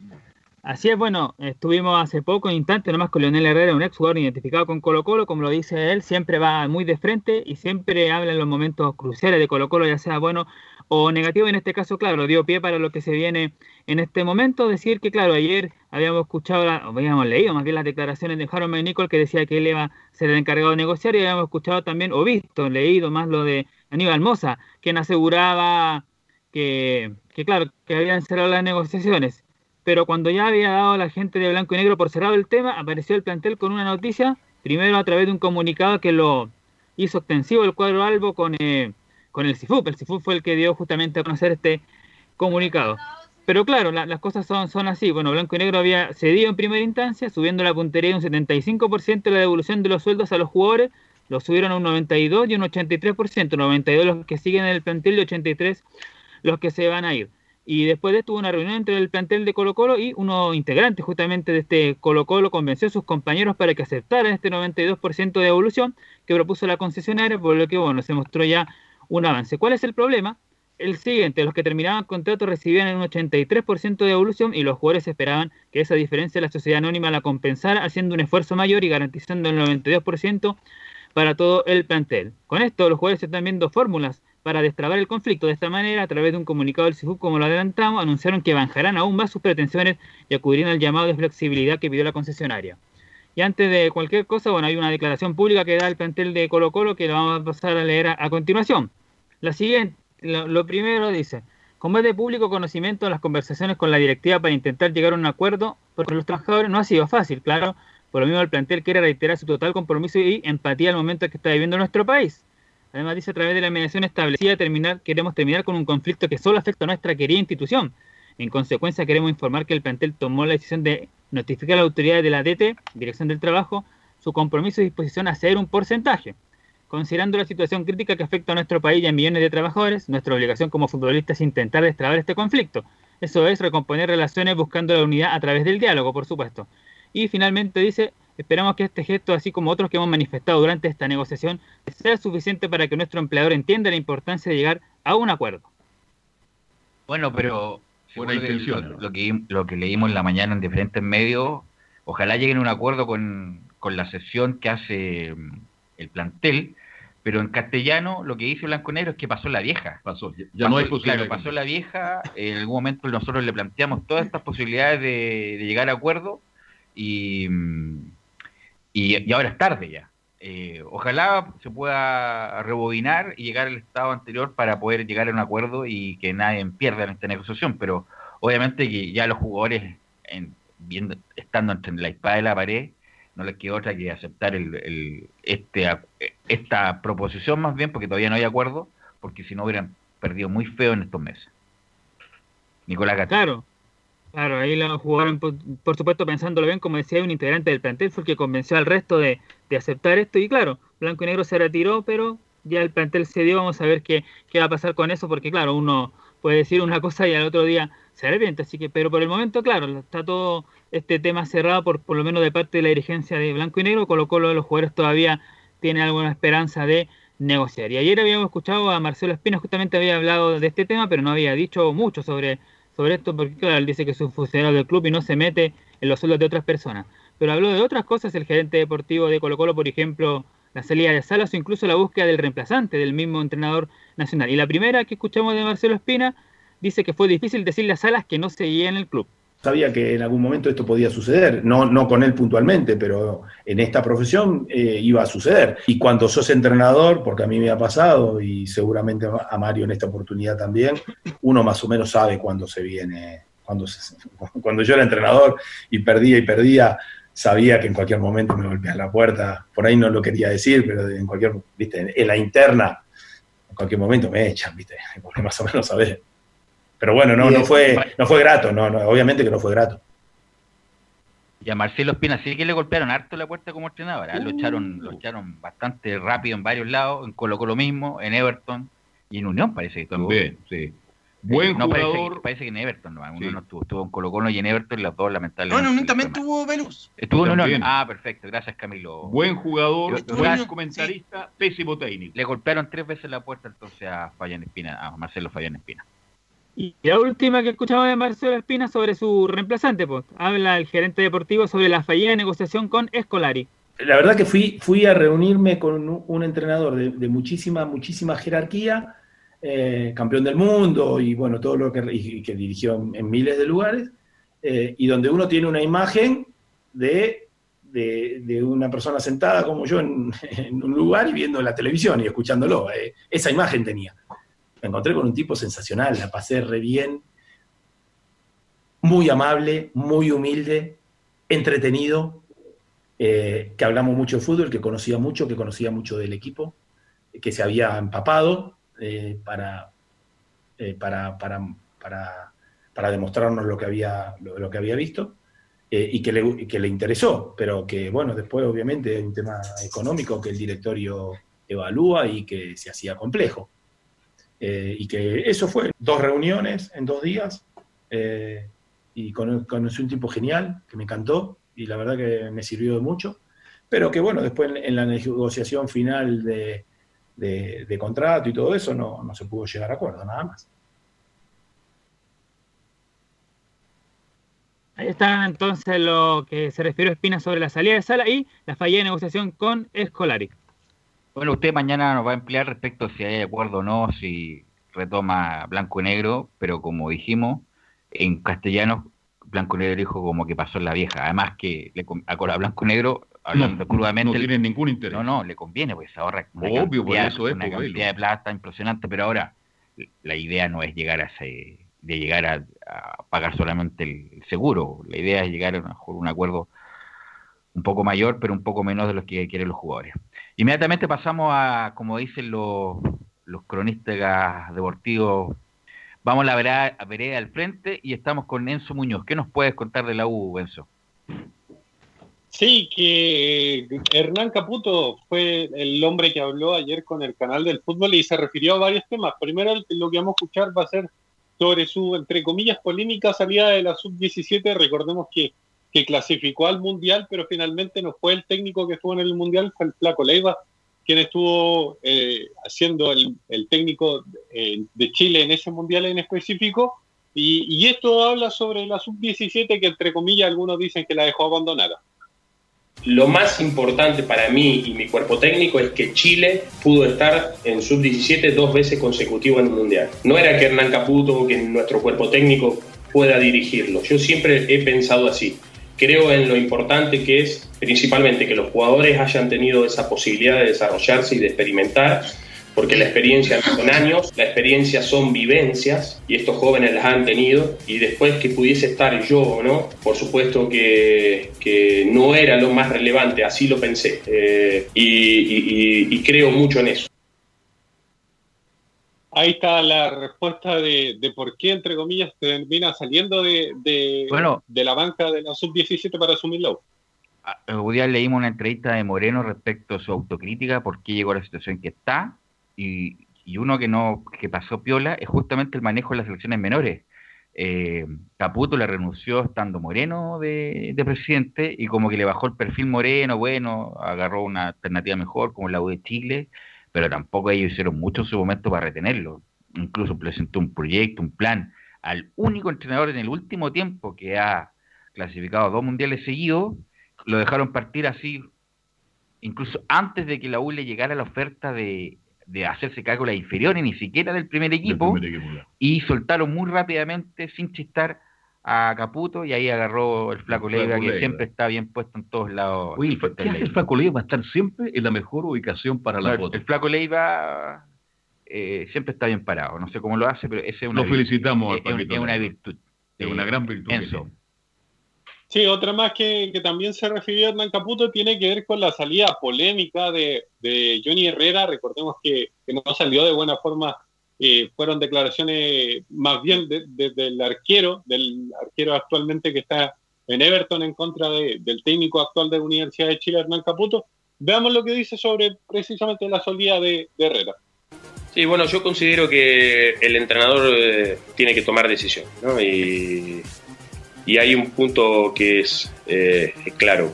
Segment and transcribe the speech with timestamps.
[0.68, 4.66] Así es, bueno, estuvimos hace poco, instante nomás con Leonel Herrera, un ex jugador identificado
[4.66, 8.32] con Colo Colo, como lo dice él, siempre va muy de frente y siempre habla
[8.32, 10.48] en los momentos cruciales de Colo Colo, ya sea bueno
[10.88, 11.48] o negativo.
[11.48, 13.54] En este caso, claro, dio pie para lo que se viene
[13.86, 14.68] en este momento.
[14.68, 18.74] Decir que, claro, ayer habíamos escuchado, la- habíamos leído más bien las declaraciones de Harold
[18.84, 21.84] Nicol que decía que él iba a ser el encargado de negociar y habíamos escuchado
[21.84, 26.06] también, o visto, leído más lo de Aníbal Moza, quien aseguraba
[26.52, 29.45] que, que claro, que habían cerrado las negociaciones.
[29.86, 32.78] Pero cuando ya había dado la gente de blanco y negro por cerrado el tema,
[32.78, 36.50] apareció el plantel con una noticia, primero a través de un comunicado que lo
[36.98, 38.92] hizo extensivo el cuadro Albo con, eh,
[39.32, 39.88] con el CIFUP.
[39.88, 41.82] El CIFUP fue el que dio justamente a conocer este
[42.36, 42.98] comunicado.
[43.46, 45.12] Pero claro, la- las cosas son, son así.
[45.12, 49.30] Bueno, Blanco y Negro había cedido en primera instancia, subiendo la puntería de un 75%
[49.30, 50.90] la devolución de los sueldos a los jugadores,
[51.30, 55.20] lo subieron a un 92 y un 83%, 92 los que siguen en el plantel
[55.20, 55.84] y 83
[56.42, 57.30] los que se van a ir.
[57.66, 60.54] Y después de esto hubo una reunión entre el plantel de Colo Colo y uno
[60.54, 65.32] integrante justamente de este Colo Colo convenció a sus compañeros para que aceptaran este 92%
[65.40, 65.96] de devolución
[66.28, 68.68] que propuso la concesionaria, por lo que bueno, se mostró ya
[69.10, 69.58] un avance.
[69.58, 70.38] ¿Cuál es el problema?
[70.78, 75.52] El siguiente, los que terminaban contrato recibían un 83% de devolución y los jugadores esperaban
[75.72, 79.58] que esa diferencia la sociedad anónima la compensara haciendo un esfuerzo mayor y garantizando el
[79.58, 80.56] 92%
[81.14, 82.34] para todo el plantel.
[82.46, 85.48] Con esto, los jugadores están viendo fórmulas para destrabar el conflicto.
[85.48, 88.54] De esta manera, a través de un comunicado del CIFUP, como lo adelantamos, anunciaron que
[88.54, 89.98] bajarán aún más sus pretensiones
[90.30, 92.78] y acudirán al llamado de flexibilidad que pidió la concesionaria.
[93.34, 96.48] Y antes de cualquier cosa, bueno, hay una declaración pública que da el plantel de
[96.48, 98.92] Colo Colo que la vamos a pasar a leer a, continuación.
[99.42, 101.42] La siguiente, lo, lo primero dice,
[101.80, 105.26] con más de público conocimiento, las conversaciones con la directiva para intentar llegar a un
[105.26, 107.76] acuerdo por los trabajadores no ha sido fácil, claro.
[108.12, 111.38] Por lo mismo, el plantel quiere reiterar su total compromiso y empatía al momento que
[111.38, 112.46] está viviendo nuestro país.
[112.96, 116.38] Además, dice a través de la mediación establecida, terminar, queremos terminar con un conflicto que
[116.38, 117.92] solo afecta a nuestra querida institución.
[118.38, 122.24] En consecuencia, queremos informar que el plantel tomó la decisión de notificar a la autoridad
[122.24, 123.84] de la DT, Dirección del Trabajo,
[124.22, 126.36] su compromiso y disposición a ceder un porcentaje.
[126.88, 130.34] Considerando la situación crítica que afecta a nuestro país y a millones de trabajadores, nuestra
[130.34, 132.86] obligación como futbolistas es intentar destrabar este conflicto.
[133.20, 136.66] Eso es recomponer relaciones buscando la unidad a través del diálogo, por supuesto.
[137.16, 141.08] Y finalmente dice, esperamos que este gesto, así como otros que hemos manifestado durante esta
[141.08, 141.62] negociación,
[141.96, 145.62] sea suficiente para que nuestro empleador entienda la importancia de llegar a un acuerdo.
[147.08, 147.80] Bueno, pero
[148.18, 150.60] Buena según lo que- intención, lo, lo que, lo que leímos en la mañana en
[150.60, 151.62] diferentes medios,
[152.04, 155.60] ojalá lleguen a un acuerdo con, con la sesión que hace mm,
[155.98, 156.76] el plantel,
[157.24, 160.02] pero en castellano lo que dice Blanco Negro es que pasó la vieja.
[160.04, 161.16] Pasó, ya, ya no hay posibilidad.
[161.26, 165.66] Claro, pasó la vieja, en algún momento nosotros le planteamos todas estas posibilidades de, de
[165.66, 166.42] llegar a acuerdo
[166.96, 167.48] y,
[168.94, 170.10] y, ahora es tarde ya.
[170.40, 175.40] Eh, ojalá se pueda rebobinar y llegar al estado anterior para poder llegar a un
[175.40, 178.06] acuerdo y que nadie pierda en esta negociación, pero
[178.42, 182.90] obviamente que ya los jugadores, en- viendo, estando entre la espada y la pared,
[183.36, 185.90] no les queda otra que aceptar el, el- este,
[186.48, 188.88] esta proposición más bien, porque todavía no hay acuerdo,
[189.20, 191.48] porque si no hubieran perdido muy feo en estos meses.
[192.88, 193.30] Nicolás Gato.
[193.30, 193.64] Claro,
[194.36, 198.12] claro, ahí lo jugaron, por, por supuesto, pensándolo bien, como decía, un integrante del plantel
[198.12, 200.40] fue el que convenció al resto de, de aceptar esto.
[200.40, 203.58] Y claro, Blanco y Negro se retiró, pero ya el plantel se dio.
[203.58, 206.12] Vamos a ver qué, qué va a pasar con eso, porque claro, uno
[206.42, 208.64] puede decir una cosa y al otro día se arrepiente.
[208.64, 212.24] Así que, pero por el momento, claro, está todo este tema cerrado, por, por lo
[212.24, 214.06] menos de parte de la dirigencia de Blanco y Negro.
[214.08, 215.42] Colo Colo de los jugadores todavía
[215.80, 217.08] tiene alguna esperanza de
[217.40, 217.92] negociar.
[217.92, 221.32] Y ayer habíamos escuchado a Marcelo Espina, justamente había hablado de este tema, pero no
[221.32, 222.60] había dicho mucho sobre,
[222.96, 225.36] sobre esto, porque claro, él dice que es un funcionario del club y no se
[225.36, 227.06] mete en los sueldos de otras personas.
[227.38, 231.12] Pero habló de otras cosas, el gerente deportivo de Colo Colo, por ejemplo, la salida
[231.12, 234.50] de Salas o incluso la búsqueda del reemplazante del mismo entrenador nacional.
[234.50, 236.36] Y la primera que escuchamos de Marcelo Espina
[236.82, 239.28] dice que fue difícil decirle a Salas que no seguía en el club.
[239.66, 243.80] Sabía que en algún momento esto podía suceder, no, no con él puntualmente, pero en
[243.80, 245.80] esta profesión eh, iba a suceder.
[245.88, 249.90] Y cuando sos entrenador, porque a mí me ha pasado y seguramente a Mario en
[249.92, 250.94] esta oportunidad también,
[251.42, 253.42] uno más o menos sabe cuándo se viene.
[253.64, 254.16] Cuando, se-
[254.62, 255.56] cuando yo era entrenador
[255.90, 257.00] y perdía y perdía,
[257.34, 259.66] sabía que en cualquier momento me golpeaban la puerta.
[259.74, 263.04] Por ahí no lo quería decir, pero en cualquier, viste, en la interna,
[263.68, 264.94] en cualquier momento me echan, viste,
[265.24, 266.20] porque más o menos sabés.
[267.00, 270.00] Pero bueno, no, no fue, no fue grato, no, no, obviamente que no fue grato.
[271.64, 274.30] Y a Marcelo Espina sí que le golpearon harto la puerta como entrenador.
[274.30, 274.38] ¿ah?
[274.40, 274.58] Lo, Uh.
[274.60, 278.90] echaron, lo echaron bastante rápido en varios lados, en Colo Colo mismo, en Everton
[279.30, 280.06] y en Unión parece que.
[280.06, 280.94] También, sí.
[281.42, 282.34] Buen no, parece jugador.
[282.36, 283.46] que- Parece, que en Everton, no, Sí.
[283.52, 285.82] no estuvo, estuvo en Colo Colo y en Everton y las dos lamentablemente.
[285.84, 286.48] Bueno, les también fue mal.
[286.48, 287.12] tuvo Velus.
[287.18, 287.60] Estuvo en Unión.
[287.66, 287.82] También.
[287.84, 289.24] Ah, perfecto, gracias Camilo.
[289.28, 292.34] Buen jugador, Yo- buen comentarista, pésimo técnico.
[292.36, 296.04] Le golpearon tres veces la puerta entonces a Fabián Espina, a Marcelo Fabián Espina.
[296.76, 301.22] Y la última que escuchamos de Marcelo Espina sobre su reemplazante, pues, habla el gerente
[301.22, 303.68] deportivo sobre la fallida negociación con Escolari.
[304.00, 309.16] La verdad que fui, fui a reunirme con un, entrenador de, muchísima, muchísima jerarquía,
[309.62, 314.12] eh, campeón del mundo y bueno, todo lo que, dirigió en, en miles de lugares,
[314.62, 316.46] eh, y donde uno tiene una imagen
[316.92, 317.48] de,
[317.84, 322.26] de, una persona sentada como yo en, en un lugar y viendo la televisión y
[322.26, 322.90] escuchándolo.
[322.92, 324.14] eh, esa imagen tenía.
[324.86, 327.24] Me encontré con un tipo sensacional, la pasé re bien,
[329.02, 331.00] muy amable, muy humilde,
[331.50, 332.44] entretenido,
[333.18, 336.76] eh, que hablamos mucho de fútbol, que conocía mucho, que conocía mucho del equipo,
[337.42, 339.90] que se había empapado eh, para,
[340.78, 341.68] eh, para, para,
[342.00, 342.54] para,
[342.94, 345.34] para demostrarnos lo que había, lo, que había visto
[345.90, 350.40] y, que le, que le interesó, pero que bueno, después obviamente hay un tema económico
[350.40, 351.32] que el directorio
[351.68, 353.72] evalúa y que se hacía complejo.
[354.68, 357.64] Eh, y que eso fue dos reuniones en dos días
[358.10, 358.68] eh,
[359.14, 362.96] y cono- conocí un tipo genial que me encantó y la verdad que me sirvió
[362.96, 363.38] de mucho,
[363.88, 366.84] pero que bueno, después en, la negociación final de,
[368.00, 370.68] contrato y todo eso no, no se pudo llegar a acuerdo, nada más.
[374.96, 378.76] Ahí está entonces lo que se refirió Espina sobre la salida de Sala y la
[378.76, 380.50] fallida de negociación con Escolari.
[381.36, 384.64] Bueno, usted mañana nos va a emplear respecto a si hay acuerdo o no, si
[384.94, 387.60] retoma blanco y negro, pero como dijimos,
[388.12, 389.12] en castellano,
[389.44, 391.26] blanco y negro dijo como que pasó en la vieja.
[391.26, 394.32] Además que le, a blanco y negro, hablando No, crudamente...
[394.32, 395.12] no tienen ningún interés.
[395.12, 398.14] No, no, le conviene, porque se ahorra una Obvio, por eso es, una cantidad de
[398.14, 399.56] plata impresionante, pero ahora
[400.24, 405.02] la idea no es llegar a ese de llegar a, a pagar solamente el, seguro.
[405.06, 406.70] La idea es llegar a lo un acuerdo
[407.74, 410.14] un poco mayor, pero un poco menos de los que quieren los jugadores.
[410.58, 412.98] Inmediatamente pasamos a, como dicen los,
[413.46, 415.56] los cronistas deportivos,
[416.24, 419.26] vamos a la vereda, a vereda al frente y estamos con Enzo Muñoz.
[419.26, 420.88] ¿Qué nos puedes contar de la U, Enzo?
[422.58, 427.82] Sí, que eh, Hernán Caputo fue el hombre que habló ayer con el canal del
[427.82, 429.34] fútbol y se refirió a varios temas.
[429.42, 431.10] Primero, lo que vamos a escuchar va a ser
[431.60, 434.74] sobre su, entre comillas, polémica salida de la sub-17.
[434.74, 435.54] Recordemos que,
[435.96, 439.72] que clasificó al Mundial, pero finalmente no fue el técnico que estuvo en el Mundial,
[439.78, 440.58] fue el Flaco Leiva,
[441.06, 446.96] quien estuvo eh, haciendo el, técnico eh, de Chile en ese Mundial en específico.
[447.34, 451.46] Y, y esto habla sobre la sub-17 que, entre comillas, algunos dicen que la dejó
[451.46, 452.02] abandonada.
[453.06, 457.82] Lo más importante para mí y mi cuerpo técnico es que Chile pudo estar en
[457.82, 460.10] sub-17 dos veces consecutivas en el Mundial.
[460.26, 462.78] No era que Hernán Caputo que nuestro cuerpo técnico
[463.14, 464.04] pueda dirigirlo.
[464.04, 465.58] Yo siempre he pensado así.
[465.98, 470.66] Creo en lo importante que es principalmente que los jugadores hayan tenido esa posibilidad de
[470.68, 472.24] desarrollarse y de experimentar,
[472.74, 477.24] porque la experiencia no son años, la experiencia son vivencias y estos jóvenes las han
[477.24, 481.52] tenido y después que pudiese estar yo o no, por supuesto que,
[482.12, 487.08] no era lo más relevante, así lo pensé eh, y creo mucho en eso.
[489.36, 494.64] Ahí está la respuesta de, de por qué, entre comillas, termina saliendo de, de, Bueno.
[494.66, 496.80] de la banca de la sub-17 para asumir la U.
[497.68, 501.36] Hoy día leímos una entrevista de Moreno respecto a su autocrítica, por qué llegó a
[501.36, 502.38] la situación que está,
[502.78, 506.58] y, y uno que no que pasó piola es justamente el manejo de las elecciones
[506.58, 507.04] menores.
[507.54, 508.06] Eh,
[508.38, 512.88] Caputo le renunció estando Moreno de, de presidente y como que le bajó el perfil
[512.88, 516.48] Moreno, bueno, agarró una alternativa mejor como la U de Chile,
[516.96, 519.42] pero tampoco ellos hicieron mucho en su momento para retenerlo.
[519.74, 524.72] Incluso presentó un proyecto, un plan al único entrenador en el último tiempo que ha
[525.12, 526.78] clasificado dos mundiales seguidos,
[527.26, 528.42] lo dejaron partir así,
[529.42, 533.34] incluso antes de que la U le llegara la oferta de, de hacerse cargo de
[533.34, 535.18] la inferior y ni siquiera del primer equipo,
[535.78, 538.22] y soltaron muy rápidamente, sin chistar,
[538.68, 541.20] a Caputo y ahí agarró el Flaco Flaco Leiva, que Leiva.
[541.20, 542.96] siempre está bien puesto en todos lados.
[542.98, 544.14] Oye, el ¿qué hace el Flaco Leiva?
[544.14, 546.58] Va a estar siempre en la mejor ubicación para la No, foto.
[546.58, 547.86] El Flaco Leiva
[548.48, 551.80] eh, siempre está bien parado, no sé cómo lo hace, pero ese es una felicitamos
[551.86, 552.76] al es- una virtud.
[553.20, 553.92] Es una gran virtud.
[553.92, 554.30] Enzo.
[555.48, 558.80] Sí, otra más que, que también se refirió a Hernán Caputo tiene que ver con
[558.80, 561.68] la salida polémica de, de Johnny Herrera.
[561.68, 563.96] Recordemos que, que no salió de buena forma.
[564.40, 569.96] Eh, fueron declaraciones más bien de- de- del arquero, del arquero actualmente que está
[570.28, 574.06] en Everton en contra de- del técnico actual de la Universidad de Chile, Hernán Caputo.
[574.40, 577.54] Veamos lo que dice sobre precisamente la solía de, Herrera.
[578.34, 582.60] Sí, bueno, yo considero que el entrenador eh, tiene que tomar decisión, ¿no?
[582.60, 583.42] Y,
[584.26, 587.14] y hay un punto que es eh, claro.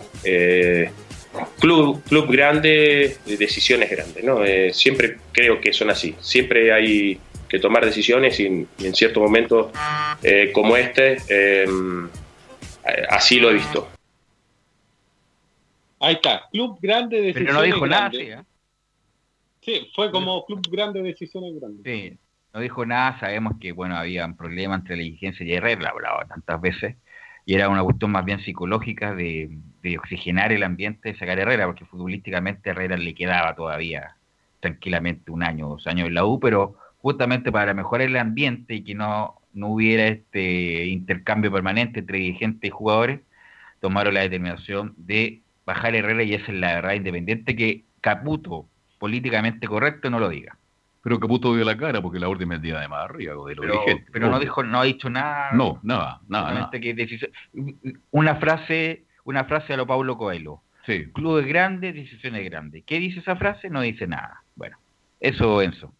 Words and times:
Club, 1.60 2.04
club 2.04 2.32
grande, 2.32 3.18
decisiones 3.26 3.90
grandes, 3.90 4.24
¿no? 4.24 4.44
Eh, 4.44 4.74
siempre 4.74 5.18
creo 5.32 5.60
que 5.62 5.74
son 5.74 5.90
así. 5.90 6.16
Siempre 6.20 6.74
hay 6.74 7.20
que 7.48 7.60
tomar 7.60 7.86
decisiones 7.86 8.40
y, 8.40 8.68
y 8.78 8.86
en 8.86 8.96
ciertos 8.96 9.22
momentos 9.22 9.72
eh, 10.24 10.52
como 10.54 10.78
este, 10.78 11.18
eh, 11.30 11.68
así 13.10 13.40
lo 13.40 13.52
he 13.52 13.54
visto. 13.56 13.90
Ahí 16.00 16.16
está, 16.16 16.48
club 16.52 16.80
grande, 16.82 17.22
decisiones 17.22 17.48
Pero 17.48 17.60
no 17.60 17.62
dijo 17.62 17.88
nada, 17.88 18.10
sí, 18.10 18.18
¿eh? 18.18 18.44
Sí, 19.62 19.92
fue 19.94 20.12
como 20.12 20.44
club 20.46 20.68
grande, 20.72 21.04
decisiones 21.04 21.54
grandes. 21.60 21.84
Sí, 21.86 22.18
no 22.54 22.60
dijo 22.60 22.86
nada, 22.86 23.20
sabemos 23.20 23.54
que 23.62 23.72
bueno 23.72 23.96
había 23.96 24.26
un 24.26 24.36
problema 24.36 24.76
entre 24.76 24.96
la 24.96 25.04
dirigencia 25.04 25.46
y 25.46 25.54
Herrera, 25.54 25.82
lo 25.82 25.88
hablaba 25.90 26.26
tantas 26.26 26.60
veces, 26.60 26.96
y 27.46 27.54
era 27.54 27.70
una 27.70 27.84
cuestión 27.84 28.12
más 28.12 28.26
bien 28.26 28.40
psicológica 28.44 29.14
de, 29.14 29.50
de 29.82 29.98
oxigenar 29.98 30.52
el 30.52 30.64
ambiente 30.64 31.12
de 31.12 31.18
sacar 31.18 31.38
a 31.38 31.42
Herrera, 31.42 31.66
porque 31.66 31.86
futbolísticamente 31.86 32.70
Herrera 32.70 32.98
le 32.98 33.14
quedaba 33.14 33.56
todavía 33.56 34.16
tranquilamente 34.60 35.32
un 35.32 35.44
año, 35.44 35.70
dos 35.70 35.88
años 35.88 36.08
en 36.08 36.14
la 36.14 36.26
U, 36.26 36.40
pero 36.40 36.76
justamente 37.00 37.52
para 37.52 37.74
mejorar 37.74 38.08
el 38.08 38.18
ambiente 38.18 38.76
y 38.76 38.84
que 38.84 38.96
no, 38.96 39.42
no 39.54 39.68
hubiera 39.68 40.08
este 40.08 40.86
intercambio 40.86 41.52
permanente 41.52 42.00
entre 42.00 42.20
dirigentes 42.20 42.68
y 42.68 42.72
jugadores, 42.72 43.22
tomaron 43.80 44.14
la 44.14 44.22
determinación 44.22 44.94
de 44.98 45.42
bajar 45.66 45.94
a 45.94 45.98
Herrera 45.98 46.24
y 46.24 46.34
esa 46.34 46.52
es 46.52 46.60
la 46.60 46.76
verdad 46.76 46.94
independiente 46.94 47.56
que 47.56 47.84
Caputo, 48.02 48.68
políticamente 49.00 49.68
correcto, 49.68 50.10
no 50.10 50.20
lo 50.20 50.30
diga. 50.30 50.58
Pero 51.04 51.20
Caputo 51.20 51.56
dio 51.56 51.66
la 51.66 51.78
cara 51.78 52.02
porque 52.02 52.20
la 52.20 52.30
orden 52.30 52.50
vendía 52.50 52.80
de 52.80 52.88
más 52.88 53.06
arriba, 53.06 53.34
de 53.34 53.56
los 53.56 53.66
Pero, 53.66 54.00
pero 54.12 54.30
no 54.30 54.40
dijo, 54.40 54.64
no 54.64 54.82
ha 54.82 54.84
dicho 54.84 55.10
nada. 55.10 55.52
No, 55.54 55.80
nada, 55.82 56.22
nada, 56.28 56.70
que 56.72 57.10
una 58.12 58.36
frase, 58.36 59.06
una 59.26 59.46
frase 59.46 59.74
a 59.74 59.78
lo 59.78 59.88
Paulo 59.88 60.18
Coelho. 60.18 60.62
Sí. 60.86 61.06
Clubes 61.14 61.46
grandes, 61.46 61.94
decisiones 61.94 62.44
grandes. 62.46 62.84
¿Qué 62.86 63.00
dice 63.00 63.20
esa 63.20 63.36
frase? 63.36 63.70
No 63.70 63.82
dice 63.82 64.08
nada. 64.08 64.44
Bueno, 64.56 64.78
eso, 65.20 65.62
Enzo. 65.62 65.94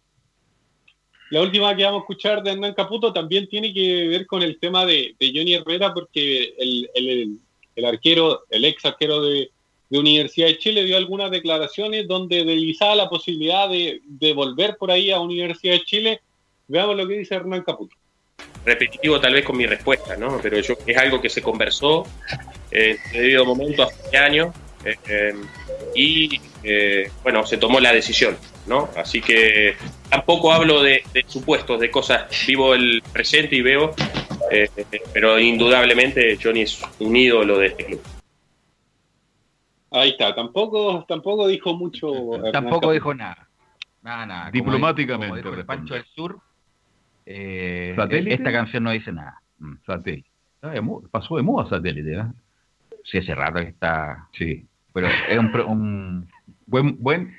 La 1.30 1.40
última 1.40 1.74
que 1.74 1.84
vamos 1.84 2.00
a 2.00 2.02
escuchar 2.02 2.42
de 2.42 2.50
Hernán 2.50 2.74
Caputo 2.74 3.12
también 3.12 3.48
tiene 3.48 3.72
que 3.72 4.08
ver 4.08 4.26
con 4.26 4.42
el 4.42 4.58
tema 4.58 4.84
de, 4.84 5.14
de 5.18 5.32
Johnny 5.34 5.54
Herrera, 5.54 5.94
porque 5.94 6.54
el, 6.58 6.90
el- 6.94 7.08
el- 7.08 7.38
el 7.74 7.84
arquero, 7.86 8.42
el 8.50 8.66
ex 8.66 8.84
arquero 8.84 9.22
de, 9.22 9.50
de 9.88 9.98
Universidad 9.98 10.48
de 10.48 10.58
Chile 10.58 10.84
dio 10.84 10.94
algunas 10.98 11.30
declaraciones 11.30 12.06
donde 12.06 12.44
deslizaba 12.44 12.94
la 12.94 13.08
posibilidad 13.08 13.66
de, 13.70 14.02
de 14.04 14.34
volver 14.34 14.76
por 14.76 14.90
ahí 14.90 15.10
a 15.10 15.20
Universidad 15.20 15.72
de 15.74 15.84
Chile. 15.84 16.20
Veamos 16.68 16.96
lo 16.98 17.08
que 17.08 17.16
dice 17.18 17.34
Hernán 17.34 17.62
Caputo. 17.62 17.96
Repetitivo 18.64 19.20
tal 19.20 19.32
vez 19.34 19.44
con 19.44 19.56
mi 19.56 19.66
respuesta, 19.66 20.16
¿no? 20.16 20.38
Pero 20.40 20.60
yo, 20.60 20.74
es 20.86 20.96
algo 20.96 21.20
que 21.20 21.28
se 21.28 21.42
conversó 21.42 22.06
eh, 22.70 22.96
en 23.06 23.12
debido 23.12 23.44
momento 23.44 23.82
hace 23.82 24.16
años 24.16 24.54
eh, 24.84 24.96
eh, 25.08 25.34
y 25.94 26.40
eh, 26.62 27.10
bueno, 27.22 27.44
se 27.44 27.56
tomó 27.56 27.80
la 27.80 27.92
decisión, 27.92 28.36
¿no? 28.66 28.88
Así 28.96 29.20
que 29.20 29.76
tampoco 30.08 30.52
hablo 30.52 30.82
de, 30.82 31.02
de 31.12 31.24
supuestos, 31.26 31.80
de 31.80 31.90
cosas, 31.90 32.26
vivo 32.46 32.74
el 32.74 33.02
presente 33.12 33.56
y 33.56 33.62
veo, 33.62 33.94
eh, 34.50 34.68
pero 35.12 35.38
indudablemente 35.40 36.38
Johnny 36.40 36.62
es 36.62 36.80
un 37.00 37.16
ídolo 37.16 37.58
de 37.58 37.66
este 37.66 37.84
club. 37.86 38.02
Ahí 39.90 40.10
está, 40.10 40.34
tampoco, 40.34 41.04
tampoco 41.06 41.46
dijo 41.48 41.74
mucho. 41.74 42.10
Tampoco 42.52 42.92
dijo 42.92 43.12
nada. 43.12 43.46
Nada, 44.00 44.24
nada. 44.24 44.40
Como 44.44 44.52
Diplomáticamente 44.52 45.36
dijo- 45.36 45.42
como 45.42 45.50
dijo 45.56 45.60
el 45.60 45.66
Pancho 45.66 45.94
del 45.94 46.06
Sur, 46.06 46.38
eh, 47.26 47.94
esta 48.28 48.52
canción 48.52 48.84
no 48.84 48.90
dice 48.90 49.12
nada. 49.12 49.40
Mm. 49.58 49.74
Satélite. 49.86 50.28
Pasó 51.10 51.36
de 51.36 51.42
moda 51.42 51.68
satélite, 51.68 52.14
¿eh? 52.14 52.24
Sí, 53.04 53.18
hace 53.18 53.34
rato 53.34 53.60
que 53.60 53.68
está. 53.68 54.28
Sí. 54.32 54.66
Pero 54.92 55.08
es 55.28 55.38
un. 55.38 55.60
un- 55.60 56.28
Buen, 56.66 56.96
buen. 57.02 57.34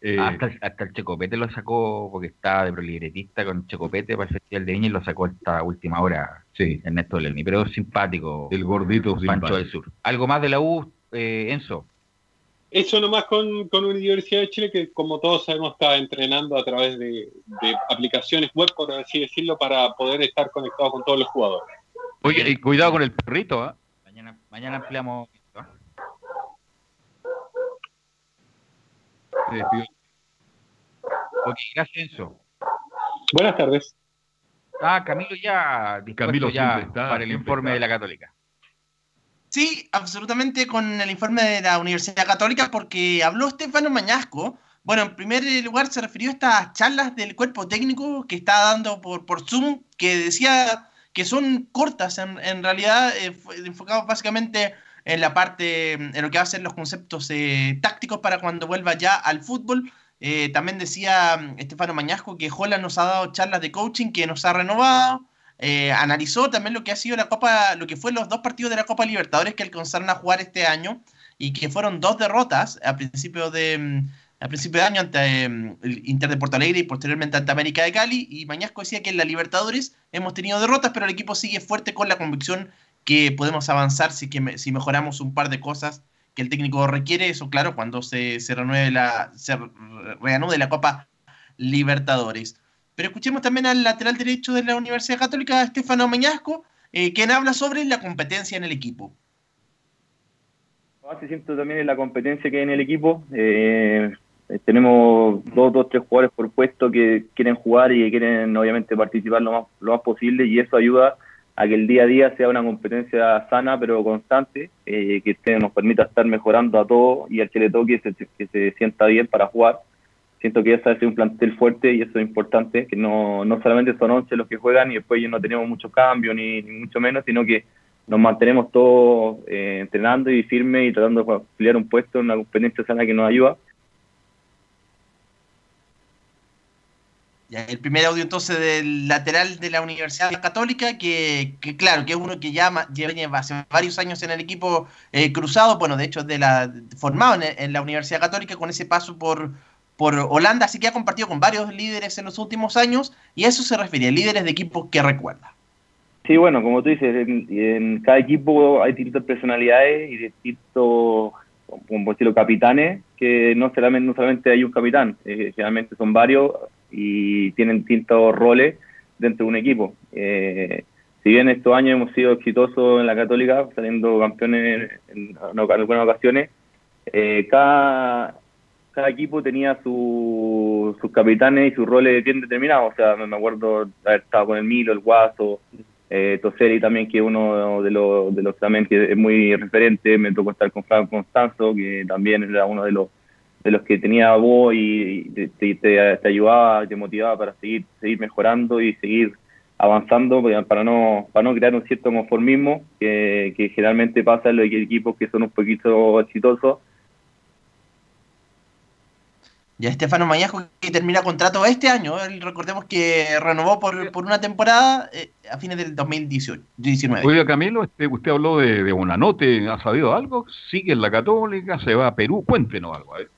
eh, 0.00 0.18
hasta, 0.20 0.46
el- 0.46 0.58
hasta 0.60 0.84
el 0.84 0.92
Checopete 0.92 1.36
lo 1.36 1.48
sacó 1.50 2.08
porque 2.12 2.28
estaba 2.28 2.64
de 2.66 2.72
prolibretista 2.72 3.44
con 3.44 3.66
Checopete 3.66 4.16
para 4.16 4.28
el 4.28 4.34
Festival 4.34 4.66
de 4.66 4.72
Viña 4.72 4.86
y 4.86 4.90
lo 4.90 5.02
sacó 5.04 5.26
hasta 5.26 5.62
última 5.62 6.00
hora. 6.00 6.44
Sí. 6.52 6.80
Ernesto 6.84 7.18
Lelni, 7.18 7.42
pero 7.42 7.62
es 7.62 7.72
simpático. 7.72 8.48
El 8.52 8.64
gordito 8.64 9.12
Pancho 9.16 9.20
simpático. 9.32 9.56
del 9.56 9.70
Sur. 9.70 9.84
¿Algo 10.02 10.26
más 10.26 10.40
de 10.42 10.48
la 10.50 10.60
U, 10.60 10.92
eh, 11.12 11.48
Enzo? 11.50 11.86
Eso 12.74 12.98
nomás 12.98 13.26
con, 13.26 13.68
con 13.68 13.84
Universidad 13.84 14.40
de 14.40 14.50
Chile, 14.50 14.68
que 14.68 14.92
como 14.92 15.20
todos 15.20 15.44
sabemos 15.44 15.74
está 15.74 15.94
entrenando 15.96 16.58
a 16.58 16.64
través 16.64 16.98
de, 16.98 17.28
de 17.46 17.76
aplicaciones 17.88 18.50
web, 18.52 18.68
por 18.74 18.90
así 18.90 19.20
decirlo, 19.20 19.56
para 19.56 19.92
poder 19.92 20.22
estar 20.22 20.50
conectado 20.50 20.90
con 20.90 21.04
todos 21.04 21.20
los 21.20 21.28
jugadores. 21.28 21.76
Oye, 22.22 22.42
y 22.50 22.56
cuidado 22.56 22.90
con 22.90 23.02
el 23.02 23.12
perrito, 23.12 23.62
¿ah? 23.62 23.76
Mañana, 24.04 24.36
mañana 24.50 24.78
ampliamos. 24.78 25.28
esto, 25.32 25.60
¿ah? 25.60 25.68
Se 29.50 29.54
despidió. 29.54 29.84
Ok, 31.46 31.56
gracias, 31.76 32.10
Enzo. 32.10 32.40
Buenas 33.34 33.56
tardes. 33.56 33.94
Ah, 34.82 35.04
Camilo 35.04 35.36
ya 35.40 36.02
Camilo 36.16 36.50
ya 36.50 36.80
está, 36.80 37.08
para 37.10 37.22
el 37.22 37.30
informe 37.30 37.70
está. 37.70 37.74
de 37.74 37.80
la 37.80 37.88
Católica. 37.88 38.33
Sí, 39.54 39.88
absolutamente 39.92 40.66
con 40.66 41.00
el 41.00 41.08
informe 41.12 41.44
de 41.44 41.60
la 41.60 41.78
Universidad 41.78 42.26
Católica 42.26 42.72
porque 42.72 43.22
habló 43.22 43.46
Estefano 43.46 43.88
Mañasco. 43.88 44.58
Bueno, 44.82 45.02
en 45.02 45.14
primer 45.14 45.44
lugar 45.62 45.86
se 45.92 46.00
refirió 46.00 46.30
a 46.30 46.32
estas 46.32 46.72
charlas 46.72 47.14
del 47.14 47.36
cuerpo 47.36 47.68
técnico 47.68 48.26
que 48.26 48.34
está 48.34 48.72
dando 48.72 49.00
por, 49.00 49.26
por 49.26 49.48
Zoom, 49.48 49.84
que 49.96 50.16
decía 50.16 50.88
que 51.12 51.24
son 51.24 51.68
cortas, 51.70 52.18
en, 52.18 52.36
en 52.40 52.64
realidad 52.64 53.16
eh, 53.16 53.38
enfocados 53.64 54.08
básicamente 54.08 54.74
en 55.04 55.20
la 55.20 55.34
parte, 55.34 55.92
en 55.92 56.20
lo 56.20 56.32
que 56.32 56.38
va 56.38 56.42
a 56.42 56.46
ser 56.46 56.62
los 56.62 56.74
conceptos 56.74 57.30
eh, 57.30 57.78
tácticos 57.80 58.18
para 58.18 58.40
cuando 58.40 58.66
vuelva 58.66 58.94
ya 58.94 59.14
al 59.14 59.44
fútbol. 59.44 59.92
Eh, 60.18 60.48
también 60.48 60.80
decía 60.80 61.36
mm, 61.36 61.60
Estefano 61.60 61.94
Mañasco 61.94 62.36
que 62.36 62.50
Holland 62.50 62.82
nos 62.82 62.98
ha 62.98 63.04
dado 63.04 63.30
charlas 63.30 63.60
de 63.60 63.70
coaching, 63.70 64.10
que 64.10 64.26
nos 64.26 64.44
ha 64.44 64.52
renovado. 64.52 65.28
Eh, 65.58 65.92
analizó 65.92 66.50
también 66.50 66.74
lo 66.74 66.82
que 66.84 66.92
ha 66.92 66.96
sido 66.96 67.16
la 67.16 67.28
Copa, 67.28 67.74
lo 67.76 67.86
que 67.86 67.96
fue 67.96 68.12
los 68.12 68.28
dos 68.28 68.40
partidos 68.40 68.70
de 68.70 68.76
la 68.76 68.84
Copa 68.84 69.06
Libertadores 69.06 69.54
que 69.54 69.62
alcanzaron 69.62 70.10
a 70.10 70.14
jugar 70.16 70.40
este 70.40 70.66
año 70.66 71.00
y 71.38 71.52
que 71.52 71.68
fueron 71.68 72.00
dos 72.00 72.18
derrotas 72.18 72.78
a 72.84 72.96
principio 72.96 73.50
de 73.50 73.78
mm, 73.78 74.10
a 74.40 74.48
principio 74.48 74.80
de 74.80 74.86
año 74.86 75.00
ante 75.00 75.48
mm, 75.48 75.76
el 75.82 76.02
Inter 76.08 76.28
de 76.28 76.36
Porto 76.36 76.56
Alegre 76.56 76.80
y 76.80 76.82
posteriormente 76.82 77.36
ante 77.36 77.52
América 77.52 77.82
de 77.84 77.92
Cali. 77.92 78.26
Y 78.30 78.46
Mañasco 78.46 78.82
decía 78.82 79.02
que 79.02 79.10
en 79.10 79.16
la 79.16 79.24
Libertadores 79.24 79.96
hemos 80.12 80.34
tenido 80.34 80.60
derrotas 80.60 80.90
pero 80.92 81.06
el 81.06 81.12
equipo 81.12 81.34
sigue 81.34 81.60
fuerte 81.60 81.94
con 81.94 82.08
la 82.08 82.18
convicción 82.18 82.70
que 83.04 83.32
podemos 83.32 83.68
avanzar 83.68 84.12
si, 84.12 84.28
que 84.28 84.58
si 84.58 84.72
mejoramos 84.72 85.20
un 85.20 85.34
par 85.34 85.50
de 85.50 85.60
cosas 85.60 86.02
que 86.34 86.42
el 86.42 86.48
técnico 86.48 86.86
requiere. 86.88 87.28
Eso 87.28 87.48
claro 87.48 87.74
cuando 87.76 88.02
se, 88.02 88.40
se 88.40 88.54
renueve 88.56 88.90
la 88.90 89.30
se 89.36 89.56
re- 89.56 89.70
reanude 90.20 90.58
la 90.58 90.68
Copa 90.68 91.08
Libertadores 91.56 92.56
pero 92.94 93.08
escuchemos 93.08 93.42
también 93.42 93.66
al 93.66 93.82
lateral 93.82 94.16
derecho 94.16 94.52
de 94.52 94.62
la 94.62 94.76
Universidad 94.76 95.18
Católica, 95.18 95.62
Estefano 95.62 96.08
Mañasco, 96.08 96.64
eh, 96.92 97.12
quien 97.12 97.30
habla 97.30 97.52
sobre 97.52 97.84
la 97.84 98.00
competencia 98.00 98.56
en 98.56 98.64
el 98.64 98.72
equipo. 98.72 99.12
base 101.02 101.26
siento 101.26 101.56
también 101.56 101.80
en 101.80 101.86
la 101.86 101.96
competencia 101.96 102.50
que 102.50 102.58
hay 102.58 102.62
en 102.62 102.70
el 102.70 102.80
equipo. 102.80 103.24
Eh, 103.32 104.12
tenemos 104.64 105.44
dos, 105.46 105.72
dos, 105.72 105.88
tres 105.88 106.04
jugadores 106.08 106.30
por 106.34 106.50
puesto 106.50 106.90
que 106.90 107.24
quieren 107.34 107.56
jugar 107.56 107.92
y 107.92 108.04
que 108.04 108.10
quieren 108.10 108.56
obviamente 108.56 108.96
participar 108.96 109.42
lo 109.42 109.52
más, 109.52 109.64
lo 109.80 109.92
más 109.92 110.02
posible 110.02 110.46
y 110.46 110.60
eso 110.60 110.76
ayuda 110.76 111.16
a 111.56 111.66
que 111.66 111.74
el 111.74 111.86
día 111.86 112.02
a 112.02 112.06
día 112.06 112.36
sea 112.36 112.48
una 112.48 112.62
competencia 112.62 113.46
sana 113.48 113.78
pero 113.78 114.02
constante, 114.02 114.70
eh, 114.86 115.22
que 115.22 115.58
nos 115.58 115.72
permita 115.72 116.04
estar 116.04 116.26
mejorando 116.26 116.78
a 116.80 116.86
todos 116.86 117.30
y 117.30 117.40
al 117.40 117.50
que 117.50 117.60
le 117.60 117.70
toque 117.70 118.00
se, 118.00 118.12
que 118.14 118.46
se 118.46 118.72
sienta 118.72 119.06
bien 119.06 119.26
para 119.26 119.46
jugar. 119.46 119.80
Siento 120.44 120.62
que 120.62 120.74
esa 120.74 120.92
es 120.92 121.00
un 121.00 121.14
plantel 121.14 121.56
fuerte 121.56 121.94
y 121.94 122.02
eso 122.02 122.18
es 122.18 122.26
importante, 122.26 122.86
que 122.86 122.96
no, 122.96 123.46
no 123.46 123.62
solamente 123.62 123.96
son 123.96 124.10
11 124.10 124.36
los 124.36 124.46
que 124.46 124.58
juegan 124.58 124.92
y 124.92 124.96
después 124.96 125.26
no 125.26 125.40
tenemos 125.40 125.66
mucho 125.66 125.90
cambio 125.90 126.34
ni, 126.34 126.60
mucho 126.60 127.00
menos, 127.00 127.24
sino 127.24 127.46
que 127.46 127.64
nos 128.06 128.20
mantenemos 128.20 128.70
todos 128.70 129.38
eh, 129.46 129.78
entrenando 129.80 130.30
y 130.30 130.42
firmes 130.42 130.90
y 130.90 130.92
tratando 130.92 131.24
de 131.24 131.40
pelear 131.56 131.78
un 131.78 131.88
puesto 131.88 132.18
en 132.18 132.26
una 132.26 132.34
competencia 132.34 132.84
sana 132.84 133.06
que 133.06 133.14
nos 133.14 133.26
ayuda. 133.26 133.56
El 137.50 137.78
primer 137.78 138.04
audio 138.04 138.22
entonces 138.22 138.60
del 138.60 139.08
lateral 139.08 139.58
de 139.60 139.70
la 139.70 139.80
Universidad 139.80 140.42
Católica, 140.42 140.98
que, 140.98 141.54
claro, 141.78 142.04
que 142.04 142.12
es 142.12 142.18
uno 142.18 142.38
que 142.38 142.52
ya 142.52 142.86
lleva 142.92 143.38
hace 143.38 143.64
varios 143.70 143.98
años 143.98 144.22
en 144.22 144.30
el 144.30 144.40
equipo 144.40 144.88
eh, 145.12 145.32
cruzado, 145.32 145.78
bueno, 145.78 145.96
de 145.96 146.04
hecho 146.04 146.22
de 146.22 146.36
la 146.36 146.70
formado 146.98 147.40
en, 147.40 147.54
en 147.56 147.72
la 147.72 147.80
Universidad 147.80 148.20
Católica 148.20 148.56
con 148.56 148.68
ese 148.68 148.84
paso 148.84 149.16
por, 149.18 149.52
por 149.96 150.14
Holanda, 150.14 150.66
así 150.66 150.78
que 150.78 150.88
ha 150.88 150.92
compartido 150.92 151.28
con 151.28 151.40
varios 151.40 151.72
líderes 151.72 152.18
en 152.18 152.24
los 152.24 152.38
últimos 152.38 152.76
años 152.76 153.16
y 153.34 153.44
a 153.44 153.48
eso 153.48 153.62
se 153.62 153.76
refiere, 153.76 154.10
líderes 154.10 154.44
de 154.44 154.50
equipos 154.50 154.88
que 154.90 155.02
recuerda. 155.02 155.52
Sí, 156.26 156.36
bueno, 156.36 156.62
como 156.62 156.82
tú 156.82 156.88
dices, 156.88 157.28
en, 157.28 157.46
en 157.50 158.02
cada 158.02 158.18
equipo 158.18 158.82
hay 158.82 158.92
distintas 158.92 159.24
personalidades 159.24 160.10
y 160.10 160.16
distintos, 160.16 161.32
como 161.86 162.12
decirlo, 162.12 162.34
capitanes, 162.34 163.02
que 163.16 163.54
no 163.54 163.72
solamente, 163.74 164.50
hay 164.50 164.64
un 164.64 164.72
capitán, 164.72 165.16
eh, 165.24 165.52
generalmente 165.54 165.96
son 165.96 166.12
varios 166.12 166.52
y 166.90 167.52
tienen 167.52 167.78
distintos 167.78 168.34
roles 168.34 168.76
dentro 169.18 169.44
de 169.44 169.50
un 169.50 169.56
equipo. 169.56 169.94
Eh, 170.12 170.84
si 171.22 171.30
bien 171.30 171.48
estos 171.48 171.74
años 171.74 171.96
hemos 171.96 172.12
sido 172.14 172.32
exitosos 172.32 173.00
en 173.00 173.06
la 173.06 173.16
Católica, 173.16 173.66
saliendo 173.74 174.18
campeones 174.18 174.90
en, 175.08 175.36
en 175.36 175.58
algunas 175.58 176.04
ocasiones, 176.04 176.50
eh, 177.12 177.46
cada, 177.50 178.38
cada 178.94 179.08
equipo 179.08 179.42
tenía 179.42 179.76
su, 179.82 180.96
sus 181.00 181.10
capitanes 181.10 181.72
y 181.72 181.74
sus 181.74 181.86
roles 181.86 182.22
bien 182.22 182.40
determinados. 182.40 182.92
O 182.92 182.96
sea, 182.96 183.16
me 183.16 183.36
acuerdo 183.36 183.88
haber 184.04 184.20
estado 184.20 184.46
con 184.46 184.58
el 184.58 184.64
Milo, 184.64 184.92
el 184.92 185.00
Guaso, 185.00 185.60
eh, 186.08 186.38
Toseri 186.40 186.78
también, 186.80 187.08
que 187.08 187.18
es 187.18 187.24
uno 187.24 187.82
de 187.82 187.90
los, 187.90 188.34
de 188.34 188.42
los 188.42 188.56
también 188.56 188.86
que 188.86 189.10
es 189.10 189.16
muy 189.16 189.56
referente. 189.56 190.16
Me 190.16 190.32
tocó 190.32 190.52
estar 190.52 190.70
con 190.70 190.84
Franco 190.84 191.10
Constanzo, 191.10 191.74
que 191.74 192.04
también 192.06 192.44
era 192.44 192.66
uno 192.66 192.84
de 192.84 192.92
los 192.92 193.08
de 193.64 193.70
los 193.70 193.80
que 193.80 193.96
tenía 193.96 194.36
voz 194.36 194.74
y 194.76 195.24
te, 195.58 196.20
ayudaba, 196.22 196.86
te 196.86 196.96
motivaba 196.96 197.38
para 197.38 197.54
seguir 197.54 197.86
seguir 197.98 198.20
mejorando 198.20 198.78
y 198.78 198.92
seguir 198.96 199.32
avanzando 199.78 200.42
para 200.68 200.84
no 200.84 201.28
para 201.32 201.44
no 201.44 201.54
crear 201.54 201.74
un 201.74 201.82
cierto 201.84 202.12
conformismo 202.12 202.84
que 203.00 203.72
generalmente 203.74 204.22
pasa 204.22 204.50
en 204.50 204.56
los 204.56 204.66
equipos 204.66 205.16
que 205.16 205.28
son 205.28 205.44
un 205.44 205.48
poquito 205.48 206.20
exitosos 206.20 206.80
ya 209.84 209.90
Estefano 209.90 210.24
Mañasco 210.24 210.66
que 210.80 210.90
termina 210.90 211.22
contrato 211.22 211.66
este 211.66 211.90
año, 211.90 212.16
recordemos 212.40 212.86
que 212.86 213.38
renovó 213.38 213.78
por, 213.78 214.10
por 214.12 214.24
una 214.24 214.40
temporada 214.40 215.10
eh, 215.12 215.30
a 215.50 215.58
fines 215.58 215.76
del 215.76 215.94
2019. 215.94 217.26
Oiga 217.26 217.44
Camilo, 217.44 217.84
este, 217.84 218.06
usted 218.06 218.30
habló 218.30 218.58
de, 218.58 218.82
de 218.82 218.92
Bonanote, 218.92 219.68
¿ha 219.68 219.78
sabido 219.82 220.14
algo? 220.14 220.46
¿Sigue 220.70 220.94
en 220.94 221.02
la 221.02 221.10
Católica? 221.10 221.78
¿Se 221.80 221.94
va 221.94 222.06
a 222.06 222.14
Perú? 222.14 222.42
Cuéntenos 222.46 222.96
algo. 222.96 223.18
¿eh? 223.18 223.28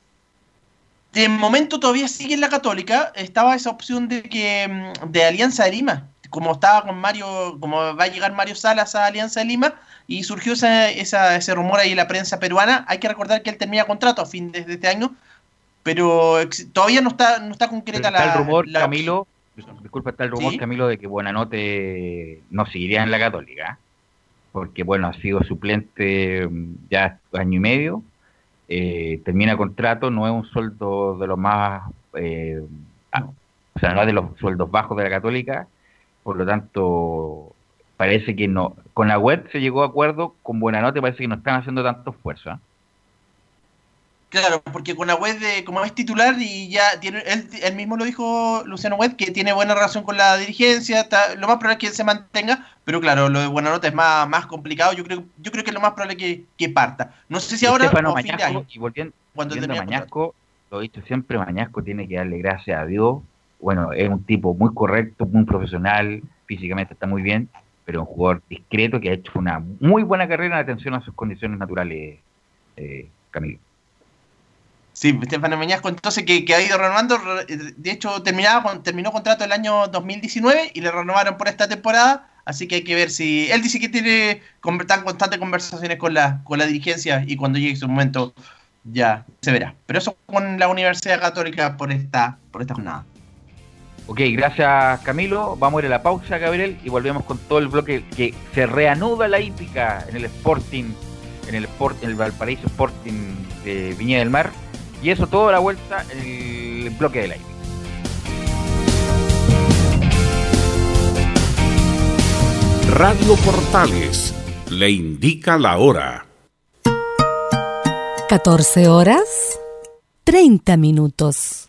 De 1.13 1.29
momento 1.29 1.81
todavía 1.81 2.07
sigue 2.07 2.35
en 2.35 2.41
la 2.41 2.49
Católica, 2.49 3.11
estaba 3.17 3.57
esa 3.57 3.71
opción 3.71 4.07
de 4.07 4.23
que 4.23 4.69
mm, 4.69 5.11
de 5.11 5.25
Alianza 5.25 5.65
de 5.65 5.73
Lima, 5.73 6.07
como 6.31 6.53
estaba 6.53 6.85
con 6.85 6.97
Mario, 6.97 7.59
como 7.59 7.97
va 7.97 8.05
a 8.05 8.07
llegar 8.09 8.33
Mario 8.35 8.55
Salas 8.55 8.95
a 8.95 9.07
Alianza 9.07 9.41
de 9.41 9.47
Lima, 9.47 9.75
y 10.07 10.23
surgió 10.23 10.53
esa, 10.53 10.91
esa, 10.91 11.35
ese 11.35 11.57
rumor 11.57 11.81
ahí 11.81 11.91
en 11.91 11.97
la 11.97 12.07
prensa 12.07 12.39
peruana. 12.39 12.85
Hay 12.87 12.99
que 12.99 13.09
recordar 13.09 13.43
que 13.43 13.51
él 13.51 13.57
termina 13.57 13.83
contrato 13.83 14.23
a 14.23 14.27
fin 14.27 14.53
de, 14.53 14.65
de 14.65 14.75
este 14.75 14.87
año, 14.87 15.17
pero 15.87 16.35
todavía 16.73 17.01
no 17.01 17.11
está, 17.11 17.39
no 17.39 17.53
está 17.53 17.69
concreta 17.69 18.09
está 18.09 18.27
la. 18.27 18.33
el 18.33 18.39
rumor, 18.39 18.67
la- 18.67 18.81
Camilo, 18.81 19.29
disculpa, 19.83 20.11
está 20.11 20.25
el 20.25 20.33
rumor, 20.33 20.51
¿Sí? 20.51 20.59
Camilo, 20.59 20.89
de 20.89 20.99
que 20.99 21.07
Buenanote 21.07 22.43
no 22.51 22.67
seguiría 22.67 23.05
en 23.05 23.13
la 23.13 23.21
Católica, 23.21 23.79
porque, 24.51 24.83
bueno, 24.83 25.07
ha 25.07 25.13
sido 25.13 25.45
suplente 25.45 26.45
mm, 26.45 26.75
ya 26.91 27.21
año 27.35 27.59
y 27.59 27.61
medio, 27.61 28.03
eh, 28.69 29.21
termina 29.25 29.57
contrato, 29.57 30.11
no 30.11 30.27
es 30.27 30.33
un 30.33 30.45
sueldo 30.47 31.19
de 31.19 31.27
los 31.29 31.39
más, 31.39 31.89
eh, 32.15 32.61
ah, 33.13 33.27
o 33.75 33.79
sea, 33.79 33.95
no 33.95 34.01
es 34.01 34.09
de 34.09 34.13
los 34.13 34.37
sueldos 34.41 34.69
bajos 34.69 34.97
de 34.97 35.05
la 35.05 35.11
Católica, 35.11 35.69
por 36.25 36.37
lo 36.37 36.45
tanto, 36.45 37.53
parece 37.97 38.35
que 38.35 38.49
no, 38.49 38.75
con 38.93 39.07
la 39.07 39.21
web 39.21 39.49
se 39.53 39.61
llegó 39.61 39.85
a 39.85 39.87
acuerdo, 39.87 40.35
con 40.43 40.59
Buenanote 40.59 41.01
parece 41.01 41.19
que 41.19 41.29
no 41.29 41.37
están 41.37 41.61
haciendo 41.61 41.85
tanto 41.85 42.11
esfuerzo, 42.11 42.51
¿ah? 42.51 42.59
Claro, 44.29 44.61
porque 44.61 44.95
con 44.97 45.07
la 45.07 45.15
web 45.15 45.39
de, 45.39 45.65
como 45.65 45.83
es 45.85 45.95
titular 45.95 46.35
y 46.39 46.69
ya 46.69 46.99
tiene, 47.01 47.21
él, 47.27 47.49
él 47.63 47.75
mismo 47.77 47.97
lo 47.97 48.05
dijo 48.05 48.63
Luciano 48.67 48.97
Web, 48.97 49.17
que 49.17 49.31
tiene 49.31 49.53
buena 49.53 49.75
relación 49.75 50.03
con 50.03 50.17
la 50.17 50.37
dirigencia, 50.37 51.01
está- 51.01 51.37
lo 51.37 51.47
más 51.47 51.57
probable 51.59 51.75
es 51.75 51.79
que 51.79 51.87
él 51.87 51.93
se 51.93 52.05
mantenga, 52.05 52.67
pero 52.85 53.01
claro, 53.01 53.29
lo 53.29 53.41
de 53.41 53.47
Buenanote 53.47 53.87
es 53.89 53.95
más, 53.95 54.29
más 54.29 54.47
complicado, 54.47 54.93
yo 54.95 55.05
creo, 55.05 55.23
yo 55.41 55.53
creo 55.53 55.63
que 55.63 55.71
es 55.71 55.75
lo 55.75 55.81
más 55.81 55.93
probable 55.93 56.17
que, 56.17 56.45
que 56.59 56.69
parta. 56.69 57.15
No 57.29 57.39
sé 57.39 57.57
si 57.57 57.67
ahora 57.67 57.87
o 57.87 58.17
fin 58.17 58.37
de 58.37 58.43
año. 58.43 58.67
y 58.69 58.79
volviendo, 58.79 59.15
cuando 59.35 59.55
volviendo 59.55 59.75
a 59.75 59.85
Mañasco, 59.85 60.35
lo 60.71 60.81
he 60.81 60.83
dicho 60.83 61.01
siempre, 61.07 61.39
Mañasco 61.39 61.83
tiene 61.83 62.09
que 62.09 62.17
darle 62.17 62.39
gracias 62.39 62.81
a 62.81 62.85
Dios. 62.85 63.19
Bueno, 63.61 63.93
es 63.93 64.09
un 64.09 64.25
tipo 64.25 64.55
muy 64.55 64.75
correcto, 64.75 65.25
muy 65.25 65.45
profesional, 65.45 66.21
físicamente 66.47 66.95
está 66.95 67.07
muy 67.07 67.23
bien, 67.23 67.49
pero 67.85 68.01
un 68.01 68.07
jugador 68.07 68.43
discreto 68.51 69.01
que 69.01 69.11
ha 69.11 69.15
hecho 69.15 69.33
una 69.37 69.63
muy 69.81 70.03
buena 70.03 70.27
carrera 70.27 70.57
en 70.57 70.63
atención 70.63 70.95
a 70.95 71.01
sus 71.01 71.15
condiciones 71.15 71.59
naturales, 71.59 72.19
eh, 72.77 73.09
Camilo. 73.31 73.59
Sí, 74.99 75.19
Estefano 75.21 75.59
Mañasco, 75.59 75.91
entonces 75.91 76.25
que, 76.25 76.47
que 76.47 76.55
ha 76.55 76.63
ido 76.63 76.79
renovando, 76.79 77.19
re- 77.19 77.45
de 77.45 77.91
hecho 77.91 78.23
terminaba 78.23 78.83
terminó 78.83 79.13
contrato 79.13 79.45
el 79.45 79.53
año 79.53 79.89
2019 79.89 80.71
y 80.73 80.81
le 80.81 80.91
renovaron 80.91 81.37
por 81.37 81.49
esta 81.49 81.69
temporada, 81.69 82.31
así 82.47 82.67
que 82.67 82.77
hay 82.77 82.83
que 82.83 82.95
ver 82.95 83.11
si... 83.11 83.47
Él 83.51 83.61
dice 83.63 83.79
que 83.79 83.91
tiene 83.91 84.41
tan 84.89 85.03
constantes 85.03 85.39
conversaciones 85.39 85.99
con 85.99 86.15
la, 86.15 86.41
con 86.45 86.59
la 86.59 86.65
dirigencia 86.65 87.23
y 87.27 87.37
cuando 87.37 87.59
llegue 87.59 87.77
su 87.77 87.87
momento 87.87 88.33
ya 88.85 89.27
se 89.43 89.53
verá. 89.53 89.75
Pero 89.85 89.99
eso 89.99 90.17
con 90.25 90.59
la 90.59 90.67
Universidad 90.67 91.21
Católica 91.21 91.77
por 91.77 91.93
esta, 91.93 92.39
por 92.51 92.63
esta 92.63 92.73
jornada. 92.73 93.05
Ok, 94.07 94.21
gracias 94.31 95.01
Camilo. 95.03 95.57
Vamos 95.57 95.77
a 95.77 95.81
ir 95.83 95.87
a 95.89 95.91
la 95.91 96.03
pausa, 96.03 96.39
Gabriel, 96.39 96.79
y 96.83 96.89
volvemos 96.89 97.23
con 97.25 97.37
todo 97.37 97.59
el 97.59 97.69
bloque 97.69 98.03
que 98.17 98.33
se 98.55 98.65
reanuda 98.65 99.29
la 99.29 99.41
hípica 99.41 100.07
en 100.09 100.17
el 100.17 100.25
Sporting, 100.25 100.85
en 101.49 101.55
el 101.55 101.65
Sport, 101.65 102.03
en 102.03 102.09
el 102.09 102.15
Valparaíso 102.15 102.67
Sporting 102.69 103.35
de 103.63 103.95
Viña 103.99 104.21
del 104.21 104.31
Mar. 104.31 104.51
Y 105.03 105.11
eso 105.11 105.27
todo 105.27 105.49
a 105.49 105.53
la 105.53 105.59
vuelta, 105.59 106.05
el 106.13 106.91
bloque 106.91 107.23
de 107.23 107.29
la 107.29 107.37
hípica. 107.37 107.51
Radio 112.91 113.35
Portales 113.45 114.35
le 114.71 114.91
indica 114.91 115.59
la 115.59 115.79
hora. 115.79 116.27
14 118.29 118.89
horas 118.89 119.59
30 120.25 120.77
minutos. 120.77 121.69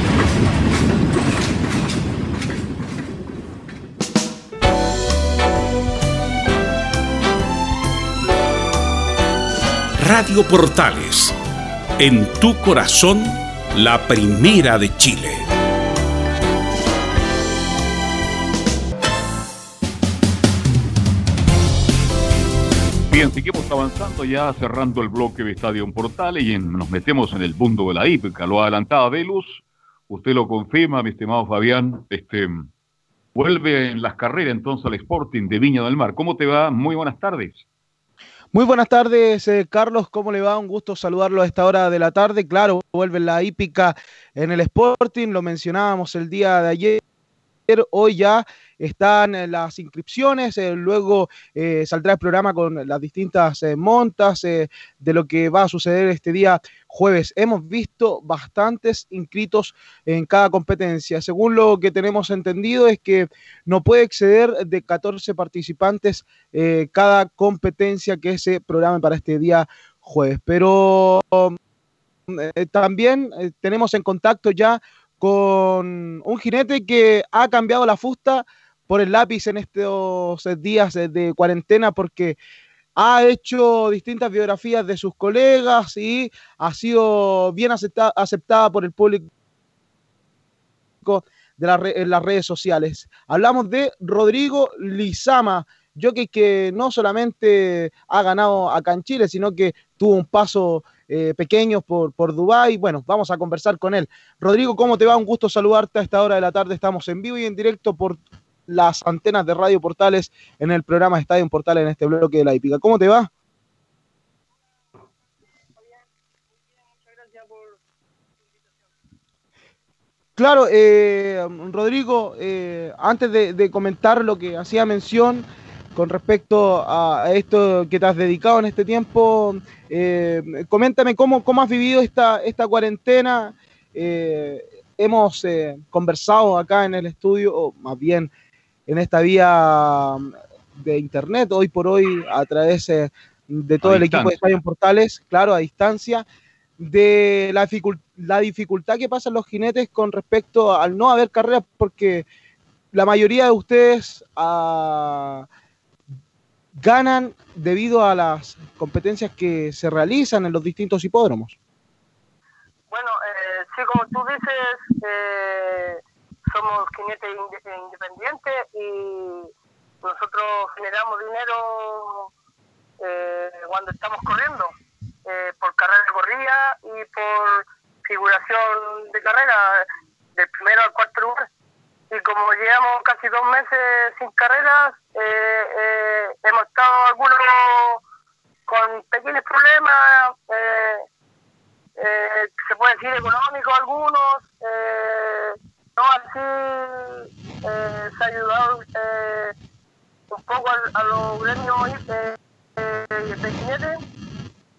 Radio 10.13 10.43
Portales, 10.45 11.33
en 11.97 12.27
tu 12.41 12.53
corazón, 12.65 13.23
la 13.77 13.97
primera 14.09 14.77
de 14.77 14.89
Chile. 14.97 15.29
Bien, 23.09 23.31
seguimos 23.31 23.71
avanzando 23.71 24.25
ya, 24.25 24.51
cerrando 24.51 25.01
el 25.01 25.07
bloque 25.07 25.45
de 25.45 25.53
Estadio 25.53 25.89
Portales 25.93 26.43
y 26.43 26.57
nos 26.57 26.89
metemos 26.89 27.31
en 27.31 27.43
el 27.43 27.55
mundo 27.55 27.87
de 27.87 27.93
la 27.93 28.05
hípica. 28.05 28.45
Lo 28.45 28.61
adelantaba 28.61 29.07
Velus, 29.07 29.63
usted 30.09 30.33
lo 30.33 30.45
confirma, 30.45 31.01
mi 31.03 31.11
estimado 31.11 31.45
Fabián, 31.47 32.05
este 32.09 32.49
vuelve 33.33 33.91
en 33.91 34.01
las 34.01 34.15
carreras 34.15 34.51
entonces 34.51 34.85
al 34.87 34.95
Sporting 34.95 35.47
de 35.47 35.59
Viña 35.59 35.83
del 35.83 35.95
Mar. 35.95 36.15
¿Cómo 36.15 36.35
te 36.35 36.47
va? 36.47 36.69
Muy 36.69 36.97
buenas 36.97 37.17
tardes. 37.17 37.65
Muy 38.53 38.65
buenas 38.65 38.89
tardes, 38.89 39.47
eh, 39.47 39.65
Carlos. 39.69 40.09
¿Cómo 40.09 40.29
le 40.29 40.41
va? 40.41 40.57
Un 40.57 40.67
gusto 40.67 40.93
saludarlo 40.93 41.41
a 41.41 41.45
esta 41.45 41.65
hora 41.65 41.89
de 41.89 41.99
la 41.99 42.11
tarde. 42.11 42.45
Claro, 42.45 42.81
vuelve 42.91 43.21
la 43.21 43.41
hípica 43.41 43.95
en 44.35 44.51
el 44.51 44.59
Sporting, 44.59 45.29
lo 45.29 45.41
mencionábamos 45.41 46.15
el 46.15 46.29
día 46.29 46.61
de 46.61 46.67
ayer. 46.67 47.01
Hoy 47.91 48.17
ya 48.17 48.45
están 48.81 49.35
eh, 49.35 49.47
las 49.47 49.77
inscripciones, 49.77 50.57
eh, 50.57 50.71
luego 50.75 51.29
eh, 51.53 51.85
saldrá 51.85 52.13
el 52.13 52.19
programa 52.19 52.53
con 52.53 52.87
las 52.87 52.99
distintas 52.99 53.63
montas 53.77 54.41
de 54.41 55.13
lo 55.13 55.25
que 55.27 55.49
va 55.49 55.63
a 55.63 55.67
suceder 55.67 56.07
este 56.07 56.31
día 56.31 56.59
jueves. 56.87 57.31
Hemos 57.35 57.67
visto 57.67 58.21
bastantes 58.23 59.05
inscritos 59.11 59.75
en 60.05 60.25
cada 60.25 60.49
competencia. 60.49 61.21
Según 61.21 61.55
lo 61.55 61.79
que 61.79 61.91
tenemos 61.91 62.29
entendido 62.31 62.87
es 62.87 62.99
que 62.99 63.27
no 63.65 63.83
puede 63.83 64.03
exceder 64.03 64.51
de 64.65 64.81
14 64.81 65.35
participantes 65.35 66.25
cada 66.91 67.27
competencia 67.27 68.17
que 68.17 68.37
se 68.37 68.59
programe 68.59 68.99
para 68.99 69.15
este 69.15 69.39
día 69.39 69.67
jueves. 69.99 70.39
Pero 70.43 71.21
también 72.71 73.29
tenemos 73.59 73.93
en 73.93 74.03
contacto 74.03 74.51
ya 74.51 74.81
con 75.17 76.21
un 76.25 76.37
jinete 76.39 76.83
que 76.83 77.23
ha 77.31 77.47
cambiado 77.47 77.85
la 77.85 77.95
fusta 77.95 78.43
por 78.91 78.99
el 78.99 79.09
lápiz 79.09 79.47
en 79.47 79.55
estos 79.55 80.45
eh, 80.45 80.57
días 80.57 80.93
de, 80.95 81.33
cuarentena 81.33 81.93
porque 81.93 82.37
ha 82.93 83.23
hecho 83.23 83.89
distintas 83.89 84.29
biografías 84.29 84.85
de 84.85 84.97
sus 84.97 85.15
colegas 85.15 85.95
y 85.95 86.29
ha 86.57 86.73
sido 86.73 87.53
bien 87.53 87.71
acepta- 87.71 88.11
aceptada 88.13 88.69
por 88.69 88.83
el 88.83 88.91
público 88.91 89.29
de 91.55 91.93
en 91.95 92.09
las 92.09 92.21
redes 92.21 92.45
sociales. 92.45 93.07
Hablamos 93.27 93.69
de 93.69 93.93
Rodrigo 94.01 94.71
Lizama, 94.77 95.65
jockey 95.95 96.27
que 96.27 96.71
no 96.75 96.91
solamente 96.91 97.93
ha 98.09 98.21
ganado 98.23 98.69
acá 98.69 98.91
en 98.91 99.03
Chile, 99.03 99.29
sino 99.29 99.55
que 99.55 99.73
tuvo 99.95 100.15
un 100.15 100.25
paso 100.25 100.83
eh, 101.07 101.33
pequeño 101.33 101.79
por, 101.81 102.11
por 102.11 102.35
Dubái. 102.35 102.75
Bueno, 102.75 103.05
vamos 103.07 103.31
a 103.31 103.37
conversar 103.37 103.79
con 103.79 103.95
él. 103.95 104.09
Rodrigo, 104.37 104.75
¿cómo 104.75 104.97
te 104.97 105.05
va? 105.05 105.15
Un 105.15 105.23
gusto 105.23 105.47
saludarte 105.47 105.99
a 105.99 106.01
esta 106.01 106.21
hora 106.21 106.35
de 106.35 106.41
la 106.41 106.51
tarde. 106.51 106.75
Estamos 106.75 107.07
en 107.07 107.21
vivo 107.21 107.37
y 107.37 107.45
en 107.45 107.55
directo 107.55 107.95
por 107.95 108.17
las 108.65 109.01
antenas 109.05 109.45
de 109.45 109.53
Radio 109.53 109.79
Portales 109.81 110.31
en 110.59 110.71
el 110.71 110.83
programa 110.83 111.19
Estadio 111.19 111.47
Portales 111.49 111.83
en 111.83 111.89
este 111.89 112.05
bloque 112.05 112.39
de 112.39 112.45
la 112.45 112.55
hípica. 112.55 112.79
¿Cómo 112.79 112.97
te 112.97 113.07
va? 113.07 113.31
Claro, 120.33 120.65
eh, 120.71 121.45
Rodrigo, 121.71 122.35
eh, 122.39 122.91
antes 122.97 123.31
de, 123.31 123.69
comentar 123.69 124.23
lo 124.23 124.37
que 124.37 124.57
hacía 124.57 124.85
mención 124.85 125.45
con 125.93 126.09
respecto 126.09 126.81
a 126.81 127.23
a 127.23 127.33
esto 127.33 127.85
que 127.89 127.99
te 127.99 128.05
has 128.05 128.15
dedicado 128.15 128.59
en 128.59 128.65
este 128.65 128.83
tiempo, 128.83 129.55
eh, 129.89 130.65
coméntame 130.69 131.15
cómo, 131.15 131.43
cómo 131.43 131.61
has 131.61 131.69
vivido 131.69 132.01
esta, 132.01 132.41
esta 132.43 132.67
cuarentena. 132.67 133.53
Eh, 133.93 134.63
hemos 134.97 135.43
eh, 135.45 135.77
conversado 135.89 136.57
acá 136.57 136.85
en 136.85 136.95
el 136.95 137.05
estudio, 137.05 137.55
o 137.55 137.73
más 137.73 137.97
bien 137.97 138.31
en 138.91 138.97
esta 138.97 139.21
vía 139.21 140.15
de 140.75 140.97
internet, 140.97 141.49
hoy 141.53 141.69
por 141.69 141.87
hoy, 141.87 142.25
a 142.29 142.45
través 142.45 142.89
eh, 142.89 143.09
de 143.47 143.79
todo 143.79 143.93
A 143.93 143.95
el 143.95 144.03
equipo 144.03 144.23
de 144.23 144.31
distancia. 144.31 144.35
Estadio 144.35 144.61
Portales, 144.61 145.23
claro, 145.29 145.53
a 145.53 145.59
distancia, 145.59 146.27
de 146.77 147.51
la, 147.53 147.67
dificul- 147.67 147.99
la 148.17 148.39
dificultad 148.39 148.97
que 148.97 149.07
pasan 149.07 149.33
los 149.33 149.45
jinetes 149.45 149.87
con 149.89 150.11
respecto 150.11 150.75
al 150.75 150.97
no 150.97 151.09
haber 151.09 151.29
carreras, 151.29 151.63
porque 151.77 152.25
la 152.91 153.05
mayoría 153.05 153.45
de 153.45 153.51
ustedes 153.51 154.25
ah, 154.35 155.47
ganan 156.81 157.33
debido 157.55 158.03
a 158.03 158.13
las 158.13 158.57
competencias 158.77 159.31
que 159.31 159.71
se 159.71 159.89
realizan 159.89 160.45
en 160.45 160.51
los 160.51 160.63
distintos 160.63 161.05
hipódromos. 161.05 161.57
Bueno, 162.89 163.07
eh, 163.07 163.65
sí, 163.73 163.81
como 163.85 164.03
tú 164.07 164.19
dices, 164.27 165.01
eh, 165.07 165.95
somos 166.53 166.87
jinetes 166.95 167.29
inde- 167.35 167.77
independientes 167.77 168.67
y 168.73 169.43
nosotros 170.01 170.71
generamos 170.75 171.19
dinero 171.19 172.33
eh, 173.03 173.51
cuando 173.67 173.91
estamos 173.91 174.19
corriendo, 174.25 174.67
eh, 175.25 175.53
por 175.59 175.75
carrera 175.75 176.03
de 176.05 176.11
corrida 176.13 176.77
y 176.83 177.05
por 177.13 177.65
figuración 178.03 179.11
de 179.11 179.21
carrera, 179.23 179.85
del 180.35 180.49
primero 180.49 180.81
al 180.81 180.93
cuarto 180.93 181.21
lugar. 181.21 181.49
Y 182.09 182.19
como 182.21 182.51
llevamos 182.53 183.03
casi 183.03 183.27
dos 183.29 183.43
meses 183.45 184.13
sin 184.19 184.31
carreras, 184.31 184.93
eh, 185.13 186.35
hemos 186.43 186.63
estado 186.63 187.05
algunos 187.07 187.37
con 188.65 189.03
pequeños 189.03 189.43
problemas, 189.43 190.35
se 192.67 192.75
puede 192.75 192.93
decir 192.95 193.13
económicos 193.13 193.79
algunos, 193.79 194.37
no 195.95 196.03
así 196.03 196.39
eh, 197.67 198.09
se 198.17 198.23
ha 198.23 198.27
ayudado 198.27 198.81
eh, 198.83 199.53
un 200.29 200.43
poco 200.43 200.69
a, 200.69 200.99
a 200.99 201.03
los 201.03 201.43
gremios 201.43 201.89
eh, 202.07 202.35
eh, 202.77 203.97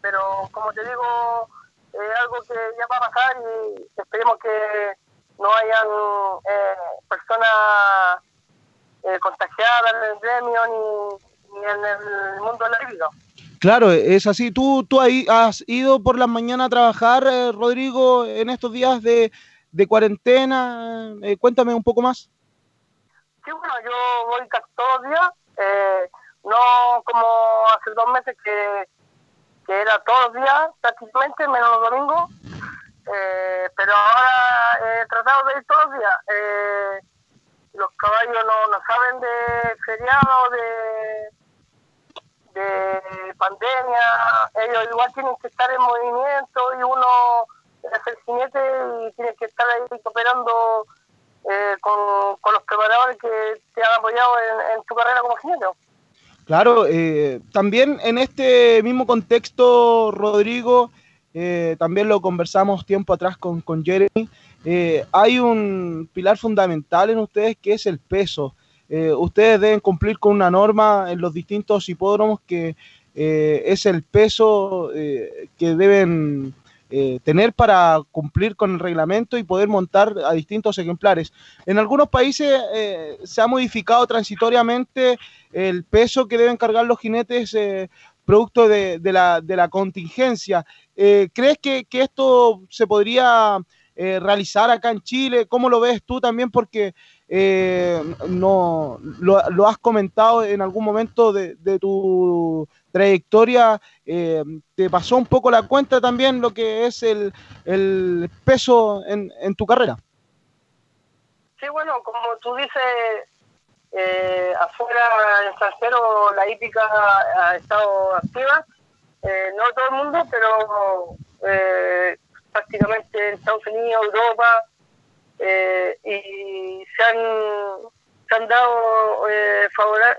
pero 0.00 0.20
como 0.50 0.72
te 0.72 0.84
digo, 0.84 1.48
es 1.92 2.20
algo 2.20 2.36
que 2.42 2.54
ya 2.54 2.86
va 2.90 2.96
a 2.96 3.10
pasar 3.10 3.36
y 3.38 4.00
esperemos 4.00 4.36
que 4.42 4.92
no 5.38 5.48
hayan 5.54 5.88
eh, 6.50 6.74
personas 7.08 8.20
eh, 9.04 9.18
contagiadas 9.20 9.92
en 9.94 10.10
el 10.10 10.18
gremio 10.20 10.60
ni, 10.66 11.58
ni 11.58 11.64
en 11.64 11.84
el 11.84 12.40
mundo 12.40 12.64
de 12.64 12.70
la 12.70 12.78
hípica. 12.82 13.08
Claro, 13.60 13.92
es 13.92 14.26
así. 14.26 14.50
¿Tú, 14.50 14.84
tú 14.84 15.00
has 15.00 15.62
ido 15.68 16.02
por 16.02 16.18
las 16.18 16.28
mañanas 16.28 16.66
a 16.66 16.70
trabajar, 16.70 17.24
eh, 17.26 17.52
Rodrigo, 17.52 18.26
en 18.26 18.50
estos 18.50 18.72
días 18.72 19.00
de, 19.02 19.30
de 19.72 19.86
cuarentena? 19.88 21.14
Eh, 21.22 21.36
cuéntame 21.36 21.74
un 21.74 21.82
poco 21.82 22.02
más. 22.02 22.30
Sí, 23.44 23.50
bueno, 23.50 23.74
yo 23.84 24.26
voy 24.28 24.48
casi 24.48 24.70
todos 24.76 25.00
los 25.00 25.10
días, 25.10 25.30
eh, 25.56 26.10
no 26.44 27.02
como 27.04 27.26
hace 27.76 27.90
dos 27.90 28.06
meses 28.12 28.36
que, 28.44 28.88
que 29.66 29.80
era 29.80 29.98
todos 30.04 30.26
los 30.26 30.34
días 30.34 30.70
prácticamente, 30.80 31.48
menos 31.48 31.70
los 31.70 31.90
domingos, 31.90 32.30
eh, 33.12 33.68
pero 33.76 33.92
ahora 33.92 35.02
he 35.02 35.06
tratado 35.06 35.48
de 35.48 35.58
ir 35.58 35.66
todos 35.66 35.84
los 35.86 35.98
días. 35.98 36.16
Eh, 36.28 37.00
los 37.74 37.90
caballos 37.96 38.44
no, 38.46 38.76
no 38.76 38.82
saben 38.86 39.20
de 39.20 39.76
feriado, 39.86 40.50
de, 40.50 41.30
de 42.60 43.34
pandemia, 43.34 44.50
ellos 44.54 44.88
igual 44.90 45.12
tienen 45.14 45.34
que 45.40 45.48
estar 45.48 45.70
en 45.70 45.80
movimiento 45.80 46.74
y 46.78 46.82
uno 46.82 47.06
es 47.82 48.06
el 48.06 48.16
jinete 48.24 48.58
y 49.08 49.12
tiene 49.12 49.34
que 49.38 49.46
estar 49.46 49.66
ahí 49.68 50.00
cooperando 50.02 50.86
eh, 51.44 51.76
con, 51.80 52.36
con 52.40 52.52
los 52.54 52.62
preparadores 52.62 53.16
que 53.16 53.28
te 53.74 53.82
han 53.82 53.98
apoyado 53.98 54.30
en, 54.76 54.82
tu 54.84 54.94
carrera 54.94 55.20
como 55.20 55.36
jinete. 55.36 55.66
Claro, 56.44 56.86
eh, 56.86 57.40
también 57.52 57.98
en 58.02 58.18
este 58.18 58.82
mismo 58.82 59.06
contexto, 59.06 60.10
Rodrigo, 60.12 60.90
eh, 61.34 61.76
también 61.78 62.08
lo 62.08 62.20
conversamos 62.20 62.86
tiempo 62.86 63.12
atrás 63.12 63.36
con, 63.36 63.60
con 63.60 63.84
Jeremy, 63.84 64.28
hay 65.10 65.40
un 65.40 66.08
pilar 66.12 66.38
fundamental 66.38 67.10
en 67.10 67.18
ustedes 67.18 67.56
que 67.60 67.72
es 67.72 67.86
el 67.86 67.98
peso. 67.98 68.54
Ustedes 68.88 69.60
deben 69.60 69.80
cumplir 69.80 70.18
con 70.20 70.32
una 70.32 70.50
norma 70.50 71.10
en 71.10 71.20
los 71.20 71.32
distintos 71.32 71.88
hipódromos 71.88 72.40
que 72.46 72.76
es 73.14 73.86
el 73.86 74.04
peso 74.04 74.90
que 74.92 75.74
deben 75.74 76.54
eh, 76.94 77.20
tener 77.24 77.54
para 77.54 78.02
cumplir 78.10 78.54
con 78.54 78.74
el 78.74 78.78
reglamento 78.78 79.38
y 79.38 79.44
poder 79.44 79.66
montar 79.66 80.14
a 80.26 80.34
distintos 80.34 80.76
ejemplares. 80.76 81.32
En 81.64 81.78
algunos 81.78 82.10
países 82.10 82.52
eh, 82.74 83.16
se 83.24 83.40
ha 83.40 83.46
modificado 83.46 84.06
transitoriamente 84.06 85.16
el 85.54 85.84
peso 85.84 86.28
que 86.28 86.36
deben 86.36 86.58
cargar 86.58 86.84
los 86.84 87.00
jinetes 87.00 87.54
eh, 87.54 87.88
producto 88.26 88.68
de, 88.68 89.00
la, 89.02 89.68
contingencia. 89.70 90.66
¿Crees 90.94 91.56
que, 91.62 91.86
esto 91.90 92.60
se 92.68 92.86
podría 92.86 93.56
realizar 93.96 94.70
acá 94.70 94.90
en 94.90 95.00
Chile? 95.00 95.46
¿Cómo 95.46 95.70
lo 95.70 95.80
ves 95.80 96.02
tú 96.04 96.20
también? 96.20 96.50
Porque 96.50 96.94
eh, 97.34 97.98
no 98.28 98.98
lo, 99.20 99.66
has 99.66 99.78
comentado 99.78 100.44
en 100.44 100.60
algún 100.60 100.84
momento 100.84 101.32
de, 101.32 101.78
tu 101.78 102.68
trayectoria, 102.92 103.80
eh, 104.04 104.44
te 104.74 104.90
pasó 104.90 105.16
un 105.16 105.24
poco 105.24 105.50
la 105.50 105.62
cuenta 105.62 105.98
también 105.98 106.42
lo 106.42 106.50
que 106.50 106.84
es 106.84 107.02
el, 107.02 107.32
el 107.64 108.28
peso 108.44 109.02
en, 109.06 109.32
en 109.40 109.54
tu 109.54 109.64
carrera. 109.64 109.96
Sí, 111.58 111.66
bueno, 111.70 112.02
como 112.02 112.18
tú 112.42 112.54
dices, 112.56 112.82
eh, 113.92 114.52
afuera 114.60 115.00
en 115.42 115.48
extranjero 115.48 116.34
la 116.34 116.46
hípica 116.50 116.82
ha, 116.84 117.48
ha 117.48 117.56
estado 117.56 118.14
activa. 118.16 118.66
Eh, 119.22 119.52
no 119.56 119.64
todo 119.72 119.86
el 119.88 120.04
mundo, 120.04 120.22
pero 120.30 121.16
eh, 121.48 122.18
prácticamente 122.52 123.28
en 123.28 123.34
Estados 123.36 123.66
Unidos, 123.68 124.04
Europa, 124.04 124.64
eh, 125.38 125.98
y 126.04 126.86
se 126.96 127.02
han, 127.02 127.16
se 128.28 128.34
han 128.34 128.48
dado 128.48 129.28
eh, 129.28 129.68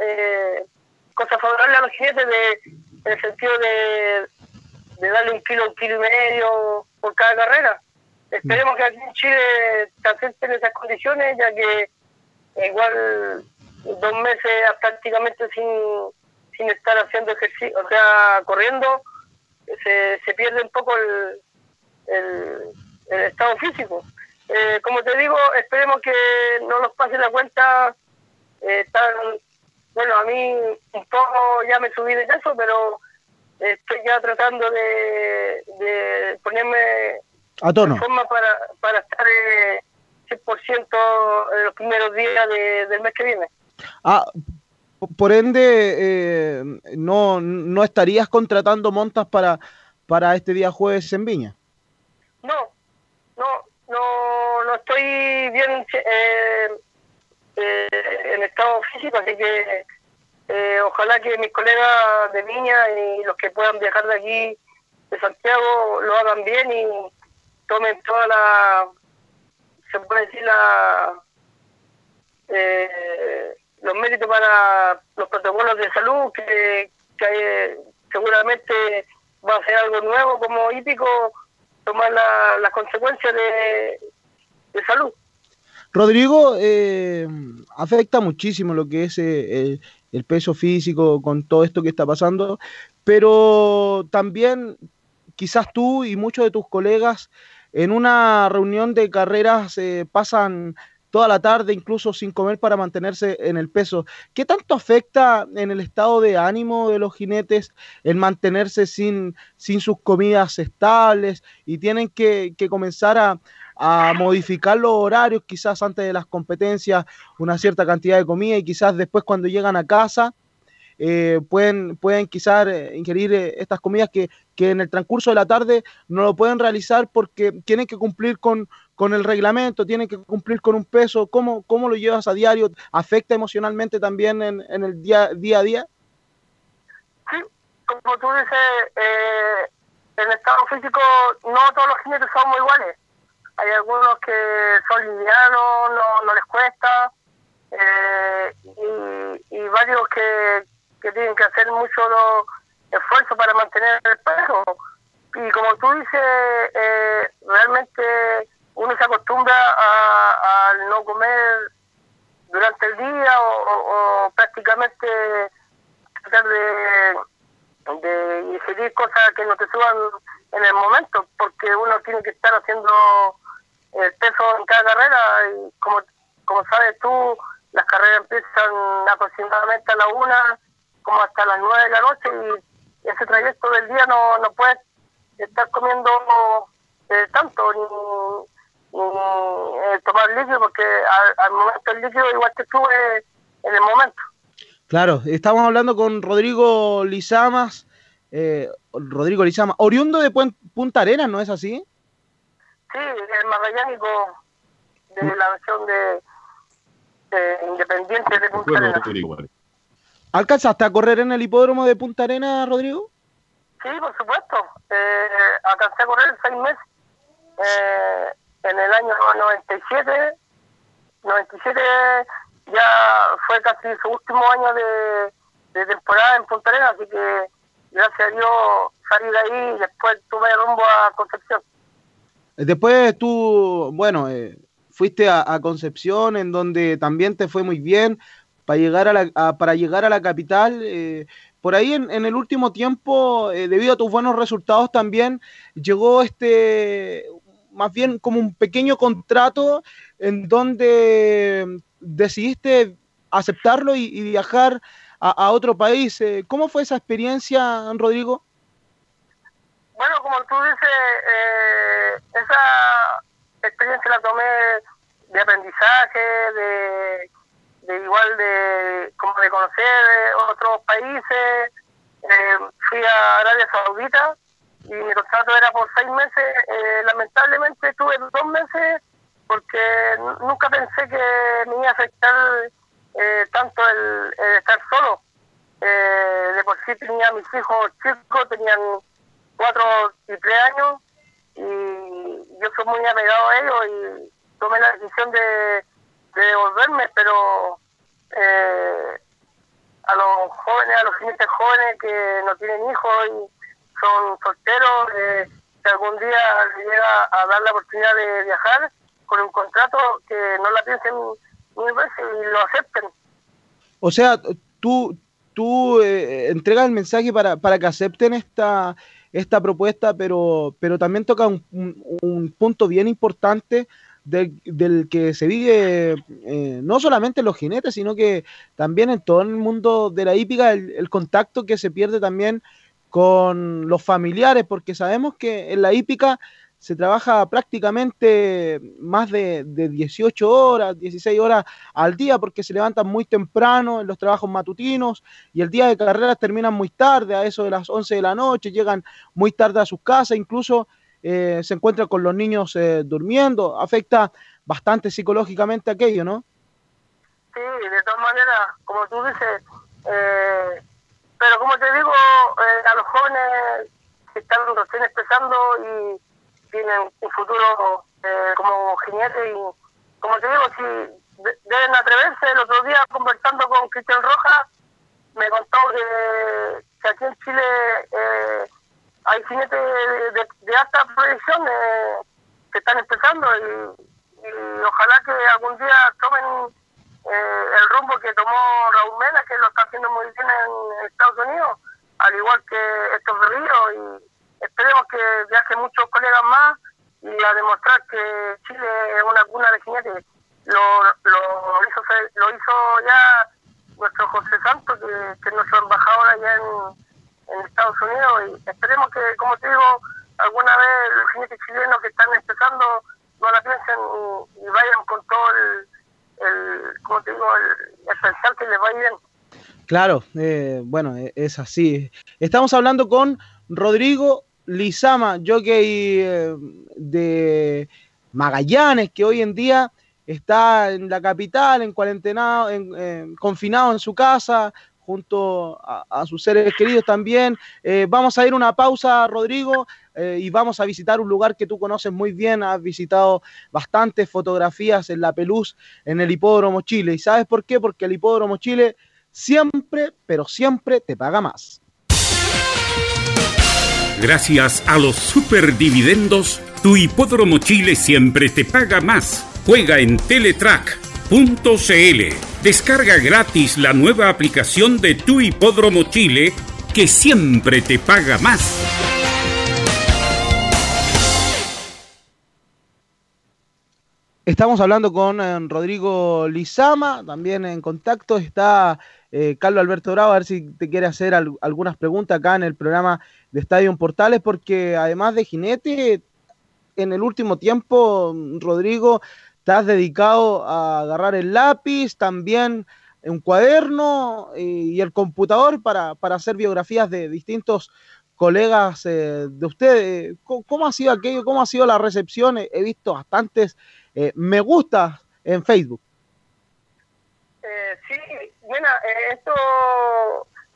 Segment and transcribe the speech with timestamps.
[0.02, 0.66] eh,
[1.14, 2.52] cosas favorables a los jinetes de,
[3.06, 4.28] en el sentido de,
[5.10, 7.82] darle un kilo, un kilo y medio por cada carrera.
[8.32, 11.90] Esperemos que aquí en Chile se acepten esas condiciones, ya que
[12.68, 13.44] igual
[13.84, 15.66] dos meses prácticamente sin,
[16.58, 19.02] sin estar haciendo ejercicio, o sea, corriendo,
[19.84, 21.42] se, se pierde un poco el,
[22.08, 24.04] el estado físico.
[24.50, 26.12] Eh, como te digo, esperemos que
[26.68, 27.96] no nos pase la cuenta
[28.62, 29.14] eh, tan,
[29.94, 30.54] bueno, a mí
[30.94, 31.34] un poco
[31.70, 33.00] ya me subí de peso, pero
[33.60, 36.78] estoy ya tratando de, de ponerme
[37.62, 37.96] A tono.
[37.96, 38.48] en forma para,
[38.80, 39.80] para estar eh,
[40.30, 40.88] 100%
[41.58, 43.48] en los primeros días de- del mes que viene.
[44.04, 44.26] Ah,
[45.18, 45.60] por ende,
[45.98, 46.64] eh,
[46.96, 49.60] no, no estarías contratando montas para,
[50.08, 51.56] para este día jueves en Viña.
[52.42, 52.54] No,
[53.38, 53.46] no,
[53.88, 55.02] no, no estoy
[55.52, 56.70] bien eh,
[57.56, 57.88] eh,
[58.34, 59.86] en estado físico, así que
[60.50, 64.60] eh, ojalá que mis colegas de Viña y los que puedan viajar de aquí,
[65.10, 66.88] de Santiago, lo hagan bien y
[67.68, 68.90] tomen toda la,
[69.92, 71.14] se puede decir, la,
[72.50, 77.78] eh, los méritos para los protocolos de salud, que, que eh,
[78.12, 79.08] seguramente
[79.48, 81.34] va a ser algo nuevo como hípico,
[81.86, 84.00] tomar la- las consecuencias de,
[84.74, 85.12] de salud.
[85.92, 87.28] Rodrigo, eh,
[87.78, 89.82] afecta muchísimo lo que es eh, el,
[90.12, 92.60] el peso físico con todo esto que está pasando,
[93.04, 94.78] pero también
[95.36, 97.30] quizás tú y muchos de tus colegas
[97.74, 100.76] en una reunión de carreras eh, pasan
[101.14, 104.04] toda la tarde incluso sin comer para mantenerse en el peso.
[104.34, 107.72] ¿Qué tanto afecta en el estado de ánimo de los jinetes
[108.04, 113.40] el mantenerse sin, sus comidas estables y tienen que, comenzar a,
[114.16, 117.06] modificar los horarios quizás antes de las competencias,
[117.38, 120.34] una cierta cantidad de comida y quizás después cuando llegan a casa
[120.98, 121.96] eh, pueden,
[122.28, 126.36] quizás eh, ingerir eh, estas comidas que en el transcurso de la tarde no lo
[126.36, 130.86] pueden realizar porque tienen que cumplir con, con el reglamento, tienen que cumplir con un
[130.86, 131.28] peso.
[131.28, 132.70] ¿Cómo, cómo lo llevas a diario?
[132.92, 135.86] ¿Afecta emocionalmente también en, en el día, día a día?
[137.86, 139.70] Como tú dices, eh,
[140.18, 141.00] en estado físico
[141.44, 142.98] no todos los jinetes somos iguales.
[143.58, 144.34] Hay algunos que
[144.88, 147.12] son livianos, no, no les cuesta,
[147.72, 150.66] eh, y, y varios que,
[151.02, 152.02] que tienen que hacer mucho
[152.92, 154.64] esfuerzo para mantener el peso.
[155.36, 161.72] Y como tú dices, eh, realmente uno se acostumbra a, no comer
[162.50, 165.08] durante el día o, o- prácticamente
[166.24, 167.16] tratar de,
[168.02, 169.98] de ingerir cosas que no te suban
[170.52, 172.92] en el momento, porque uno tiene que estar haciendo
[173.94, 175.18] el peso en cada carrera
[175.52, 175.98] y como,
[176.46, 177.38] como sabes tú,
[177.74, 180.60] las carreras empiezan aproximadamente a la una,
[181.04, 182.62] como hasta las nueve de la noche
[183.04, 184.78] y ese trayecto del día no, no puedes
[185.40, 186.10] estar comiendo
[187.10, 187.84] eh, tanto ni,
[188.94, 193.26] ni eh, tomar líquido porque al, al momento el líquido igual te sube
[193.64, 194.22] en el momento.
[194.88, 197.88] Claro, estamos hablando con Rodrigo Lizamas,
[198.32, 201.84] eh, Rodrigo Lizama, oriundo de Puen- Punta Arenas, ¿no es así?
[202.92, 204.08] Sí, el magallánico
[205.16, 206.22] de la versión de,
[207.32, 209.50] de Independiente de Punta Bueno, Arenas.
[210.32, 213.10] ¿Alcanzaste a correr en el hipódromo de Punta Arenas, Rodrigo?
[213.82, 214.58] Sí, por supuesto.
[214.90, 215.28] Eh,
[215.64, 216.80] alcancé a correr seis meses.
[217.58, 218.34] Eh,
[218.64, 220.38] en el año 97
[221.24, 221.82] 97
[222.68, 227.48] ya fue casi su último año de, temporada en Punta Arenas, así que
[227.92, 231.62] gracias a Dios salí de ahí y después tuve rumbo a Concepción.
[232.56, 234.58] Después tú, bueno, eh,
[234.92, 238.20] fuiste a, Concepción, en donde también te fue muy bien
[238.66, 240.80] para llegar a la, para llegar a la capital.
[240.84, 241.26] eh,
[241.64, 245.40] por ahí en, en el último tiempo, eh, debido a tus buenos resultados también,
[245.76, 247.26] llegó este,
[247.74, 249.84] más bien como un pequeño contrato
[250.20, 252.96] en donde decidiste
[253.32, 254.82] aceptarlo y, viajar
[255.20, 256.20] a, otro país.
[256.22, 258.44] Eh, ¿Cómo fue esa experiencia, Rodrigo?
[259.96, 260.90] Bueno, como tú dices,
[261.32, 263.24] eh, esa
[263.68, 264.44] experiencia la tomé
[265.30, 266.20] de aprendizaje,
[266.56, 267.30] de,
[267.84, 271.72] de igual de como de conocer otros países.
[272.24, 272.58] Eh,
[272.90, 274.38] fui a Arabia Saudita
[274.86, 276.56] y mi contrato era por seis meses.
[276.68, 279.02] Eh, lamentablemente tuve dos meses
[279.48, 279.80] porque
[280.42, 282.36] nunca pensé que me iba a afectar
[283.16, 285.22] eh, tanto el, estar solo.
[285.82, 288.80] Eh, de por sí tenía mis hijos chicos, tenían
[289.58, 289.84] cuatro
[290.28, 291.02] y tres años
[291.56, 291.64] y
[292.62, 295.86] yo soy muy apegado a ellos y tomé la decisión de,
[296.36, 297.80] de devolverme, pero
[298.36, 299.22] eh,
[300.04, 303.63] a los jóvenes, a los jinetes jóvenes que no tienen hijos y
[304.04, 305.48] son solteros, eh,
[305.84, 306.44] si algún día
[306.78, 308.92] llega a dar la oportunidad de viajar
[309.26, 309.98] con un contrato,
[310.28, 311.14] que no la piensen
[311.78, 313.04] mil veces y lo acepten.
[314.00, 314.40] O sea,
[314.80, 315.18] tú,
[315.54, 318.96] tú eh, entregas el mensaje para, para que acepten esta,
[319.32, 323.88] esta propuesta, pero, pero también toca un, un- un punto bien importante
[324.26, 326.16] del, del que se vive
[326.46, 330.36] eh, no solamente en los jinetes, sino que también en todo el mundo de la
[330.36, 332.62] hípica, el contacto que se pierde también
[333.14, 336.40] con los familiares, porque sabemos que en la hípica
[336.80, 341.64] se trabaja prácticamente más de, de 18 horas, 16 horas
[341.94, 345.24] al día, porque se levantan muy temprano en los trabajos matutinos
[345.54, 348.34] y el día de carreras terminan muy tarde, a eso de las 11 de la
[348.34, 349.04] noche, llegan
[349.36, 350.88] muy tarde a sus casas, incluso
[351.22, 354.32] eh, se encuentran con los niños eh, durmiendo, afecta
[354.66, 356.44] bastante psicológicamente aquello, ¿no?
[357.54, 359.64] Sí, de todas maneras, como tú dices,
[360.12, 360.82] eh,
[361.44, 363.92] pero como te digo, eh, a los jóvenes
[364.34, 366.22] que están recién empezando y
[366.72, 369.54] tienen un futuro eh, como jinete y
[370.22, 370.84] como te digo, si
[371.44, 374.68] de- deben atreverse, el otro día conversando con Cristian Rojas,
[375.36, 377.64] me contó que, que aquí en Chile
[378.12, 378.66] eh,
[379.26, 382.18] hay jinetes de, de- de alta proyección eh,
[382.72, 386.74] que están empezando y, y ojalá que algún día tomen
[387.26, 388.52] eh, el rumbo que tomó
[388.94, 391.78] Raúl Mena, que lo está haciendo muy bien en, Estados Unidos,
[392.20, 395.18] al igual que estos berríos, y esperemos que
[395.50, 396.78] viajen muchos colegas más
[397.22, 400.26] y a demostrar que Chile es una cuna de jinetes.
[400.66, 402.02] Lo, lo, hizo,
[402.36, 403.50] lo hizo ya
[403.98, 409.10] nuestro José Santos, que, que es nuestro embajador allá en, en Estados Unidos, y esperemos
[409.12, 410.02] que, como te digo,
[410.38, 413.04] alguna vez los jinetes chilenos que están empezando
[413.40, 415.88] no la piensen y, y vayan con todo el,
[416.40, 419.14] el como te digo, el, el pensar que les va bien.
[419.86, 422.10] Claro, eh, bueno, e- es así.
[422.40, 423.38] Estamos hablando con
[423.70, 426.56] Rodrigo Lizama, jockey eh,
[426.96, 427.90] de
[428.32, 429.92] Magallanes, que hoy en día
[430.26, 434.74] está en la capital, en cuarentenado, en, eh, confinado en su casa,
[435.06, 437.58] junto a, sus seres queridos también.
[437.84, 441.68] Eh, vamos a ir una pausa, Rodrigo, eh, y vamos a visitar un lugar que
[441.68, 442.64] tú conoces muy bien.
[442.64, 445.76] Has visitado bastantes fotografías en La Peluz,
[446.06, 447.14] en el Hipódromo Chile.
[447.14, 447.80] ¿Y sabes por qué?
[447.80, 448.96] Porque el Hipódromo Chile
[449.32, 451.82] siempre, pero siempre te paga más.
[454.22, 459.46] Gracias a los superdividendos, tu hipódromo Chile siempre te paga más.
[459.66, 460.18] Juega en
[461.34, 462.62] Teletrack.cl.
[462.62, 466.54] Descarga gratis la nueva aplicación de tu hipódromo Chile
[466.94, 468.80] que siempre te paga más.
[474.46, 479.00] Estamos hablando con eh, Rodrigo Lizama, también en contacto está
[479.32, 482.64] eh, Carlos Alberto Bravo, a ver si te quiere hacer al- algunas preguntas acá en
[482.64, 486.22] el programa de Estadio Portales, porque además de jinete,
[486.98, 489.22] en el último tiempo, Rodrigo,
[489.72, 492.86] has dedicado a agarrar el lápiz, también
[493.24, 497.90] un cuaderno eh, y el computador para, para hacer biografías de distintos
[498.36, 500.36] colegas eh, de ustedes.
[500.44, 501.46] ¿Cómo, ha sido aquello?
[501.46, 502.58] ¿Cómo ha sido la recepción?
[502.58, 503.78] He, he visto bastantes
[504.16, 506.02] eh, me gusta en Facebook.
[507.64, 509.54] Eh, sí, bueno, eh, esto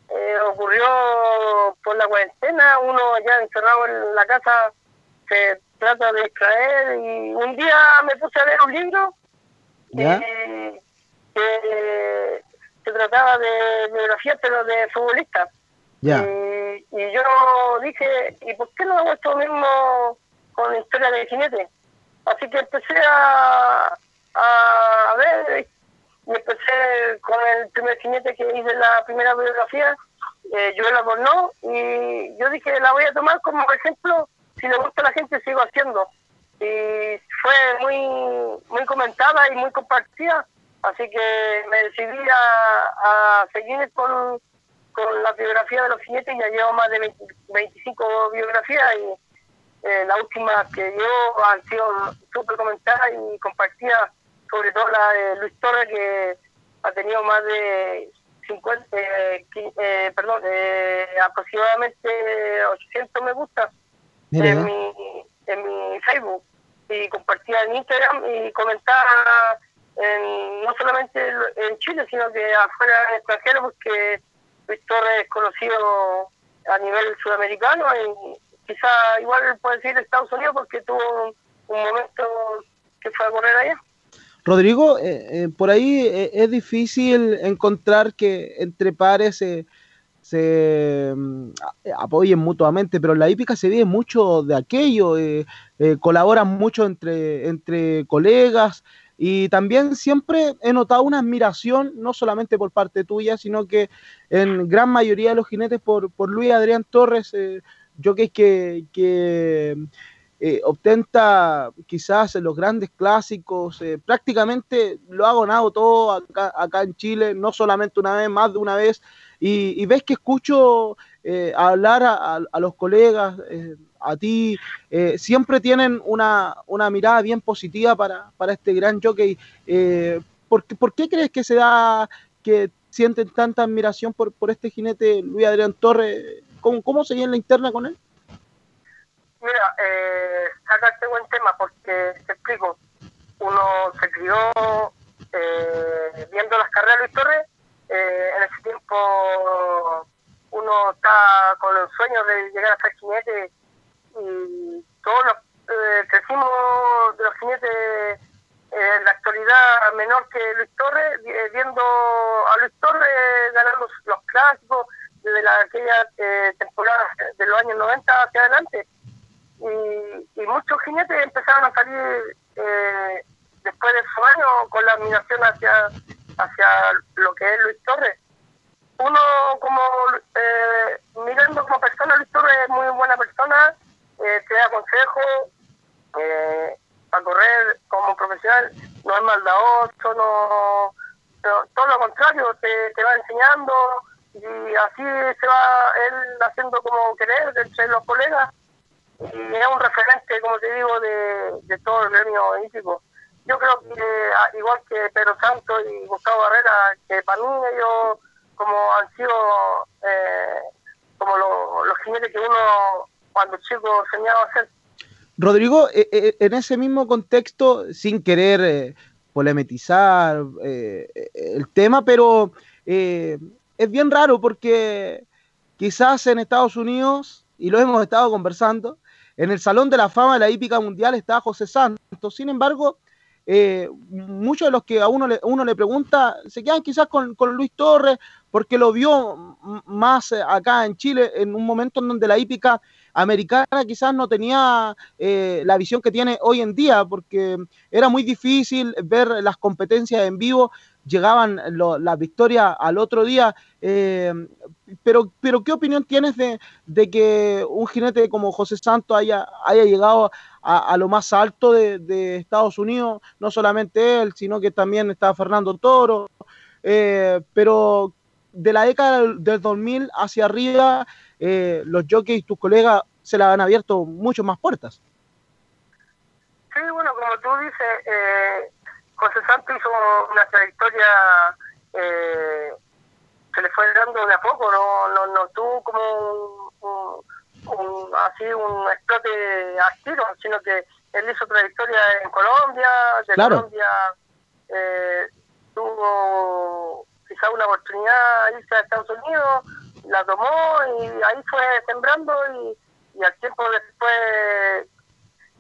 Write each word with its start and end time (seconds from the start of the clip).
eh, 0.10 0.36
ocurrió 0.52 0.86
por 1.84 1.96
la 1.98 2.08
cuarentena, 2.08 2.80
uno 2.80 3.00
ya 3.26 3.42
encerrado 3.42 3.86
en 3.88 4.16
la 4.16 4.26
casa 4.26 4.74
se 5.28 5.62
trata 5.78 6.12
de 6.12 6.22
extraer 6.22 7.00
y 7.00 7.34
un 7.34 7.56
día 7.56 7.76
me 8.06 8.16
puse 8.18 8.40
a 8.40 8.46
leer 8.46 8.60
un 8.66 8.74
libro 8.74 9.14
¿Ya? 9.92 10.18
y 10.18 10.80
que 11.34 12.44
se 12.84 12.92
trataba 12.92 13.38
de 13.38 13.92
biografía, 13.94 14.38
pero 14.42 14.64
de 14.64 14.90
futbolista. 14.90 15.48
Ya. 16.02 16.20
Y, 16.20 16.86
y 16.92 17.12
yo 17.12 17.22
dije, 17.82 18.38
¿y 18.42 18.54
por 18.54 18.70
qué 18.76 18.86
no 18.86 18.98
hago 18.98 19.14
esto 19.14 19.36
mismo 19.36 20.18
con 20.54 20.72
la 20.72 20.80
historia 20.80 21.12
de 21.12 21.26
jinete? 21.28 21.68
Así 22.26 22.50
que 22.50 22.60
empecé 22.60 22.96
a, 23.08 23.98
a 24.34 25.16
ver 25.18 25.68
y 26.28 26.32
empecé 26.32 27.20
con 27.22 27.38
el 27.58 27.70
primer 27.70 27.98
jinete 28.00 28.36
que 28.36 28.44
hice 28.44 28.76
la 28.76 29.04
primera 29.06 29.34
biografía, 29.34 29.96
eh, 30.54 30.76
Joel 30.78 30.98
Albornoz, 30.98 31.52
y 31.62 32.38
yo 32.38 32.50
dije, 32.50 32.80
la 32.80 32.92
voy 32.92 33.06
a 33.06 33.14
tomar 33.14 33.40
como 33.42 33.66
ejemplo, 33.72 34.28
si 34.60 34.68
le 34.68 34.78
gusta 34.78 35.02
a 35.02 35.06
la 35.06 35.12
gente 35.12 35.42
sigo 35.42 35.60
haciendo. 35.62 36.08
Y 36.60 37.20
fue 37.42 37.80
muy 37.82 38.64
muy 38.70 38.86
comentada 38.86 39.52
y 39.52 39.56
muy 39.56 39.72
compartida, 39.72 40.46
así 40.82 41.10
que 41.10 41.66
me 41.70 41.84
decidí 41.84 42.28
a, 42.30 43.48
seguir 43.54 43.92
con, 43.94 44.40
con 44.92 45.24
la 45.24 45.32
biografía 45.34 45.84
de 45.84 45.90
los 45.90 46.02
jinetes, 46.02 46.36
ya 46.40 46.50
llevo 46.50 46.74
más 46.74 46.90
de 46.90 47.00
20 47.00 47.26
25 47.50 48.32
biografías 48.32 48.96
y 48.96 49.88
eh, 49.88 50.06
las 50.06 50.20
últimas 50.20 50.74
que 50.74 50.96
yo 50.98 51.46
han 51.46 51.64
sido 51.66 51.88
súper 52.34 52.58
comentadas 52.58 53.12
y 53.14 53.40
compartidas, 53.40 54.12
sobre 54.50 54.72
todo 54.72 54.90
la 54.90 55.12
de 55.14 55.36
Luis 55.38 55.54
Torres, 55.60 55.88
que 55.88 56.38
ha 56.84 56.92
tenido 56.92 57.24
más 57.24 57.44
de 57.46 58.12
50, 58.48 58.98
eh, 58.98 59.46
eh, 59.56 60.12
perdón, 60.16 60.42
eh, 60.46 61.08
aproximadamente 61.24 62.10
800 62.66 63.24
me 63.24 63.34
gusta 63.34 63.72
En 64.32 64.46
¿eh? 64.46 64.56
mi, 64.56 65.26
en 65.48 65.64
mi 65.64 66.00
Facebook 66.02 66.44
y 66.90 67.08
compartía 67.10 67.64
en 67.64 67.76
Instagram 67.78 68.24
y 68.26 68.52
comentaba 68.54 69.60
en, 69.98 70.64
no 70.64 70.74
solamente 70.78 71.20
en 71.56 71.78
Chile, 71.80 72.06
sino 72.10 72.32
que 72.32 72.54
afuera 72.54 72.94
en 73.10 73.16
extranjero, 73.18 73.62
porque 73.64 74.22
Luis 74.68 74.80
Torres 74.88 75.24
es 75.24 75.30
conocido 75.30 76.30
a 76.70 76.78
nivel 76.80 77.16
sudamericano 77.24 77.86
y 77.96 78.38
quizá 78.68 79.22
igual 79.22 79.58
puede 79.62 79.78
decir 79.78 79.98
Estados 79.98 80.32
Unidos 80.32 80.54
porque 80.56 80.82
tuvo 80.82 81.26
un, 81.26 81.36
un 81.68 81.84
momento 81.84 82.24
que 83.02 83.12
fue 83.12 83.26
a 83.26 83.32
correr 83.32 83.56
allá. 83.56 83.82
Rodrigo, 84.48 84.98
eh, 84.98 85.28
eh, 85.30 85.50
por 85.50 85.70
ahí 85.70 86.08
eh, 86.08 86.32
es 86.34 86.50
difícil 86.50 87.38
encontrar 87.42 88.14
que 88.14 88.56
entre 88.60 88.94
pares 88.94 89.38
se, 89.38 89.66
se 90.28 91.14
mm, 91.16 91.52
apoyen 91.98 92.40
mutuamente, 92.40 93.00
pero 93.00 93.14
en 93.14 93.20
la 93.20 93.30
hípica 93.30 93.56
se 93.56 93.70
vive 93.70 93.86
mucho 93.86 94.44
de 94.44 94.56
aquello, 94.56 95.18
eh, 95.18 95.46
eh, 95.80 95.96
colaboran 96.00 96.58
mucho 96.58 96.86
entre, 96.86 97.48
entre 97.48 98.06
colegas 98.08 98.84
y 99.18 99.48
también 99.48 99.96
siempre 99.96 100.54
he 100.62 100.74
notado 100.74 101.04
una 101.04 101.20
admiración, 101.20 101.94
no 101.96 102.14
solamente 102.14 102.58
por 102.58 102.72
parte 102.72 103.06
tuya, 103.06 103.38
sino 103.38 103.68
que 103.68 103.90
en 104.30 104.68
gran 104.68 104.90
mayoría 104.90 105.30
de 105.30 105.36
los 105.36 105.48
jinetes 105.48 105.80
por, 105.80 106.12
por 106.12 106.30
Luis 106.30 106.52
Adrián 106.52 106.84
Torres, 106.84 107.34
eh, 107.34 107.62
yo 107.98 108.14
que 108.14 108.30
que, 108.30 108.84
que 108.92 109.78
eh, 110.42 110.62
obtenta 110.66 111.72
quizás 111.88 112.36
los 112.36 112.56
grandes 112.56 112.90
clásicos, 112.96 113.82
eh, 113.82 113.98
prácticamente 113.98 115.00
lo 115.10 115.26
ha 115.26 115.34
ganado 115.34 115.72
todo 115.72 116.12
acá, 116.12 116.54
acá 116.56 116.84
en 116.84 116.94
Chile, 116.96 117.34
no 117.34 117.54
solamente 117.54 118.00
una 118.00 118.18
vez, 118.18 118.30
más 118.30 118.52
de 118.52 118.60
una 118.60 118.76
vez, 118.76 119.02
y, 119.40 119.82
y 119.82 119.86
ves 119.86 120.04
que 120.04 120.14
escucho 120.14 120.98
eh, 121.24 121.54
hablar 121.56 122.04
a, 122.04 122.40
a- 122.52 122.60
los 122.60 122.76
colegas, 122.76 123.36
eh, 123.50 123.76
a 124.00 124.16
ti, 124.16 124.58
eh, 124.90 125.18
siempre 125.18 125.60
tienen 125.60 126.02
una, 126.06 126.56
una 126.68 126.90
mirada 126.90 127.22
bien 127.22 127.42
positiva 127.42 127.96
para, 127.96 128.32
para 128.38 128.54
este 128.54 128.74
gran 128.74 129.02
jockey. 129.02 129.38
Eh, 129.66 130.22
¿por, 130.48 130.64
qué, 130.94 131.10
crees 131.10 131.30
que 131.32 131.44
se 131.44 131.56
da, 131.56 132.10
que 132.44 132.70
sienten 132.90 133.30
tanta 133.30 133.64
admiración 133.64 134.14
por, 134.14 134.32
por 134.32 134.50
este 134.52 134.70
jinete 134.70 135.22
Luis 135.22 135.46
Adrián 135.48 135.74
Torres? 135.74 136.44
¿Cómo, 136.62 136.82
cómo 136.82 137.04
en 137.10 137.32
la 137.32 137.38
interna 137.38 137.72
con 137.72 137.86
él? 137.86 137.98
Mira, 139.42 139.76
eh, 139.78 140.46
sacaste 140.68 141.08
buen 141.08 141.24
tema 141.30 141.56
porque 141.58 142.14
te 142.26 142.34
explico. 142.34 142.78
Uno 143.40 143.62
se 144.02 144.10
crió 144.10 144.36
eh, 145.32 146.28
viendo 146.32 146.58
las 146.58 146.70
carreras 146.70 146.98
de 146.98 147.04
Luis 147.04 147.14
Torres. 147.14 147.48
Eh, 147.90 148.32
en 148.38 148.44
ese 148.44 148.62
tiempo 148.64 150.08
uno 150.52 150.92
está 150.92 151.56
con 151.60 151.74
los 151.74 151.92
sueños 151.94 152.26
de 152.28 152.50
llegar 152.52 152.72
a 152.72 152.82
ser 152.82 152.94
jinete 153.00 153.52
y 154.20 154.86
todos 155.04 155.26
los, 155.26 155.36
eh, 155.70 156.08
crecimos 156.10 156.50
de 157.18 157.24
los 157.24 157.34
jinetes 157.40 157.70
eh, 157.70 158.96
en 158.98 159.04
la 159.06 159.12
actualidad 159.12 159.94
menor 159.96 160.28
que 160.30 160.40
Luis 160.58 160.70
Torres, 160.78 161.20
eh, 161.26 161.50
viendo 161.54 161.82
a 161.82 162.58
Luis 162.60 162.74
Torres 162.80 163.54
ganando 163.54 163.88
los 164.06 164.22
clásicos 164.26 164.88
desde 165.24 165.42
la, 165.42 165.60
aquella 165.62 166.08
eh, 166.18 166.54
temporada 166.58 167.08
de 167.38 167.46
los 167.46 167.60
años 167.60 167.78
90 167.78 168.24
hacia 168.24 168.42
adelante. 168.42 168.88
Y, 169.60 170.42
y 170.42 170.46
muchos 170.46 170.82
jinetes 170.86 171.24
empezaron 171.24 171.66
a 171.66 171.74
salir 171.74 172.38
eh, 172.56 173.26
después 173.64 173.94
de 173.94 174.02
su 174.14 174.24
año 174.24 174.70
con 174.70 174.86
la 174.86 174.94
admiración 174.94 175.44
hacia 175.44 175.90
hacia 176.38 176.68
lo 177.16 177.34
que 177.36 177.54
es 177.54 177.60
Luis 177.64 177.78
Torres. 177.84 178.20
Uno 179.00 179.20
como 179.62 179.82
eh, 180.36 181.02
mirando 181.26 181.64
como 181.64 181.80
persona, 181.80 182.16
Luis 182.18 182.32
Torres 182.32 182.56
es 182.64 182.70
muy 182.70 182.88
buena 182.90 183.16
persona, 183.18 183.76
eh, 184.24 184.44
te 184.48 184.54
da 184.56 184.70
consejos 184.70 185.52
eh, 186.20 186.78
para 187.12 187.24
correr 187.24 187.80
como 187.88 188.16
profesional, 188.16 188.72
no 189.06 189.16
es 189.16 189.22
maldadoso, 189.22 190.14
no, 190.16 190.94
no- 191.44 191.66
todo 191.76 191.88
lo 191.88 192.00
contrario, 192.00 192.54
te, 192.60 192.90
te 192.96 193.04
va 193.04 193.14
enseñando 193.14 193.74
y 194.34 194.76
así 194.76 195.04
se 195.40 195.48
va 195.48 195.94
él 196.10 196.38
haciendo 196.42 196.82
como 196.82 197.16
querer 197.16 197.54
entre 197.56 197.88
los 197.88 198.04
colegas 198.06 198.50
y 199.20 199.56
es 199.56 199.68
un 199.68 199.80
referente, 199.80 200.42
como 200.42 200.60
te 200.60 200.74
digo, 200.74 201.00
de, 201.00 201.52
de 201.64 201.78
todo 201.80 202.04
el 202.04 202.10
gremio 202.12 202.64
hípico. 202.66 203.02
Yo 203.48 203.58
creo 203.58 203.80
que, 203.96 204.02
ah, 204.38 204.58
igual 204.58 204.80
que 204.90 204.96
Pedro 205.14 205.36
Santos 205.40 205.78
y 205.90 206.06
Gustavo 206.06 206.42
Barrera, 206.42 206.98
que 207.08 207.24
para 207.24 207.42
mí 207.42 207.48
ellos 207.74 208.20
como 208.56 208.76
han 209.00 209.16
sido 209.16 209.30
eh, 210.04 210.60
como 211.18 211.38
lo- 211.38 211.86
los 211.86 211.98
jinetes 212.04 212.32
que 212.32 212.40
uno 212.40 212.58
cuando 213.32 213.58
chico 213.58 214.04
soñaba 214.12 214.44
hacer. 214.50 214.70
Rodrigo, 215.38 215.88
eh, 215.94 216.10
eh, 216.12 216.36
en 216.40 216.54
ese 216.56 216.78
mismo 216.78 217.08
contexto, 217.08 217.94
sin 217.94 218.24
querer 218.24 218.62
eh, 218.62 218.96
polemizar 219.34 220.44
eh, 220.64 221.08
el 221.34 221.70
tema, 221.70 222.04
pero 222.04 222.52
eh, 222.86 223.38
es 223.78 223.92
bien 223.92 224.10
raro 224.10 224.42
porque 224.42 225.24
quizás 225.78 226.26
en 226.28 226.40
Estados 226.40 226.76
Unidos, 226.76 227.46
y 227.60 227.70
lo 227.70 227.80
hemos 227.80 228.02
estado 228.02 228.32
conversando, 228.32 228.98
en 229.38 229.52
el 229.52 229.60
Salón 229.60 229.92
de 229.92 229.98
la 229.98 230.10
Fama 230.10 230.34
de 230.34 230.40
la 230.40 230.50
Hípica 230.50 230.80
Mundial 230.80 231.14
está 231.14 231.40
José 231.40 231.68
Santos. 231.68 232.36
Sin 232.36 232.50
embargo, 232.50 232.98
eh, 233.50 233.90
muchos 234.10 234.68
de 234.68 234.72
los 234.74 234.84
que 234.84 235.00
a 235.00 235.08
uno 235.08 235.26
le, 235.26 235.40
uno 235.44 235.64
le 235.64 235.74
pregunta 235.74 236.36
se 236.48 236.62
quedan 236.62 236.82
quizás 236.82 237.08
con, 237.08 237.34
con 237.34 237.56
Luis 237.56 237.72
Torres 237.74 238.18
porque 238.52 238.78
lo 238.78 238.92
vio 238.92 239.58
más 239.86 240.34
acá 240.34 240.86
en 240.86 240.98
Chile 240.98 241.32
en 241.34 241.56
un 241.56 241.66
momento 241.66 242.02
en 242.02 242.10
donde 242.10 242.28
la 242.28 242.38
hípica 242.38 242.82
americana 243.14 243.86
quizás 243.88 244.14
no 244.14 244.28
tenía 244.28 244.96
eh, 245.18 245.64
la 245.66 245.78
visión 245.78 246.02
que 246.02 246.12
tiene 246.12 246.38
hoy 246.42 246.60
en 246.60 246.76
día 246.76 247.06
porque 247.06 247.58
era 247.90 248.10
muy 248.10 248.24
difícil 248.24 248.94
ver 249.06 249.30
las 249.42 249.56
competencias 249.56 250.28
en 250.28 250.38
vivo 250.38 250.72
llegaban 251.08 251.62
las 251.78 252.20
victorias 252.20 252.76
al 252.80 252.98
otro 252.98 253.24
día 253.24 253.56
eh, 253.82 254.34
pero, 255.04 255.32
pero 255.42 255.64
¿qué 255.64 255.72
opinión 255.72 256.04
tienes 256.04 256.36
de, 256.36 256.60
de 256.86 257.10
que 257.10 257.66
un 257.68 257.88
jinete 257.88 258.30
como 258.30 258.52
José 258.52 258.78
Santos 258.78 259.18
haya, 259.18 259.48
haya 259.66 259.84
llegado 259.84 260.32
a, 260.62 260.94
a 260.94 260.98
lo 260.98 261.08
más 261.08 261.32
alto 261.34 261.74
de, 261.74 262.38
Estados 262.38 262.78
Unidos? 262.78 263.22
No 263.40 263.52
solamente 263.52 264.22
él, 264.22 264.34
sino 264.36 264.60
que 264.60 264.72
también 264.72 265.12
está 265.12 265.34
Fernando 265.36 265.78
Toro. 265.78 266.30
eh, 266.84 267.42
pero 267.54 268.14
de 268.54 268.74
la 268.74 268.86
década 268.86 269.22
del, 269.22 269.44
del 269.44 269.62
2000 269.62 270.10
hacia 270.16 270.46
arriba, 270.46 271.06
eh, 271.40 271.84
los 271.86 272.06
jockeys, 272.10 272.46
tus 272.46 272.58
colegas, 272.58 273.04
se 273.22 273.38
le 273.38 273.44
han 273.44 273.62
abierto 273.62 274.06
mucho 274.06 274.44
más 274.44 274.58
puertas. 274.58 275.02
Sí, 276.74 276.82
bueno, 276.92 277.12
como 277.14 277.42
tú 277.42 277.64
dices, 277.64 278.06
eh, 278.06 278.72
José 279.18 279.40
Santos 279.48 279.76
hizo 279.78 279.90
una 280.32 280.46
trayectoria 280.48 281.58
eh, 281.94 282.74
se 283.56 283.62
le 283.62 283.70
fue 283.72 283.92
dando 283.94 284.26
de 284.26 284.34
a 284.34 284.42
poco, 284.42 284.72
no, 284.72 285.08
no, 285.10 285.26
no 285.28 285.48
tuvo 285.50 285.84
como 285.84 286.00
un, 286.00 286.72
un- 286.82 287.26
un- 287.80 288.16
así 288.16 288.46
un 288.46 288.88
explote 288.92 289.80
al 289.80 290.04
tiro, 290.04 290.24
sino 290.42 290.60
que 290.62 290.86
él 291.14 291.30
hizo 291.30 291.48
trayectoria 291.48 292.00
en 292.24 292.30
Colombia, 292.30 292.90
de 293.28 293.34
Claro. 293.34 293.56
Colombia 293.56 293.90
eh, 294.70 295.28
tuvo 295.74 297.06
quizá 297.28 297.50
una 297.50 297.66
oportunidad 297.66 298.50
irse 298.60 298.76
a 298.76 298.80
Estados 298.82 299.10
Unidos, 299.10 299.64
la 300.06 300.24
tomó 300.26 300.78
y 301.00 301.06
ahí 301.24 301.44
fue 301.50 301.84
sembrando 301.88 302.34
y, 302.54 302.78
y 303.20 303.24
al 303.24 303.34
tiempo 303.40 303.64
después 303.72 304.88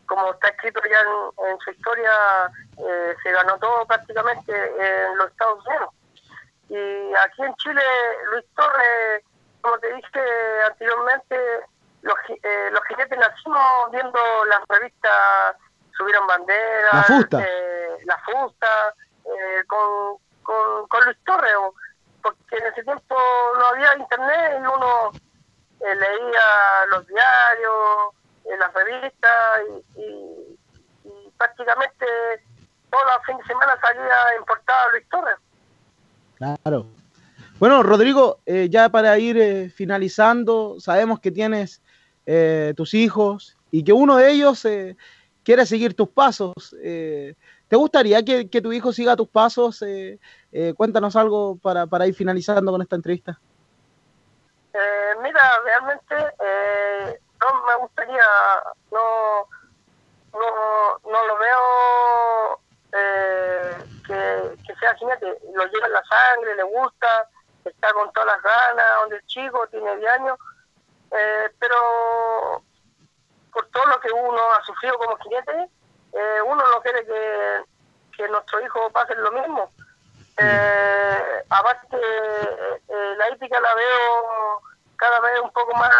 como 0.07 0.31
está 0.31 0.47
escrito 0.49 0.81
ya 0.89 0.99
en, 1.49 1.59
su 1.59 1.71
historia, 1.71 2.11
eh, 2.77 3.15
se 3.21 3.31
ganó 3.31 3.57
todo 3.59 3.85
prácticamente 3.85 4.51
en 4.53 5.17
los 5.17 5.29
Estados 5.29 5.65
Unidos. 5.67 5.89
Y 6.69 7.13
aquí 7.15 7.43
en 7.43 7.55
Chile, 7.55 7.84
Luis 8.31 8.45
Torres, 8.55 9.23
como 9.61 9.77
te 9.79 9.93
dije 9.93 10.21
anteriormente, 10.65 11.38
los, 12.01 12.15
eh, 12.29 12.69
los 12.71 12.84
jinetes 12.85 13.19
nacimos 13.19 13.91
viendo 13.91 14.19
las 14.45 14.61
revistas, 14.69 15.55
subieron 15.97 16.25
banderas, 16.27 16.93
la 16.93 17.03
fusta, 17.03 17.43
eh, 17.43 17.97
la 18.05 18.17
fusta 18.19 18.93
con, 19.67 20.17
con, 20.43 20.88
con 20.88 21.05
Luis 21.05 21.17
Torres, 21.25 21.53
porque 22.21 22.57
en 22.57 22.65
ese 22.67 22.84
tiempo 22.84 23.15
no 23.57 23.65
había 23.67 23.97
internet 23.97 24.53
y 24.55 24.67
uno 24.67 25.11
leía 25.81 26.85
los 26.91 27.05
diarios, 27.07 28.13
en 28.51 28.59
las 28.59 28.73
revistas 28.73 29.33
y, 29.95 30.57
prácticamente 31.37 32.05
todos 32.89 33.03
los 33.15 33.25
fines 33.25 33.41
de 33.43 33.53
semana 33.53 33.79
salía 33.79 34.15
importada 34.39 34.91
Luis 34.91 35.07
Torres. 35.09 35.35
Claro. 36.35 36.87
Bueno, 37.59 37.81
Rodrigo, 37.81 38.39
eh, 38.45 38.69
ya 38.69 38.89
para 38.89 39.17
ir 39.17 39.37
eh, 39.37 39.69
finalizando, 39.69 40.79
sabemos 40.79 41.19
que 41.19 41.31
tienes 41.31 41.81
eh, 42.25 42.73
tus 42.77 42.93
hijos 42.93 43.57
y 43.71 43.83
que 43.83 43.93
uno 43.93 44.17
de 44.17 44.31
ellos 44.31 44.65
quiere 45.43 45.65
seguir 45.65 45.95
tus 45.95 46.09
pasos. 46.09 46.75
¿Te 46.81 47.75
gustaría 47.75 48.23
que, 48.23 48.45
tu 48.45 48.71
hijo 48.71 48.93
siga 48.93 49.15
tus 49.15 49.27
pasos? 49.27 49.83
cuéntanos 50.75 51.15
algo 51.15 51.57
para, 51.57 51.85
para 51.85 52.07
ir 52.07 52.13
finalizando 52.13 52.71
con 52.71 52.81
esta 52.81 52.95
entrevista. 52.95 53.39
mira, 55.21 55.41
realmente 55.63 56.15
no 57.39 57.65
me 57.65 57.76
gustaría, 57.76 58.23
no, 58.91 59.47
no, 60.34 60.99
no 61.11 61.26
lo 61.27 61.38
veo 61.38 62.59
eh, 62.93 63.77
que, 64.05 64.76
sea 64.76 64.95
jinete, 64.95 65.38
lo 65.53 65.65
lleva 65.65 65.88
en 65.88 65.93
la 65.93 66.03
sangre, 66.05 66.55
le 66.55 66.64
gusta, 66.64 67.30
está 67.65 67.93
con 67.93 68.11
todas 68.14 68.27
las 68.27 68.41
ganas, 68.41 68.85
donde 69.01 69.15
el 69.18 69.26
chico 69.26 69.68
tiene 69.68 69.97
10 69.97 70.11
años, 70.11 70.38
eh, 71.11 71.49
pero 71.59 72.64
por 73.51 73.65
todo 73.69 73.85
lo 73.85 73.99
que 73.99 74.11
uno 74.11 74.39
ha 74.53 74.64
sufrido 74.64 74.97
como 74.97 75.18
jinete, 75.18 75.69
eh, 76.14 76.41
uno 76.45 76.64
no 76.68 76.81
quiere 76.81 77.05
que, 77.05 77.64
que 78.15 78.27
nuestro 78.30 78.61
hijo 78.64 78.89
pase 78.91 79.15
lo 79.15 79.31
mismo. 79.31 79.72
Eh, 80.39 81.43
aparte, 81.49 81.97
la 83.18 83.27
ética 83.30 83.59
la 83.59 83.73
veo 83.73 84.61
cada 84.97 85.19
vez 85.21 85.39
un 85.41 85.51
poco 85.51 85.73
más 85.75 85.91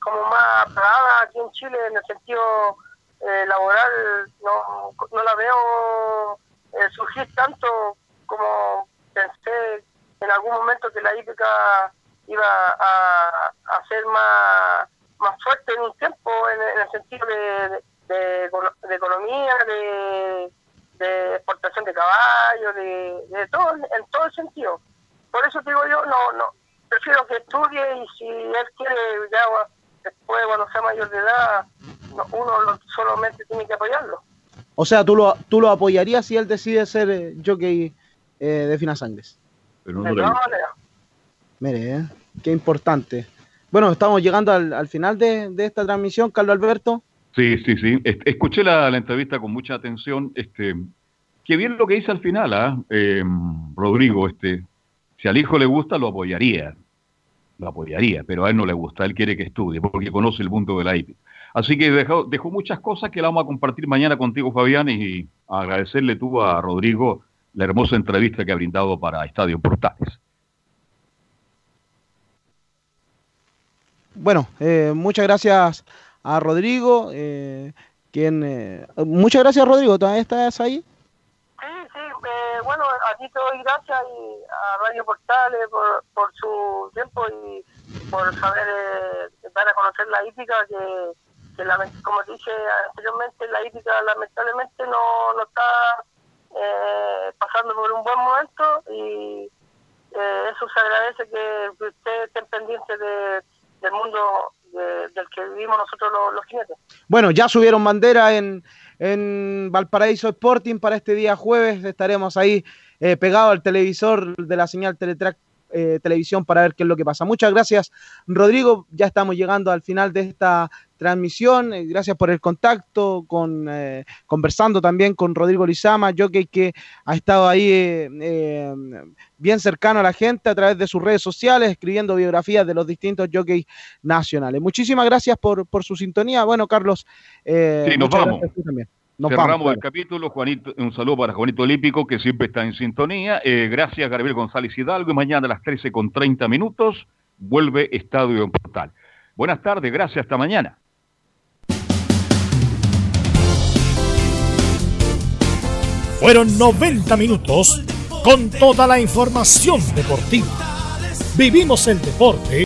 como 0.00 0.22
más 0.26 0.66
apagada 0.66 1.22
aquí 1.22 1.38
en 1.38 1.50
Chile 1.52 1.78
en 1.88 1.96
el 1.96 2.04
sentido 2.04 2.76
eh, 3.20 3.46
laboral 3.46 4.32
no, 4.42 4.94
no 5.10 5.22
la 5.22 5.34
veo 5.34 6.38
eh, 6.72 6.88
surgir 6.94 7.34
tanto 7.34 7.96
como 8.26 8.88
pensé 9.14 9.84
en 10.20 10.30
algún 10.30 10.52
momento 10.52 10.90
que 10.92 11.00
la 11.00 11.14
hípica 11.16 11.92
iba 12.26 12.46
a, 12.78 13.52
a 13.66 13.86
ser 13.88 14.04
más, 14.06 14.88
más 15.18 15.42
fuerte 15.42 15.72
en 15.74 15.82
un 15.82 15.92
tiempo 15.96 16.30
en, 16.50 16.80
el 16.80 16.90
sentido 16.90 17.26
de, 17.26 17.82
de, 18.08 18.94
economía, 18.94 19.54
de, 19.66 20.52
de, 20.94 21.36
exportación 21.36 21.84
de 21.84 21.94
caballos, 21.94 22.74
de, 22.74 23.24
de 23.28 23.48
todo, 23.48 23.74
en 23.74 24.06
todo 24.10 24.26
el 24.26 24.32
sentido. 24.32 24.80
Por 25.30 25.46
eso 25.46 25.60
digo 25.62 25.80
yo, 25.86 26.04
no, 26.04 26.32
no, 26.32 26.44
prefiero 26.88 27.26
que 27.26 27.36
estudie 27.36 27.80
y 27.96 28.06
si 28.18 28.26
él 28.26 28.66
quiere 28.76 28.94
ya 29.32 29.40
después 30.04 30.40
cuando 30.46 30.68
sea 30.70 30.82
mayor 30.82 31.10
de 31.10 31.18
edad 31.18 31.66
uno 32.12 32.80
solamente 32.94 33.44
tiene 33.46 33.66
que 33.66 33.74
apoyarlo. 33.74 34.22
O 34.74 34.84
sea 34.84 35.04
tú 35.04 35.16
lo 35.16 35.34
tú 35.48 35.60
lo 35.60 35.70
apoyarías 35.70 36.26
si 36.26 36.36
él 36.36 36.46
decide 36.46 36.86
ser 36.86 37.10
eh, 37.10 37.36
jockey 37.44 37.94
eh, 38.40 38.46
de 38.46 38.78
finas 38.78 39.00
sangres 39.00 39.38
pero 39.84 39.98
no 39.98 40.04
de 40.04 40.14
todas 40.14 40.32
maneras. 40.32 40.70
Mire 41.60 41.96
eh, 41.96 42.04
qué 42.42 42.52
importante. 42.52 43.26
Bueno 43.70 43.90
estamos 43.90 44.22
llegando 44.22 44.52
al, 44.52 44.88
final 44.88 45.18
de, 45.18 45.52
esta 45.58 45.84
transmisión 45.84 46.30
Carlos 46.30 46.56
Alberto. 46.56 47.02
Sí 47.34 47.58
sí 47.64 47.76
sí. 47.76 48.00
Escuché 48.04 48.64
la, 48.64 48.88
entrevista 48.96 49.38
con 49.38 49.52
mucha 49.52 49.74
atención 49.74 50.32
este 50.34 50.74
qué 51.44 51.56
bien 51.56 51.76
lo 51.76 51.86
que 51.86 51.94
dice 51.94 52.10
al 52.10 52.20
final 52.20 52.52
¿ah? 52.52 52.78
Rodrigo 53.76 54.28
este 54.28 54.64
si 55.18 55.28
al 55.28 55.36
hijo 55.36 55.58
le 55.58 55.66
gusta, 55.66 55.98
lo 55.98 56.08
apoyaría. 56.08 56.74
Lo 57.58 57.68
apoyaría, 57.68 58.22
pero 58.24 58.44
a 58.44 58.50
él 58.50 58.56
no 58.56 58.64
le 58.64 58.72
gusta. 58.72 59.04
Él 59.04 59.14
quiere 59.14 59.36
que 59.36 59.42
estudie 59.42 59.80
porque 59.80 60.12
conoce 60.12 60.42
el 60.42 60.50
mundo 60.50 60.78
de 60.78 60.84
la 60.84 60.96
IP. 60.96 61.16
Así 61.54 61.76
que 61.76 61.90
dejó, 61.90 62.50
muchas 62.50 62.78
cosas 62.80 63.10
que 63.10 63.20
la 63.20 63.28
vamos 63.28 63.42
a 63.42 63.46
compartir 63.46 63.88
mañana 63.88 64.16
contigo, 64.16 64.52
Fabián, 64.52 64.88
y 64.88 65.26
agradecerle 65.48 66.14
tú 66.16 66.40
a 66.40 66.60
Rodrigo 66.60 67.22
la 67.54 67.64
hermosa 67.64 67.96
entrevista 67.96 68.44
que 68.44 68.52
ha 68.52 68.54
brindado 68.54 68.98
para 69.00 69.24
Estadio 69.24 69.58
Portales. 69.58 70.20
Bueno, 74.14 74.46
eh, 74.60 74.92
muchas 74.94 75.24
gracias 75.24 75.84
a 76.22 76.38
Rodrigo. 76.38 77.10
Eh, 77.12 77.72
quien, 78.12 78.42
eh, 78.44 78.86
muchas 79.04 79.42
gracias, 79.42 79.66
Rodrigo. 79.66 79.98
¿Todavía 79.98 80.20
estás 80.20 80.60
ahí? 80.60 80.84
Eh, 82.58 82.60
bueno, 82.64 82.84
a 82.84 83.16
ti 83.16 83.28
te 83.30 83.38
doy 83.38 83.62
gracias 83.62 84.02
y 84.02 84.44
a 84.50 84.78
Radio 84.84 85.04
Portales 85.04 85.68
por, 86.14 86.34
su 86.34 86.90
tiempo 86.92 87.24
y 87.28 87.64
por 88.10 88.34
saber 88.34 88.66
eh, 88.68 89.48
dar 89.54 89.68
a 89.68 89.74
conocer 89.74 90.08
la 90.08 90.24
hípica 90.26 90.54
que, 90.66 91.62
como 92.02 92.22
dije 92.24 92.50
anteriormente, 92.88 93.46
la 93.48 93.62
hípica 93.64 94.02
lamentablemente 94.02 94.84
no, 94.86 95.34
no 95.36 95.42
está 95.42 96.04
eh, 96.56 97.32
pasando 97.38 97.74
por 97.74 97.92
un 97.92 98.02
buen 98.02 98.18
momento 98.18 98.82
y 98.90 99.50
eso 100.10 100.68
se 100.74 100.80
agradece 100.80 101.28
que, 101.28 101.70
ustedes 101.70 102.26
estén 102.26 102.46
pendientes 102.46 102.98
de, 102.98 103.42
del 103.82 103.92
mundo 103.92 104.52
del 104.72 105.28
que 105.34 105.44
vivimos 105.50 105.78
nosotros 105.78 106.10
los, 106.12 106.34
los 106.34 106.44
jinetes. 106.46 106.76
Bueno, 107.06 107.30
ya 107.30 107.48
subieron 107.48 107.84
bandera 107.84 108.34
en 108.34 108.64
en 108.98 109.68
Valparaíso 109.70 110.28
Sporting 110.28 110.78
para 110.78 110.96
este 110.96 111.14
día 111.14 111.36
jueves. 111.36 111.84
Estaremos 111.84 112.36
ahí 112.36 112.64
eh, 113.00 113.16
pegados 113.16 113.52
al 113.52 113.62
televisor 113.62 114.36
de 114.36 114.56
la 114.56 114.66
señal 114.66 114.96
Teletrack 114.96 115.38
eh, 115.70 116.00
Televisión 116.02 116.44
para 116.44 116.62
ver 116.62 116.74
qué 116.74 116.82
es 116.82 116.88
lo 116.88 116.96
que 116.96 117.04
pasa. 117.04 117.24
Muchas 117.24 117.52
gracias, 117.52 117.92
Rodrigo. 118.26 118.86
Ya 118.90 119.06
estamos 119.06 119.36
llegando 119.36 119.70
al 119.70 119.82
final 119.82 120.12
de 120.12 120.20
esta 120.20 120.70
transmisión. 120.98 121.72
Eh, 121.72 121.86
gracias 121.86 122.16
por 122.16 122.28
el 122.28 122.40
contacto, 122.40 123.24
con 123.26 123.66
eh, 123.70 124.04
conversando 124.26 124.82
también 124.82 125.14
con 125.14 125.34
Rodrigo 125.34 125.66
Lizama, 125.66 126.12
jockey 126.16 126.46
que 126.46 126.74
ha 127.06 127.14
estado 127.14 127.48
ahí 127.48 127.70
eh, 127.70 128.74
bien 129.38 129.60
cercano 129.60 130.00
a 130.00 130.02
la 130.02 130.12
gente 130.12 130.50
a 130.50 130.54
través 130.54 130.76
de 130.76 130.86
sus 130.86 131.02
redes 131.02 131.22
sociales, 131.22 131.70
escribiendo 131.70 132.16
biografías 132.16 132.66
de 132.66 132.74
los 132.74 132.86
distintos 132.86 133.28
jockeys 133.32 133.64
nacionales. 134.02 134.60
Muchísimas 134.60 135.06
gracias 135.06 135.38
por, 135.38 135.66
por 135.66 135.84
su 135.84 135.96
sintonía. 135.96 136.44
Bueno, 136.44 136.66
Carlos. 136.66 137.06
sí, 137.44 137.96
nos 137.96 138.10
vamos. 138.10 138.40
Cerramos 139.20 139.72
el 139.72 139.80
capítulo. 139.80 140.30
Juanito, 140.30 140.72
un 140.76 140.92
saludo 140.92 141.16
para 141.16 141.32
Juanito 141.32 141.62
Olímpico, 141.62 142.06
que 142.06 142.20
siempre 142.20 142.48
está 142.48 142.64
en 142.64 142.74
sintonía. 142.74 143.40
gracias, 143.44 144.10
Gabriel 144.10 144.34
González 144.34 144.76
Hidalgo. 144.76 145.10
Y 145.10 145.14
mañana 145.14 145.46
a 145.46 145.48
las 145.48 145.62
13 145.62 145.90
con 145.90 146.12
30 146.12 146.46
minutos 146.48 147.06
vuelve 147.38 147.88
Estadio 147.96 148.44
en 148.44 148.50
Portal. 148.50 148.92
Buenas 149.38 149.62
tardes, 149.62 149.92
gracias, 149.92 150.24
hasta 150.24 150.36
mañana. 150.36 150.78
Fueron 156.20 156.58
90 156.58 157.16
minutos 157.16 157.80
con 158.24 158.50
toda 158.50 158.86
la 158.86 158.98
información 158.98 159.80
deportiva. 159.94 160.46
Vivimos 161.36 161.86
el 161.86 162.00
deporte 162.00 162.56